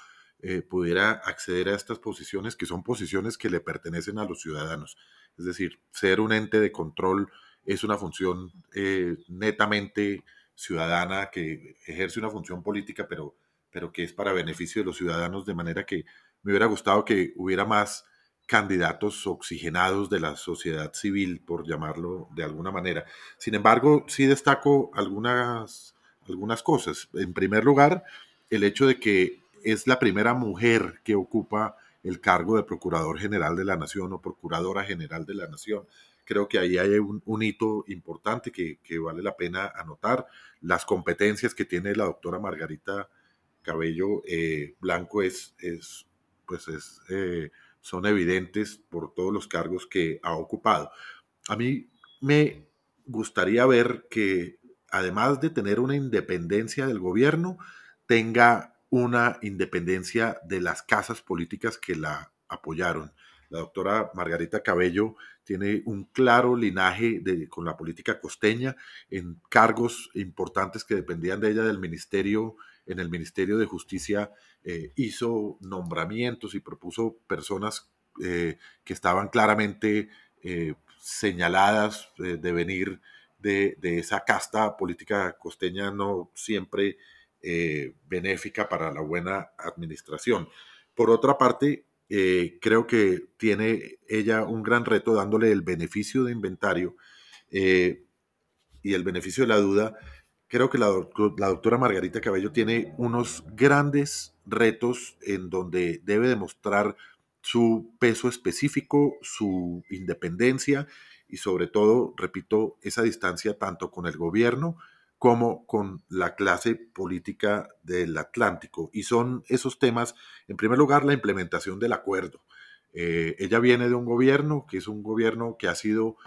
eh, 0.42 0.62
pudiera 0.62 1.12
acceder 1.12 1.70
a 1.70 1.76
estas 1.76 2.00
posiciones, 2.00 2.58
que 2.58 2.66
son 2.66 2.84
posiciones 2.84 3.38
que 3.38 3.50
le 3.50 3.62
pertenecen 3.62 4.20
a 4.20 4.26
los 4.26 4.42
ciudadanos. 4.42 4.98
Es 5.38 5.46
decir, 5.46 5.80
ser 5.92 6.20
un 6.20 6.34
ente 6.34 6.60
de 6.60 6.74
control 6.74 7.32
es 7.64 7.86
una 7.86 7.98
función 7.98 8.52
eh, 8.76 9.16
netamente 9.30 10.26
ciudadana 10.54 11.30
que 11.32 11.78
ejerce 11.88 12.20
una 12.20 12.30
función 12.30 12.62
política, 12.62 13.08
pero, 13.08 13.38
pero 13.72 13.94
que 13.94 14.04
es 14.04 14.12
para 14.12 14.34
beneficio 14.34 14.82
de 14.82 14.88
los 14.88 14.98
ciudadanos, 14.98 15.46
de 15.46 15.56
manera 15.56 15.86
que 15.86 16.04
me 16.44 16.52
hubiera 16.52 16.66
gustado 16.66 17.06
que 17.06 17.32
hubiera 17.38 17.64
más 17.64 18.04
candidatos 18.52 19.26
oxigenados 19.28 20.10
de 20.10 20.20
la 20.20 20.36
sociedad 20.36 20.92
civil, 20.94 21.40
por 21.40 21.66
llamarlo 21.66 22.28
de 22.36 22.44
alguna 22.44 22.70
manera. 22.70 23.06
Sin 23.38 23.56
embargo, 23.56 24.04
sí 24.10 24.26
destaco 24.26 24.92
algunas, 24.94 25.96
algunas 26.28 26.62
cosas. 26.62 27.08
En 27.14 27.32
primer 27.32 27.64
lugar, 27.64 28.04
el 28.50 28.66
hecho 28.66 28.88
de 28.88 29.00
que 29.00 29.40
es 29.64 29.88
la 29.88 30.00
primera 30.00 30.34
mujer 30.34 31.00
que 31.06 31.16
ocupa 31.16 31.78
el 32.04 32.20
cargo 32.20 32.58
de 32.58 32.64
Procurador 32.64 33.18
General 33.20 33.56
de 33.56 33.64
la 33.64 33.78
Nación 33.78 34.12
o 34.12 34.22
Procuradora 34.22 34.84
General 34.84 35.26
de 35.26 35.36
la 35.36 35.48
Nación. 35.48 35.88
Creo 36.26 36.50
que 36.50 36.60
ahí 36.60 36.78
hay 36.78 37.00
un, 37.00 37.42
hito 37.42 37.86
importante 37.88 38.52
que, 38.52 39.00
vale 39.00 39.24
la 39.24 39.38
pena 39.38 39.72
anotar. 39.74 40.28
Las 40.60 40.84
competencias 40.84 41.56
que 41.56 41.64
tiene 41.64 41.96
la 41.96 42.04
doctora 42.04 42.38
Margarita 42.38 43.08
Cabello 43.62 44.24
eh, 44.28 44.76
Blanco 44.82 45.22
es, 45.22 45.56
es, 45.60 46.06
pues 46.46 46.68
es, 46.68 47.00
eh, 47.10 47.50
son 47.82 48.06
evidentes 48.06 48.78
por 48.78 49.14
todos 49.14 49.34
los 49.34 49.48
cargos 49.48 49.88
que 49.88 50.20
ha 50.24 50.34
ocupado. 50.34 50.92
A 51.48 51.56
mí 51.56 51.92
me 52.22 52.70
gustaría 53.06 53.66
ver 53.66 54.08
que, 54.10 54.60
además 54.90 55.42
de 55.42 55.50
tener 55.50 55.80
una 55.80 55.96
independencia 55.96 56.88
del 56.88 57.00
gobierno, 57.00 57.58
tenga 58.06 58.80
una 58.90 59.38
independencia 59.42 60.40
de 60.46 60.62
las 60.62 60.84
casas 60.84 61.22
políticas 61.22 61.78
que 61.78 61.96
la 61.96 62.32
apoyaron. 62.48 63.14
La 63.50 63.60
doctora 63.60 64.12
Margarita 64.14 64.64
Cabello 64.64 65.16
tiene 65.44 65.82
un 65.86 66.06
claro 66.06 66.56
linaje 66.56 67.22
con 67.50 67.66
la 67.66 67.76
política 67.76 68.22
costeña 68.22 68.76
en 69.10 69.42
cargos 69.50 70.10
importantes 70.14 70.86
que 70.86 70.96
dependían 70.96 71.42
de 71.42 71.52
ella 71.52 71.64
del 71.64 71.80
ministerio, 71.80 72.56
en 72.92 73.00
el 73.00 73.10
Ministerio 73.10 73.58
de 73.58 73.66
Justicia 73.66 74.32
eh, 74.64 74.92
hizo 74.96 75.58
nombramientos 75.62 76.54
y 76.54 76.60
propuso 76.60 77.18
personas 77.28 77.90
eh, 78.24 78.58
que 78.84 78.94
estaban 78.94 79.30
claramente 79.30 80.10
eh, 80.44 80.76
señaladas 81.00 82.10
de 82.18 82.52
venir 82.52 83.02
de, 83.40 83.76
esa 83.82 84.24
casta 84.24 84.78
política 84.78 85.36
costeña 85.40 85.90
no 85.90 86.30
siempre 86.36 86.98
benéfica 88.08 88.70
para 88.70 88.94
la 88.94 89.02
buena 89.02 89.50
administración. 89.58 90.48
Por 90.94 91.10
otra 91.10 91.40
parte, 91.40 91.86
creo 92.08 92.86
que 92.86 93.30
tiene 93.38 93.98
ella 94.08 94.44
un 94.44 94.62
gran 94.62 94.86
reto 94.86 95.16
dándole 95.16 95.52
el 95.52 95.64
beneficio 95.64 96.24
de 96.24 96.34
inventario 96.34 96.96
y 97.50 98.94
el 98.94 99.04
beneficio 99.04 99.44
de 99.44 99.48
la 99.48 99.58
duda. 99.58 99.98
Creo 100.52 100.70
que 100.70 100.78
la, 100.78 100.88
la, 101.38 101.48
doctora 101.48 101.78
Margarita 101.78 102.20
Cabello 102.20 102.52
tiene 102.52 102.94
unos 102.98 103.46
grandes 103.56 104.36
retos 104.46 105.16
en 105.22 105.50
donde 105.50 106.02
debe 106.04 106.28
demostrar 106.28 106.98
su 107.42 107.96
peso 108.00 108.28
específico, 108.28 109.16
su 109.22 109.82
independencia 109.90 110.88
y 111.30 111.38
sobre 111.38 111.68
todo, 111.68 112.14
repito, 112.18 112.76
esa 112.82 113.02
distancia 113.02 113.58
tanto 113.58 113.92
con 113.92 114.08
el 114.08 114.18
gobierno 114.18 114.76
como 115.18 115.66
con 115.68 116.04
la 116.10 116.36
clase 116.36 116.76
política 116.76 117.70
del 117.84 118.18
Atlántico. 118.18 118.90
Y 118.92 119.04
son 119.04 119.46
esos 119.48 119.80
temas, 119.80 120.16
en 120.50 120.58
primer 120.58 120.78
lugar, 120.78 121.06
la 121.06 121.14
implementación 121.14 121.80
del 121.80 121.94
acuerdo. 121.94 122.42
Eh, 122.92 123.38
ella 123.40 123.60
viene 123.60 123.88
de 123.88 123.96
un 123.96 124.04
gobierno 124.04 124.66
que 124.70 124.80
es 124.80 124.90
un 124.90 125.02
gobierno 125.02 125.56
que 125.58 125.70
ha 125.70 125.76
sido, 125.76 126.18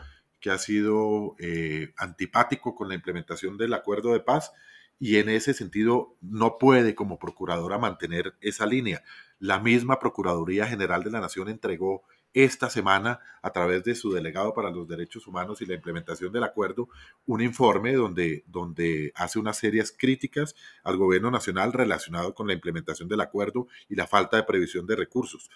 que 0.44 0.50
ha 0.50 0.58
sido 0.58 1.36
eh, 1.38 1.94
antipático 1.96 2.74
con 2.74 2.90
la 2.90 2.94
implementación 2.94 3.56
del 3.56 3.72
acuerdo 3.72 4.12
de 4.12 4.20
paz 4.20 4.52
y 4.98 5.16
en 5.16 5.30
ese 5.30 5.54
sentido 5.54 6.18
no 6.20 6.58
puede 6.58 6.94
como 6.94 7.18
procuradora 7.18 7.78
mantener 7.78 8.34
esa 8.42 8.66
línea. 8.66 9.02
La 9.38 9.58
misma 9.58 9.98
Procuraduría 9.98 10.66
General 10.66 11.02
de 11.02 11.10
la 11.12 11.20
Nación 11.20 11.48
entregó 11.48 12.02
esta 12.34 12.68
semana, 12.68 13.20
a 13.40 13.52
través 13.52 13.84
de 13.84 13.94
su 13.94 14.12
delegado 14.12 14.52
para 14.52 14.70
los 14.70 14.86
derechos 14.86 15.26
humanos 15.26 15.62
y 15.62 15.66
la 15.66 15.76
implementación 15.76 16.30
del 16.30 16.44
acuerdo, 16.44 16.90
un 17.24 17.40
informe 17.40 17.94
donde, 17.94 18.44
donde 18.46 19.12
hace 19.14 19.38
unas 19.38 19.56
serias 19.56 19.94
críticas 19.96 20.54
al 20.82 20.98
gobierno 20.98 21.30
nacional 21.30 21.72
relacionado 21.72 22.34
con 22.34 22.48
la 22.48 22.52
implementación 22.52 23.08
del 23.08 23.22
acuerdo 23.22 23.66
y 23.88 23.94
la 23.94 24.06
falta 24.06 24.36
de 24.36 24.42
previsión 24.42 24.86
de 24.86 24.96
recursos. 24.96 25.48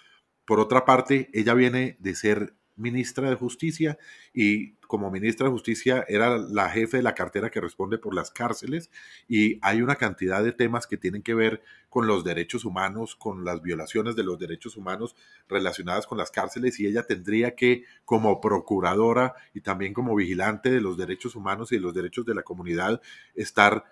Por 0.45 0.59
otra 0.59 0.83
parte, 0.83 1.29
ella 1.31 1.53
viene 1.53 1.95
de 1.99 2.15
ser 2.15 2.55
ministra 2.79 3.29
de 3.29 3.35
Justicia 3.35 3.97
y 4.33 4.71
como 4.87 5.11
ministra 5.11 5.45
de 5.45 5.51
Justicia 5.51 6.05
era 6.07 6.37
la 6.37 6.69
jefe 6.69 6.97
de 6.97 7.03
la 7.03 7.13
cartera 7.13 7.51
que 7.51 7.61
responde 7.61 7.99
por 7.99 8.15
las 8.15 8.31
cárceles 8.31 8.89
y 9.27 9.59
hay 9.61 9.81
una 9.81 9.95
cantidad 9.95 10.43
de 10.43 10.51
temas 10.51 10.87
que 10.87 10.97
tienen 10.97 11.21
que 11.21 11.35
ver 11.35 11.61
con 11.89 12.07
los 12.07 12.23
derechos 12.23 12.65
humanos, 12.65 13.15
con 13.15 13.45
las 13.45 13.61
violaciones 13.61 14.15
de 14.15 14.23
los 14.23 14.39
derechos 14.39 14.77
humanos 14.77 15.15
relacionadas 15.47 16.07
con 16.07 16.17
las 16.17 16.31
cárceles 16.31 16.79
y 16.79 16.87
ella 16.87 17.03
tendría 17.03 17.55
que 17.55 17.83
como 18.05 18.41
procuradora 18.41 19.35
y 19.53 19.61
también 19.61 19.93
como 19.93 20.15
vigilante 20.15 20.71
de 20.71 20.81
los 20.81 20.97
derechos 20.97 21.35
humanos 21.35 21.71
y 21.71 21.75
de 21.75 21.81
los 21.81 21.93
derechos 21.93 22.25
de 22.25 22.35
la 22.35 22.43
comunidad 22.43 23.01
estar 23.35 23.83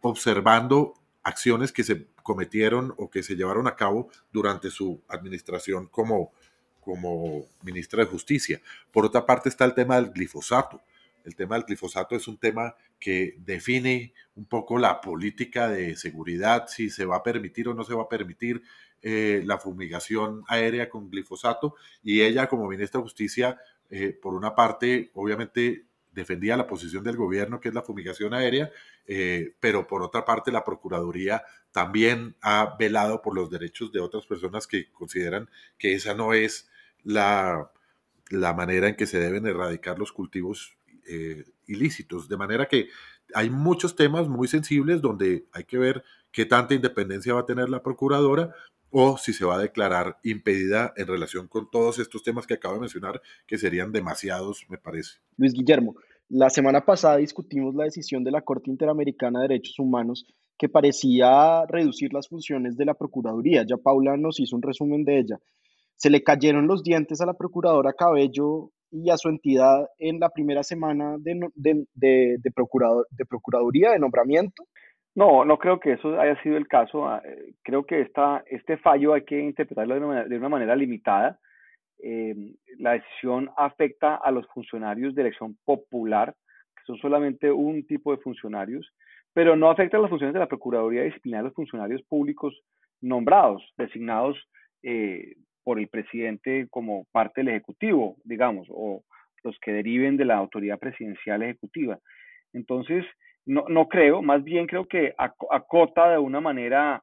observando 0.00 0.94
acciones 1.22 1.72
que 1.72 1.84
se 1.84 2.08
cometieron 2.22 2.94
o 2.96 3.10
que 3.10 3.22
se 3.22 3.36
llevaron 3.36 3.66
a 3.66 3.76
cabo 3.76 4.08
durante 4.32 4.70
su 4.70 5.02
administración 5.08 5.86
como 5.86 6.32
como 6.80 7.46
ministra 7.62 8.04
de 8.04 8.10
Justicia. 8.10 8.60
Por 8.90 9.04
otra 9.04 9.26
parte 9.26 9.48
está 9.48 9.64
el 9.64 9.74
tema 9.74 9.96
del 9.96 10.10
glifosato. 10.10 10.82
El 11.24 11.36
tema 11.36 11.56
del 11.56 11.64
glifosato 11.64 12.16
es 12.16 12.26
un 12.28 12.38
tema 12.38 12.74
que 12.98 13.34
define 13.38 14.12
un 14.36 14.46
poco 14.46 14.78
la 14.78 15.00
política 15.00 15.68
de 15.68 15.96
seguridad, 15.96 16.66
si 16.68 16.90
se 16.90 17.04
va 17.04 17.16
a 17.16 17.22
permitir 17.22 17.68
o 17.68 17.74
no 17.74 17.84
se 17.84 17.94
va 17.94 18.04
a 18.04 18.08
permitir 18.08 18.62
eh, 19.02 19.42
la 19.44 19.58
fumigación 19.58 20.44
aérea 20.48 20.88
con 20.88 21.10
glifosato. 21.10 21.74
Y 22.02 22.22
ella 22.22 22.48
como 22.48 22.68
ministra 22.68 22.98
de 22.98 23.04
Justicia, 23.04 23.58
eh, 23.90 24.12
por 24.12 24.34
una 24.34 24.54
parte, 24.54 25.10
obviamente 25.14 25.84
defendía 26.12 26.56
la 26.56 26.66
posición 26.66 27.04
del 27.04 27.16
gobierno, 27.16 27.60
que 27.60 27.68
es 27.68 27.74
la 27.74 27.82
fumigación 27.82 28.34
aérea, 28.34 28.70
eh, 29.06 29.54
pero 29.60 29.86
por 29.86 30.02
otra 30.02 30.24
parte 30.24 30.52
la 30.52 30.64
Procuraduría 30.64 31.42
también 31.72 32.34
ha 32.42 32.76
velado 32.78 33.22
por 33.22 33.34
los 33.34 33.50
derechos 33.50 33.92
de 33.92 34.00
otras 34.00 34.26
personas 34.26 34.66
que 34.66 34.90
consideran 34.90 35.48
que 35.78 35.94
esa 35.94 36.14
no 36.14 36.32
es 36.34 36.68
la, 37.04 37.70
la 38.30 38.52
manera 38.54 38.88
en 38.88 38.96
que 38.96 39.06
se 39.06 39.20
deben 39.20 39.46
erradicar 39.46 39.98
los 39.98 40.12
cultivos 40.12 40.74
eh, 41.06 41.44
ilícitos. 41.66 42.28
De 42.28 42.36
manera 42.36 42.66
que 42.66 42.88
hay 43.34 43.50
muchos 43.50 43.94
temas 43.94 44.28
muy 44.28 44.48
sensibles 44.48 45.00
donde 45.00 45.46
hay 45.52 45.64
que 45.64 45.78
ver 45.78 46.04
qué 46.32 46.44
tanta 46.44 46.74
independencia 46.74 47.34
va 47.34 47.40
a 47.40 47.46
tener 47.46 47.68
la 47.68 47.82
procuradora 47.82 48.54
o 48.90 49.16
si 49.16 49.32
se 49.32 49.44
va 49.44 49.56
a 49.56 49.62
declarar 49.62 50.18
impedida 50.22 50.92
en 50.96 51.06
relación 51.06 51.48
con 51.48 51.70
todos 51.70 51.98
estos 51.98 52.22
temas 52.22 52.46
que 52.46 52.54
acabo 52.54 52.74
de 52.74 52.80
mencionar, 52.80 53.20
que 53.46 53.58
serían 53.58 53.92
demasiados, 53.92 54.66
me 54.68 54.78
parece. 54.78 55.18
Luis 55.36 55.52
Guillermo, 55.52 55.94
la 56.28 56.50
semana 56.50 56.84
pasada 56.84 57.16
discutimos 57.16 57.74
la 57.74 57.84
decisión 57.84 58.24
de 58.24 58.30
la 58.30 58.42
Corte 58.42 58.70
Interamericana 58.70 59.40
de 59.40 59.48
Derechos 59.48 59.78
Humanos 59.78 60.26
que 60.58 60.68
parecía 60.68 61.64
reducir 61.66 62.12
las 62.12 62.28
funciones 62.28 62.76
de 62.76 62.84
la 62.84 62.94
Procuraduría. 62.94 63.64
Ya 63.66 63.76
Paula 63.78 64.16
nos 64.16 64.40
hizo 64.40 64.56
un 64.56 64.62
resumen 64.62 65.04
de 65.04 65.18
ella 65.18 65.40
se 66.00 66.08
le 66.08 66.22
cayeron 66.22 66.66
los 66.66 66.82
dientes 66.82 67.20
a 67.20 67.26
la 67.26 67.34
procuradora 67.34 67.92
Cabello 67.92 68.70
y 68.90 69.10
a 69.10 69.18
su 69.18 69.28
entidad 69.28 69.86
en 69.98 70.18
la 70.18 70.30
primera 70.30 70.62
semana 70.62 71.16
de, 71.18 71.50
de, 71.54 72.50
procurador, 72.54 73.06
de 73.10 73.26
procuraduría, 73.26 73.90
de 73.90 73.98
nombramiento? 73.98 74.64
No, 75.14 75.44
no 75.44 75.58
creo 75.58 75.80
que 75.80 75.92
eso 75.92 76.18
haya 76.20 76.40
sido 76.42 76.56
el 76.56 76.68
caso. 76.68 77.08
Ah, 77.08 77.20
eh, 77.24 77.54
creo 77.62 77.84
que 77.84 78.00
esta, 78.00 78.44
este 78.46 78.76
fallo 78.76 79.14
hay 79.14 79.24
que 79.24 79.38
interpretarlo 79.38 79.94
de 79.94 80.00
una, 80.00 80.24
de 80.24 80.36
una 80.36 80.48
manera 80.48 80.76
limitada. 80.76 81.38
Eh, 82.02 82.34
la 82.78 82.92
decisión 82.92 83.50
afecta 83.56 84.16
a 84.16 84.30
los 84.30 84.46
funcionarios 84.48 85.14
de 85.14 85.22
elección 85.22 85.56
popular, 85.64 86.34
que 86.76 86.82
son 86.86 86.96
solamente 86.98 87.50
un 87.50 87.86
tipo 87.86 88.14
de 88.14 88.22
funcionarios, 88.22 88.88
pero 89.34 89.56
no 89.56 89.70
afecta 89.70 89.96
a 89.96 90.00
las 90.00 90.10
funciones 90.10 90.34
de 90.34 90.40
la 90.40 90.48
Procuraduría 90.48 91.02
Disciplinar 91.02 91.42
de 91.42 91.48
los 91.48 91.54
funcionarios 91.54 92.02
públicos 92.02 92.58
nombrados, 93.00 93.62
designados 93.76 94.38
eh, 94.82 95.34
por 95.62 95.78
el 95.78 95.88
presidente 95.88 96.66
como 96.70 97.06
parte 97.12 97.40
del 97.40 97.48
Ejecutivo, 97.48 98.16
digamos, 98.24 98.66
o 98.70 99.02
los 99.42 99.58
que 99.60 99.72
deriven 99.72 100.16
de 100.16 100.24
la 100.24 100.36
autoridad 100.36 100.78
presidencial 100.78 101.42
ejecutiva. 101.42 101.98
Entonces, 102.52 103.04
no, 103.46 103.64
no 103.68 103.88
creo, 103.88 104.22
más 104.22 104.44
bien 104.44 104.66
creo 104.66 104.86
que 104.86 105.14
acota 105.16 106.10
de 106.10 106.18
una 106.18 106.40
manera 106.40 107.02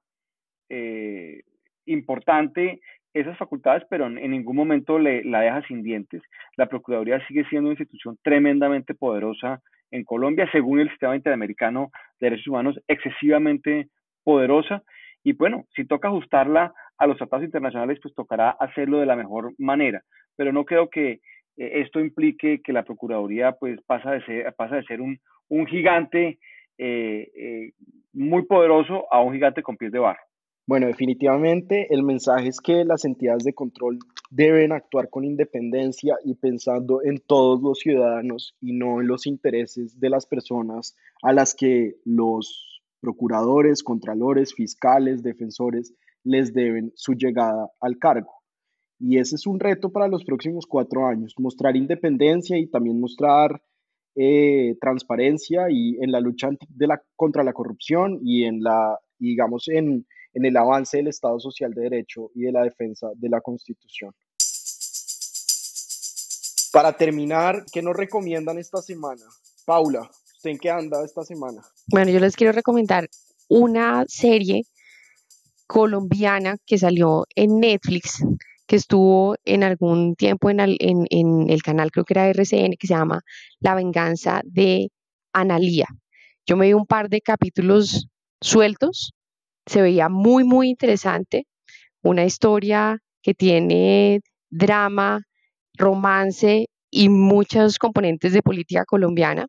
eh, 0.70 1.42
importante 1.86 2.80
esas 3.14 3.38
facultades, 3.38 3.84
pero 3.90 4.06
en, 4.06 4.32
ningún 4.32 4.56
momento 4.56 5.00
le, 5.00 5.24
la 5.24 5.42
deja 5.42 5.62
sin 5.68 5.82
dientes. 5.82 6.22
La 6.56 6.68
Procuraduría 6.68 7.26
sigue 7.28 7.46
siendo 7.46 7.70
una 7.70 7.74
institución 7.74 8.18
tremendamente 8.22 8.94
poderosa 8.94 9.62
en 9.92 10.04
Colombia, 10.04 10.48
según 10.52 10.80
el 10.80 10.90
sistema 10.90 11.16
interamericano 11.16 11.92
de 12.20 12.30
derechos 12.30 12.48
humanos, 12.48 12.80
excesivamente 12.88 13.88
poderosa. 14.24 14.84
Y 15.24 15.34
bueno, 15.34 15.66
si 15.76 15.86
toca 15.86 16.10
ajustarla 16.10 16.74
a 16.98 17.08
los 17.08 17.18
tratados 17.18 17.46
internacionales, 17.46 18.00
pues 18.02 18.14
tocará 18.14 18.52
hacerlo 18.52 19.00
de 19.00 19.06
la 19.06 19.16
mejor 19.16 19.54
manera. 19.58 20.04
Pero 20.36 20.52
no 20.52 20.66
creo 20.66 20.90
que 20.90 21.12
eh, 21.12 21.20
esto 21.82 22.00
implique 22.00 22.62
que 22.62 22.74
la 22.74 22.84
Procuraduría 22.84 23.54
pues 23.54 23.82
pasa 23.88 24.12
de 24.12 24.24
ser, 24.26 24.54
pasa 24.56 24.76
de 24.76 24.84
ser 24.84 25.02
un, 25.02 25.20
un 25.50 25.66
gigante 25.66 26.40
eh, 26.78 27.32
eh, 27.36 27.74
muy 28.14 28.46
poderoso 28.46 29.12
a 29.12 29.22
un 29.22 29.34
gigante 29.34 29.64
con 29.64 29.78
pies 29.78 29.92
de 29.92 30.00
barro. 30.00 30.20
Bueno, 30.68 30.88
definitivamente 30.88 31.88
el 31.94 32.04
mensaje 32.04 32.50
es 32.50 32.60
que 32.60 32.84
las 32.84 33.06
entidades 33.06 33.46
de 33.46 33.54
control 33.54 34.00
deben 34.30 34.74
actuar 34.74 35.10
con 35.10 35.24
independencia 35.24 36.16
y 36.26 36.36
pensando 36.36 37.02
en 37.04 37.20
todos 37.26 37.62
los 37.62 37.80
ciudadanos 37.80 38.54
y 38.60 38.74
no 38.74 39.00
en 39.00 39.08
los 39.08 39.28
intereses 39.28 39.98
de 39.98 40.10
las 40.10 40.26
personas 40.26 40.98
a 41.24 41.32
las 41.32 41.56
que 41.56 41.96
los 42.04 42.82
procuradores, 43.00 43.82
contralores, 43.82 44.54
fiscales, 44.54 45.24
defensores 45.24 45.94
les 46.26 46.54
deben 46.54 46.92
su 46.96 47.14
llegada 47.14 47.72
al 47.80 47.98
cargo. 47.98 48.34
Y 49.00 49.20
ese 49.20 49.36
es 49.36 49.48
un 49.48 49.60
reto 49.60 49.92
para 49.92 50.10
los 50.10 50.26
próximos 50.26 50.66
cuatro 50.66 51.08
años, 51.08 51.36
mostrar 51.38 51.78
independencia 51.78 52.58
y 52.58 52.68
también 52.68 53.00
mostrar 53.00 53.62
eh, 54.20 54.76
transparencia 54.82 55.68
y 55.70 55.96
en 56.02 56.12
la 56.12 56.20
lucha 56.20 56.50
contra 57.16 57.44
la 57.44 57.54
corrupción 57.54 58.20
y 58.24 58.46
en 58.46 58.64
la, 58.64 58.98
digamos, 59.20 59.68
en, 59.68 60.08
en 60.34 60.46
el 60.46 60.58
avance 60.58 60.98
del 60.98 61.08
Estado 61.08 61.40
Social 61.40 61.72
de 61.76 61.84
Derecho 61.84 62.32
y 62.34 62.42
de 62.42 62.52
la 62.52 62.64
defensa 62.64 63.10
de 63.16 63.30
la 63.30 63.42
Constitución. 63.42 64.12
Para 66.74 66.98
terminar, 66.98 67.64
¿qué 67.72 67.82
nos 67.82 67.96
recomiendan 67.96 68.58
esta 68.58 68.82
semana? 68.82 69.24
Paula, 69.66 70.10
¿usted 70.36 70.50
en 70.50 70.58
qué 70.58 70.72
anda 70.72 71.06
esta 71.06 71.24
semana? 71.24 71.62
Bueno, 71.88 72.12
yo 72.12 72.20
les 72.20 72.36
quiero 72.36 72.54
recomendar 72.54 73.08
una 73.50 74.04
serie 74.08 74.64
colombiana 75.68 76.58
que 76.66 76.78
salió 76.80 77.26
en 77.36 77.60
Netflix 77.60 78.24
que 78.68 78.76
estuvo 78.76 79.36
en 79.46 79.64
algún 79.64 80.16
tiempo 80.16 80.50
en 80.50 80.60
el, 80.60 81.62
canal, 81.64 81.92
creo 81.92 82.06
que 82.06 82.14
era 82.14 82.28
RCN, 82.30 82.76
que 82.78 82.88
se 82.88 82.94
llama 82.94 83.22
La 83.60 83.76
venganza 83.76 84.42
de 84.44 84.90
Analía. 85.34 85.88
Yo 86.46 86.58
me 86.58 86.68
vi 86.68 86.74
un 86.74 86.86
par 86.86 87.10
de 87.10 87.22
capítulos 87.22 88.08
sueltos, 88.42 89.14
se 89.66 89.82
veía 89.82 90.10
muy, 90.10 90.44
muy 90.44 90.70
interesante, 90.70 91.48
una 92.04 92.26
historia 92.26 93.00
que 93.22 93.34
tiene 93.34 94.22
drama, 94.50 95.22
romance 95.76 96.68
y 96.92 97.10
muchos 97.10 97.80
componentes 97.80 98.34
de 98.34 98.42
política 98.42 98.86
colombiana. 98.86 99.48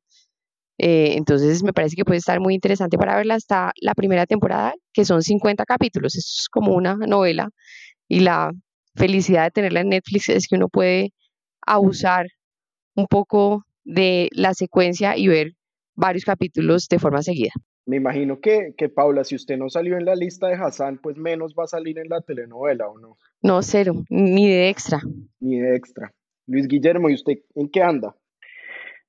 Eh, 0.79 1.14
entonces 1.16 1.62
me 1.64 1.73
parece 1.73 1.97
que 1.97 2.05
puede 2.05 2.19
estar 2.19 2.41
muy 2.41 2.55
interesante 2.55 2.99
para 2.99 3.16
verla 3.16 3.35
hasta 3.35 3.73
la 3.81 3.95
primera 3.95 4.27
temporada, 4.27 4.75
que 4.93 5.05
son 5.05 5.23
50 5.23 5.64
capítulos. 5.64 6.16
Es 6.16 6.47
como 6.51 6.75
una 6.75 6.95
novela 6.97 7.51
y 8.09 8.21
la 8.21 8.53
felicidad 8.99 9.45
de 9.45 9.51
tenerla 9.51 9.81
en 9.81 9.91
Netflix 9.91 10.29
es 10.29 10.49
que 10.49 10.57
uno 10.57 10.69
puede 10.69 11.13
abusar 11.67 12.27
un 12.95 13.07
poco 13.07 13.65
de 13.85 14.29
la 14.33 14.53
secuencia 14.55 15.17
y 15.17 15.29
ver 15.29 15.53
varios 15.95 16.25
capítulos 16.25 16.89
de 16.89 16.99
forma 16.99 17.23
seguida. 17.23 17.53
Me 17.87 17.97
imagino 17.97 18.39
que, 18.41 18.75
que, 18.77 18.91
Paula, 18.91 19.25
si 19.25 19.35
usted 19.35 19.57
no 19.57 19.71
salió 19.71 19.97
en 19.97 20.05
la 20.05 20.15
lista 20.15 20.49
de 20.49 20.55
Hassan, 20.55 20.99
pues 20.99 21.17
menos 21.17 21.55
va 21.59 21.65
a 21.65 21.69
salir 21.69 21.99
en 21.99 22.11
la 22.11 22.21
telenovela, 22.21 22.87
¿o 22.87 22.99
no? 22.99 23.17
No, 23.43 23.63
cero, 23.63 23.95
ni 24.11 24.47
de 24.47 24.69
extra. 24.69 25.01
Ni 25.41 25.59
de 25.59 25.75
extra. 25.75 26.13
Luis 26.47 26.69
Guillermo, 26.69 27.09
¿y 27.09 27.15
usted 27.15 27.39
en 27.55 27.71
qué 27.71 27.83
anda? 27.83 28.15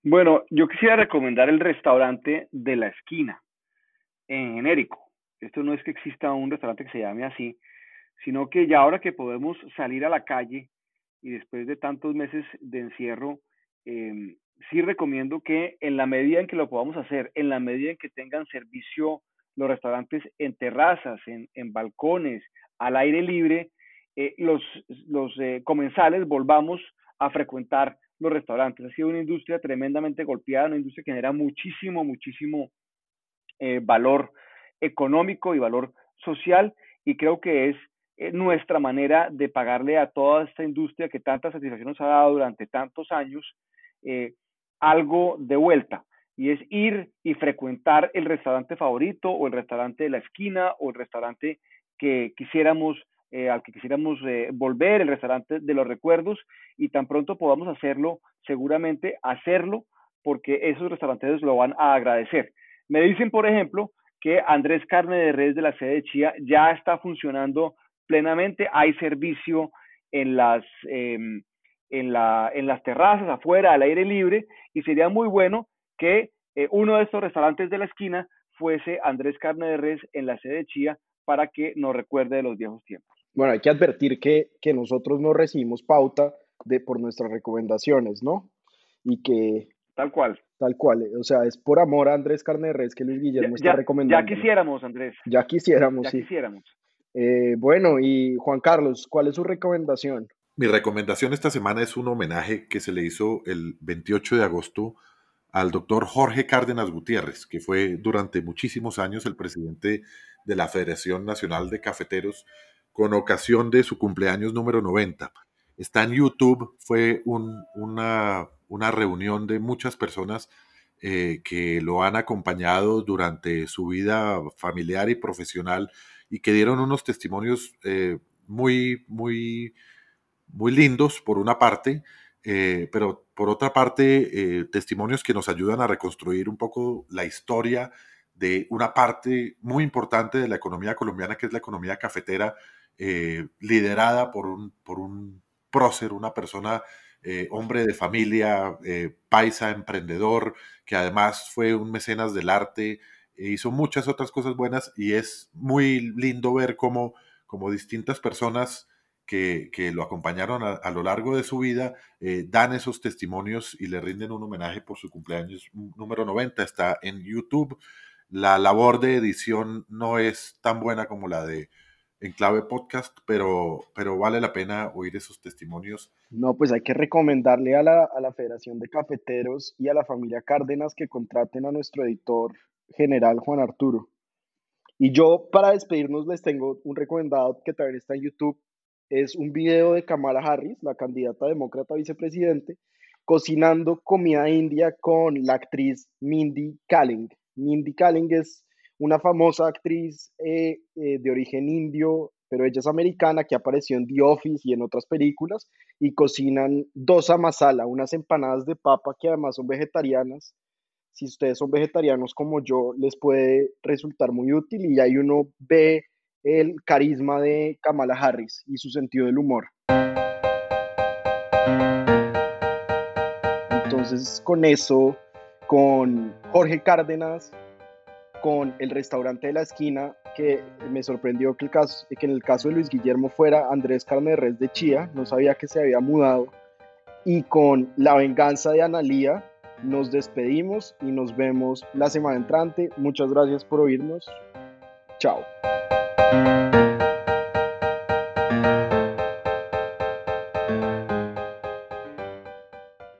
Bueno, 0.01 0.43
yo 0.49 0.69
quisiera 0.69 0.95
recomendar 0.95 1.49
el 1.49 1.59
restaurante 1.59 2.47
de 2.51 2.75
la 2.77 2.87
esquina, 2.87 3.41
en 4.29 4.55
genérico. 4.55 5.11
Esto 5.41 5.61
no 5.61 5.73
es 5.73 5.83
que 5.83 5.91
exista 5.91 6.31
un 6.31 6.49
restaurante 6.49 6.85
que 6.85 6.91
se 6.91 6.99
llame 6.99 7.25
así, 7.25 7.57
sino 8.23 8.49
que 8.49 8.67
ya 8.67 8.79
ahora 8.79 8.99
que 8.99 9.13
podemos 9.13 9.57
salir 9.75 10.05
a 10.05 10.09
la 10.09 10.23
calle 10.23 10.69
y 11.21 11.31
después 11.31 11.67
de 11.67 11.75
tantos 11.75 12.15
meses 12.15 12.45
de 12.59 12.79
encierro, 12.79 13.39
eh, 13.85 14.35
sí 14.69 14.81
recomiendo 14.81 15.41
que 15.41 15.77
en 15.79 15.97
la 15.97 16.05
medida 16.05 16.39
en 16.39 16.47
que 16.47 16.55
lo 16.55 16.69
podamos 16.69 16.97
hacer, 16.97 17.31
en 17.35 17.49
la 17.49 17.59
medida 17.59 17.91
en 17.91 17.97
que 17.97 18.09
tengan 18.09 18.45
servicio 18.47 19.21
los 19.55 19.69
restaurantes 19.69 20.23
en 20.37 20.55
terrazas, 20.55 21.19
en, 21.27 21.49
en 21.53 21.73
balcones, 21.73 22.43
al 22.77 22.95
aire 22.95 23.21
libre, 23.21 23.71
eh, 24.15 24.33
los, 24.37 24.61
los 25.07 25.33
eh, 25.39 25.61
comensales 25.63 26.27
volvamos 26.27 26.81
a 27.19 27.29
frecuentar 27.29 27.97
los 28.19 28.31
restaurantes. 28.31 28.85
Ha 28.85 28.89
sido 28.95 29.09
una 29.09 29.19
industria 29.19 29.59
tremendamente 29.59 30.23
golpeada, 30.23 30.67
una 30.67 30.77
industria 30.77 31.03
que 31.03 31.11
genera 31.11 31.31
muchísimo, 31.31 32.03
muchísimo 32.03 32.69
eh, 33.59 33.79
valor 33.81 34.31
económico 34.81 35.55
y 35.55 35.59
valor 35.59 35.93
social 36.23 36.73
y 37.05 37.17
creo 37.17 37.39
que 37.39 37.69
es 37.69 37.75
nuestra 38.33 38.79
manera 38.79 39.29
de 39.31 39.49
pagarle 39.49 39.97
a 39.97 40.07
toda 40.07 40.43
esta 40.43 40.63
industria 40.63 41.09
que 41.09 41.19
tanta 41.19 41.51
satisfacción 41.51 41.89
nos 41.89 42.01
ha 42.01 42.07
dado 42.07 42.33
durante 42.33 42.67
tantos 42.67 43.11
años 43.11 43.55
algo 44.79 45.35
de 45.39 45.55
vuelta 45.55 46.03
y 46.39 46.51
es 46.51 46.59
ir 46.69 47.09
y 47.21 47.33
frecuentar 47.33 48.11
el 48.13 48.23
restaurante 48.23 48.77
favorito 48.77 49.29
o 49.29 49.47
el 49.47 49.51
restaurante 49.51 50.05
de 50.05 50.09
la 50.09 50.19
esquina 50.19 50.71
o 50.79 50.89
el 50.89 50.95
restaurante 50.95 51.59
que 51.97 52.31
quisiéramos 52.37 52.97
eh, 53.31 53.49
al 53.49 53.61
que 53.61 53.73
quisiéramos 53.73 54.17
eh, 54.25 54.49
volver, 54.53 55.01
el 55.01 55.09
restaurante 55.09 55.59
de 55.59 55.73
los 55.73 55.85
recuerdos 55.85 56.39
y 56.77 56.89
tan 56.89 57.07
pronto 57.07 57.37
podamos 57.37 57.67
hacerlo, 57.67 58.21
seguramente 58.47 59.17
hacerlo 59.21 59.83
porque 60.23 60.69
esos 60.69 60.89
restaurantes 60.89 61.41
lo 61.41 61.57
van 61.57 61.75
a 61.77 61.93
agradecer. 61.93 62.53
Me 62.87 63.01
dicen, 63.01 63.29
por 63.29 63.45
ejemplo, 63.45 63.91
que 64.21 64.41
Andrés 64.47 64.83
Carne 64.87 65.17
de 65.17 65.31
Res 65.33 65.55
de 65.55 65.61
la 65.61 65.77
sede 65.77 65.95
de 65.95 66.03
Chía 66.03 66.33
ya 66.41 66.71
está 66.71 66.97
funcionando 66.99 67.75
plenamente, 68.09 68.67
hay 68.73 68.93
servicio 68.95 69.71
en 70.11 70.35
las, 70.35 70.65
em, 70.89 71.43
en, 71.91 72.11
la, 72.11 72.51
en 72.53 72.65
las 72.65 72.81
terrazas, 72.81 73.29
afuera, 73.29 73.71
al 73.71 73.83
aire 73.83 74.03
libre, 74.03 74.47
y 74.73 74.81
sería 74.81 75.09
muy 75.09 75.27
bueno 75.27 75.67
que 75.97 76.31
eh, 76.55 76.67
uno 76.71 76.97
de 76.97 77.03
estos 77.03 77.21
restaurantes 77.21 77.69
de 77.69 77.77
la 77.77 77.85
esquina 77.85 78.27
fuese 78.57 78.99
Andrés 79.03 79.37
Carne 79.39 79.67
de 79.67 79.77
Res 79.77 80.01
en 80.11 80.25
la 80.25 80.37
sede 80.39 80.55
de 80.55 80.65
Chía 80.65 80.97
para 81.23 81.47
que 81.47 81.73
nos 81.75 81.95
recuerde 81.95 82.37
de 82.37 82.43
los 82.43 82.57
viejos 82.57 82.83
tiempos. 82.83 83.15
Bueno, 83.35 83.53
hay 83.53 83.59
que 83.59 83.69
advertir 83.69 84.19
que, 84.19 84.47
que 84.59 84.73
nosotros 84.73 85.21
no 85.21 85.31
recibimos 85.31 85.83
pauta 85.83 86.33
de, 86.65 86.79
por 86.79 86.99
nuestras 86.99 87.31
recomendaciones, 87.31 88.23
¿no? 88.23 88.49
Y 89.03 89.21
que... 89.21 89.67
Tal 89.95 90.11
cual. 90.11 90.39
Tal 90.57 90.75
cual, 90.77 91.03
o 91.17 91.23
sea, 91.23 91.43
es 91.45 91.57
por 91.57 91.79
amor 91.79 92.09
a 92.09 92.15
Andrés 92.15 92.43
Carne 92.43 92.69
de 92.69 92.73
Res 92.73 92.95
que 92.95 93.05
Luis 93.05 93.21
Guillermo 93.21 93.55
está 93.55 93.73
recomendando. 93.73 94.27
Ya 94.27 94.35
quisiéramos, 94.35 94.83
Andrés. 94.83 95.15
Ya 95.25 95.45
quisiéramos, 95.45 96.05
ya 96.05 96.19
quisiéramos. 96.19 96.63
Eh, 97.13 97.55
bueno, 97.57 97.99
y 97.99 98.37
Juan 98.39 98.59
Carlos, 98.59 99.07
¿cuál 99.09 99.27
es 99.27 99.35
su 99.35 99.43
recomendación? 99.43 100.27
Mi 100.55 100.67
recomendación 100.67 101.33
esta 101.33 101.49
semana 101.49 101.81
es 101.81 101.97
un 101.97 102.07
homenaje 102.07 102.67
que 102.67 102.79
se 102.79 102.91
le 102.91 103.03
hizo 103.03 103.41
el 103.45 103.77
28 103.79 104.37
de 104.37 104.43
agosto 104.43 104.95
al 105.51 105.71
doctor 105.71 106.05
Jorge 106.05 106.45
Cárdenas 106.45 106.91
Gutiérrez, 106.91 107.45
que 107.47 107.59
fue 107.59 107.97
durante 107.97 108.41
muchísimos 108.41 108.99
años 108.99 109.25
el 109.25 109.35
presidente 109.35 110.03
de 110.45 110.55
la 110.55 110.67
Federación 110.67 111.25
Nacional 111.25 111.69
de 111.69 111.81
Cafeteros 111.81 112.45
con 112.91 113.13
ocasión 113.13 113.71
de 113.71 113.83
su 113.83 113.97
cumpleaños 113.97 114.53
número 114.53 114.81
90. 114.81 115.31
Está 115.77 116.03
en 116.03 116.11
YouTube, 116.11 116.75
fue 116.79 117.21
una, 117.25 118.49
reunión 118.91 119.47
de 119.47 119.59
muchas 119.59 119.95
personas 119.95 120.49
eh, 121.01 121.41
que 121.45 121.79
lo 121.81 122.03
han 122.03 122.17
acompañado 122.17 123.01
durante 123.01 123.65
su 123.67 123.87
vida 123.87 124.41
familiar 124.57 125.09
y 125.09 125.15
profesional 125.15 125.89
y 126.29 126.39
que 126.39 126.53
dieron 126.53 126.79
unos 126.79 127.03
testimonios 127.03 127.73
eh, 127.83 128.19
muy, 128.47 129.05
muy 129.07 129.73
muy 130.51 130.71
lindos 130.71 131.21
por 131.21 131.37
una 131.37 131.59
parte, 131.59 132.03
eh, 132.43 132.89
pero 132.91 133.27
por 133.35 133.49
otra 133.49 133.71
parte, 133.71 134.59
eh, 134.59 134.65
testimonios 134.65 135.23
que 135.23 135.33
nos 135.33 135.47
ayudan 135.47 135.79
a 135.79 135.85
reconstruir 135.85 136.49
un 136.49 136.57
poco 136.57 137.05
la 137.09 137.23
historia 137.23 137.91
de 138.33 138.65
una 138.71 138.95
parte 138.95 139.57
muy 139.61 139.83
importante 139.83 140.39
de 140.39 140.47
la 140.47 140.55
economía 140.55 140.95
colombiana, 140.95 141.35
que 141.35 141.45
es 141.45 141.51
la 141.51 141.59
economía 141.59 141.97
cafetera, 141.97 142.55
liderada 143.59 144.31
por 144.31 144.47
un, 144.47 144.71
por 144.83 144.99
un 144.99 145.41
prócer, 145.69 146.11
una 146.11 146.33
persona, 146.33 146.81
hombre 147.49 147.85
de 147.85 147.93
familia, 147.93 148.77
paisa, 149.29 149.69
emprendedor, 149.69 150.53
que 150.85 150.97
además 150.97 151.49
fue 151.53 151.75
un 151.75 151.91
mecenas 151.91 152.33
del 152.33 152.49
arte, 152.49 152.99
hizo 153.47 153.71
muchas 153.71 154.07
otras 154.07 154.31
cosas 154.31 154.55
buenas 154.55 154.91
y 154.95 155.13
es 155.13 155.49
muy 155.53 156.13
lindo 156.15 156.53
ver 156.53 156.75
cómo, 156.75 157.13
como 157.45 157.71
distintas 157.71 158.19
personas 158.19 158.87
que, 159.29 159.91
lo 159.93 160.01
acompañaron 160.01 160.63
a, 160.63 160.91
lo 160.91 161.03
largo 161.03 161.37
de 161.37 161.43
su 161.43 161.59
vida, 161.59 161.93
eh, 162.19 162.45
dan 162.47 162.73
esos 162.73 162.99
testimonios 162.99 163.77
y 163.79 163.87
le 163.87 164.01
rinden 164.01 164.31
un 164.31 164.43
homenaje 164.43 164.81
por 164.81 164.97
su 164.97 165.09
cumpleaños 165.09 165.69
número 165.73 166.25
90. 166.25 166.63
Está 166.63 166.97
en 167.03 167.21
YouTube. 167.23 167.77
La 168.29 168.57
labor 168.57 168.99
de 168.99 169.15
edición 169.15 169.85
no 169.87 170.17
es 170.17 170.57
tan 170.61 170.79
buena 170.79 171.05
como 171.05 171.27
la 171.27 171.45
de 171.45 171.69
Enclave 172.21 172.63
Podcast, 172.63 173.17
pero, 173.25 173.81
pero 173.95 174.17
vale 174.17 174.41
la 174.41 174.51
pena 174.51 174.91
oír 174.93 175.15
esos 175.15 175.39
testimonios. 175.39 176.11
No, 176.31 176.55
pues 176.55 176.71
hay 176.71 176.81
que 176.81 176.93
recomendarle 176.93 177.75
a 177.75 177.83
la, 177.83 178.05
a 178.05 178.19
la 178.21 178.33
Federación 178.33 178.79
de 178.79 178.89
Cafeteros 178.89 179.75
y 179.77 179.89
a 179.89 179.93
la 179.93 180.05
familia 180.05 180.41
Cárdenas 180.41 180.95
que 180.95 181.07
contraten 181.07 181.65
a 181.65 181.71
nuestro 181.71 182.03
editor 182.03 182.53
general 182.95 183.39
Juan 183.39 183.59
Arturo. 183.59 184.09
Y 184.97 185.13
yo, 185.13 185.47
para 185.51 185.71
despedirnos, 185.71 186.27
les 186.27 186.41
tengo 186.41 186.79
un 186.83 186.95
recomendado 186.95 187.61
que 187.63 187.73
también 187.73 187.97
está 187.97 188.15
en 188.15 188.23
YouTube, 188.23 188.59
es 189.09 189.35
un 189.35 189.51
video 189.51 189.93
de 189.93 190.05
Kamala 190.05 190.41
Harris, 190.41 190.77
la 190.81 190.93
candidata 190.93 191.47
demócrata 191.47 191.95
vicepresidente, 191.95 192.77
cocinando 193.25 194.01
comida 194.03 194.49
india 194.49 194.95
con 194.99 195.43
la 195.43 195.53
actriz 195.53 196.09
Mindy 196.19 196.79
Kaling. 196.87 197.29
Mindy 197.55 197.93
Kaling 197.93 198.33
es 198.33 198.65
una 198.99 199.19
famosa 199.19 199.67
actriz 199.67 200.31
eh, 200.37 200.79
eh, 200.95 201.19
de 201.19 201.31
origen 201.31 201.69
indio, 201.69 202.31
pero 202.49 202.65
ella 202.65 202.79
es 202.79 202.87
americana, 202.87 203.45
que 203.45 203.55
apareció 203.55 203.97
en 203.97 204.05
The 204.05 204.21
Office 204.21 204.61
y 204.63 204.73
en 204.73 204.81
otras 204.81 205.05
películas, 205.05 205.69
y 205.99 206.13
cocinan 206.13 206.85
dosa 206.93 207.37
masala, 207.37 207.87
unas 207.87 208.13
empanadas 208.13 208.65
de 208.65 208.75
papa 208.75 209.15
que 209.19 209.29
además 209.29 209.55
son 209.55 209.67
vegetarianas. 209.67 210.53
Si 211.13 211.25
ustedes 211.25 211.57
son 211.57 211.71
vegetarianos 211.71 212.33
como 212.33 212.63
yo, 212.63 212.93
les 212.97 213.15
puede 213.17 213.71
resultar 213.83 214.31
muy 214.31 214.53
útil 214.53 214.85
y 214.85 214.99
ahí 214.99 215.17
uno 215.17 215.47
ve 215.59 216.05
el 216.43 216.75
carisma 216.85 217.41
de 217.41 217.77
Kamala 217.81 218.15
Harris 218.15 218.63
y 218.67 218.77
su 218.77 218.89
sentido 218.89 219.25
del 219.25 219.37
humor. 219.37 219.67
Entonces, 223.83 224.41
con 224.45 224.63
eso, 224.63 225.17
con 225.67 226.33
Jorge 226.51 226.81
Cárdenas, 226.81 227.51
con 228.41 228.73
el 228.79 228.89
restaurante 228.89 229.47
de 229.47 229.53
la 229.53 229.61
esquina, 229.61 230.15
que 230.35 230.63
me 230.89 231.03
sorprendió 231.03 231.55
que, 231.57 231.65
el 231.65 231.71
caso, 231.71 232.07
que 232.07 232.25
en 232.25 232.31
el 232.31 232.43
caso 232.43 232.69
de 232.69 232.75
Luis 232.75 232.89
Guillermo 232.89 233.29
fuera 233.29 233.67
Andrés 233.69 234.05
Carne 234.05 234.31
de 234.31 234.35
Res 234.37 234.59
de 234.59 234.69
Chía, 234.69 235.09
no 235.13 235.25
sabía 235.25 235.55
que 235.55 235.67
se 235.67 235.81
había 235.81 235.99
mudado, 235.99 236.47
y 237.25 237.43
con 237.43 237.91
La 237.97 238.15
venganza 238.15 238.71
de 238.71 238.81
Analía, 238.81 239.43
nos 239.83 240.11
despedimos 240.11 240.95
y 241.01 241.11
nos 241.11 241.35
vemos 241.35 241.85
la 241.93 242.09
semana 242.09 242.37
entrante. 242.37 242.89
Muchas 242.97 243.31
gracias 243.31 243.63
por 243.63 243.79
oírnos. 243.79 244.29
Chao. 245.19 245.43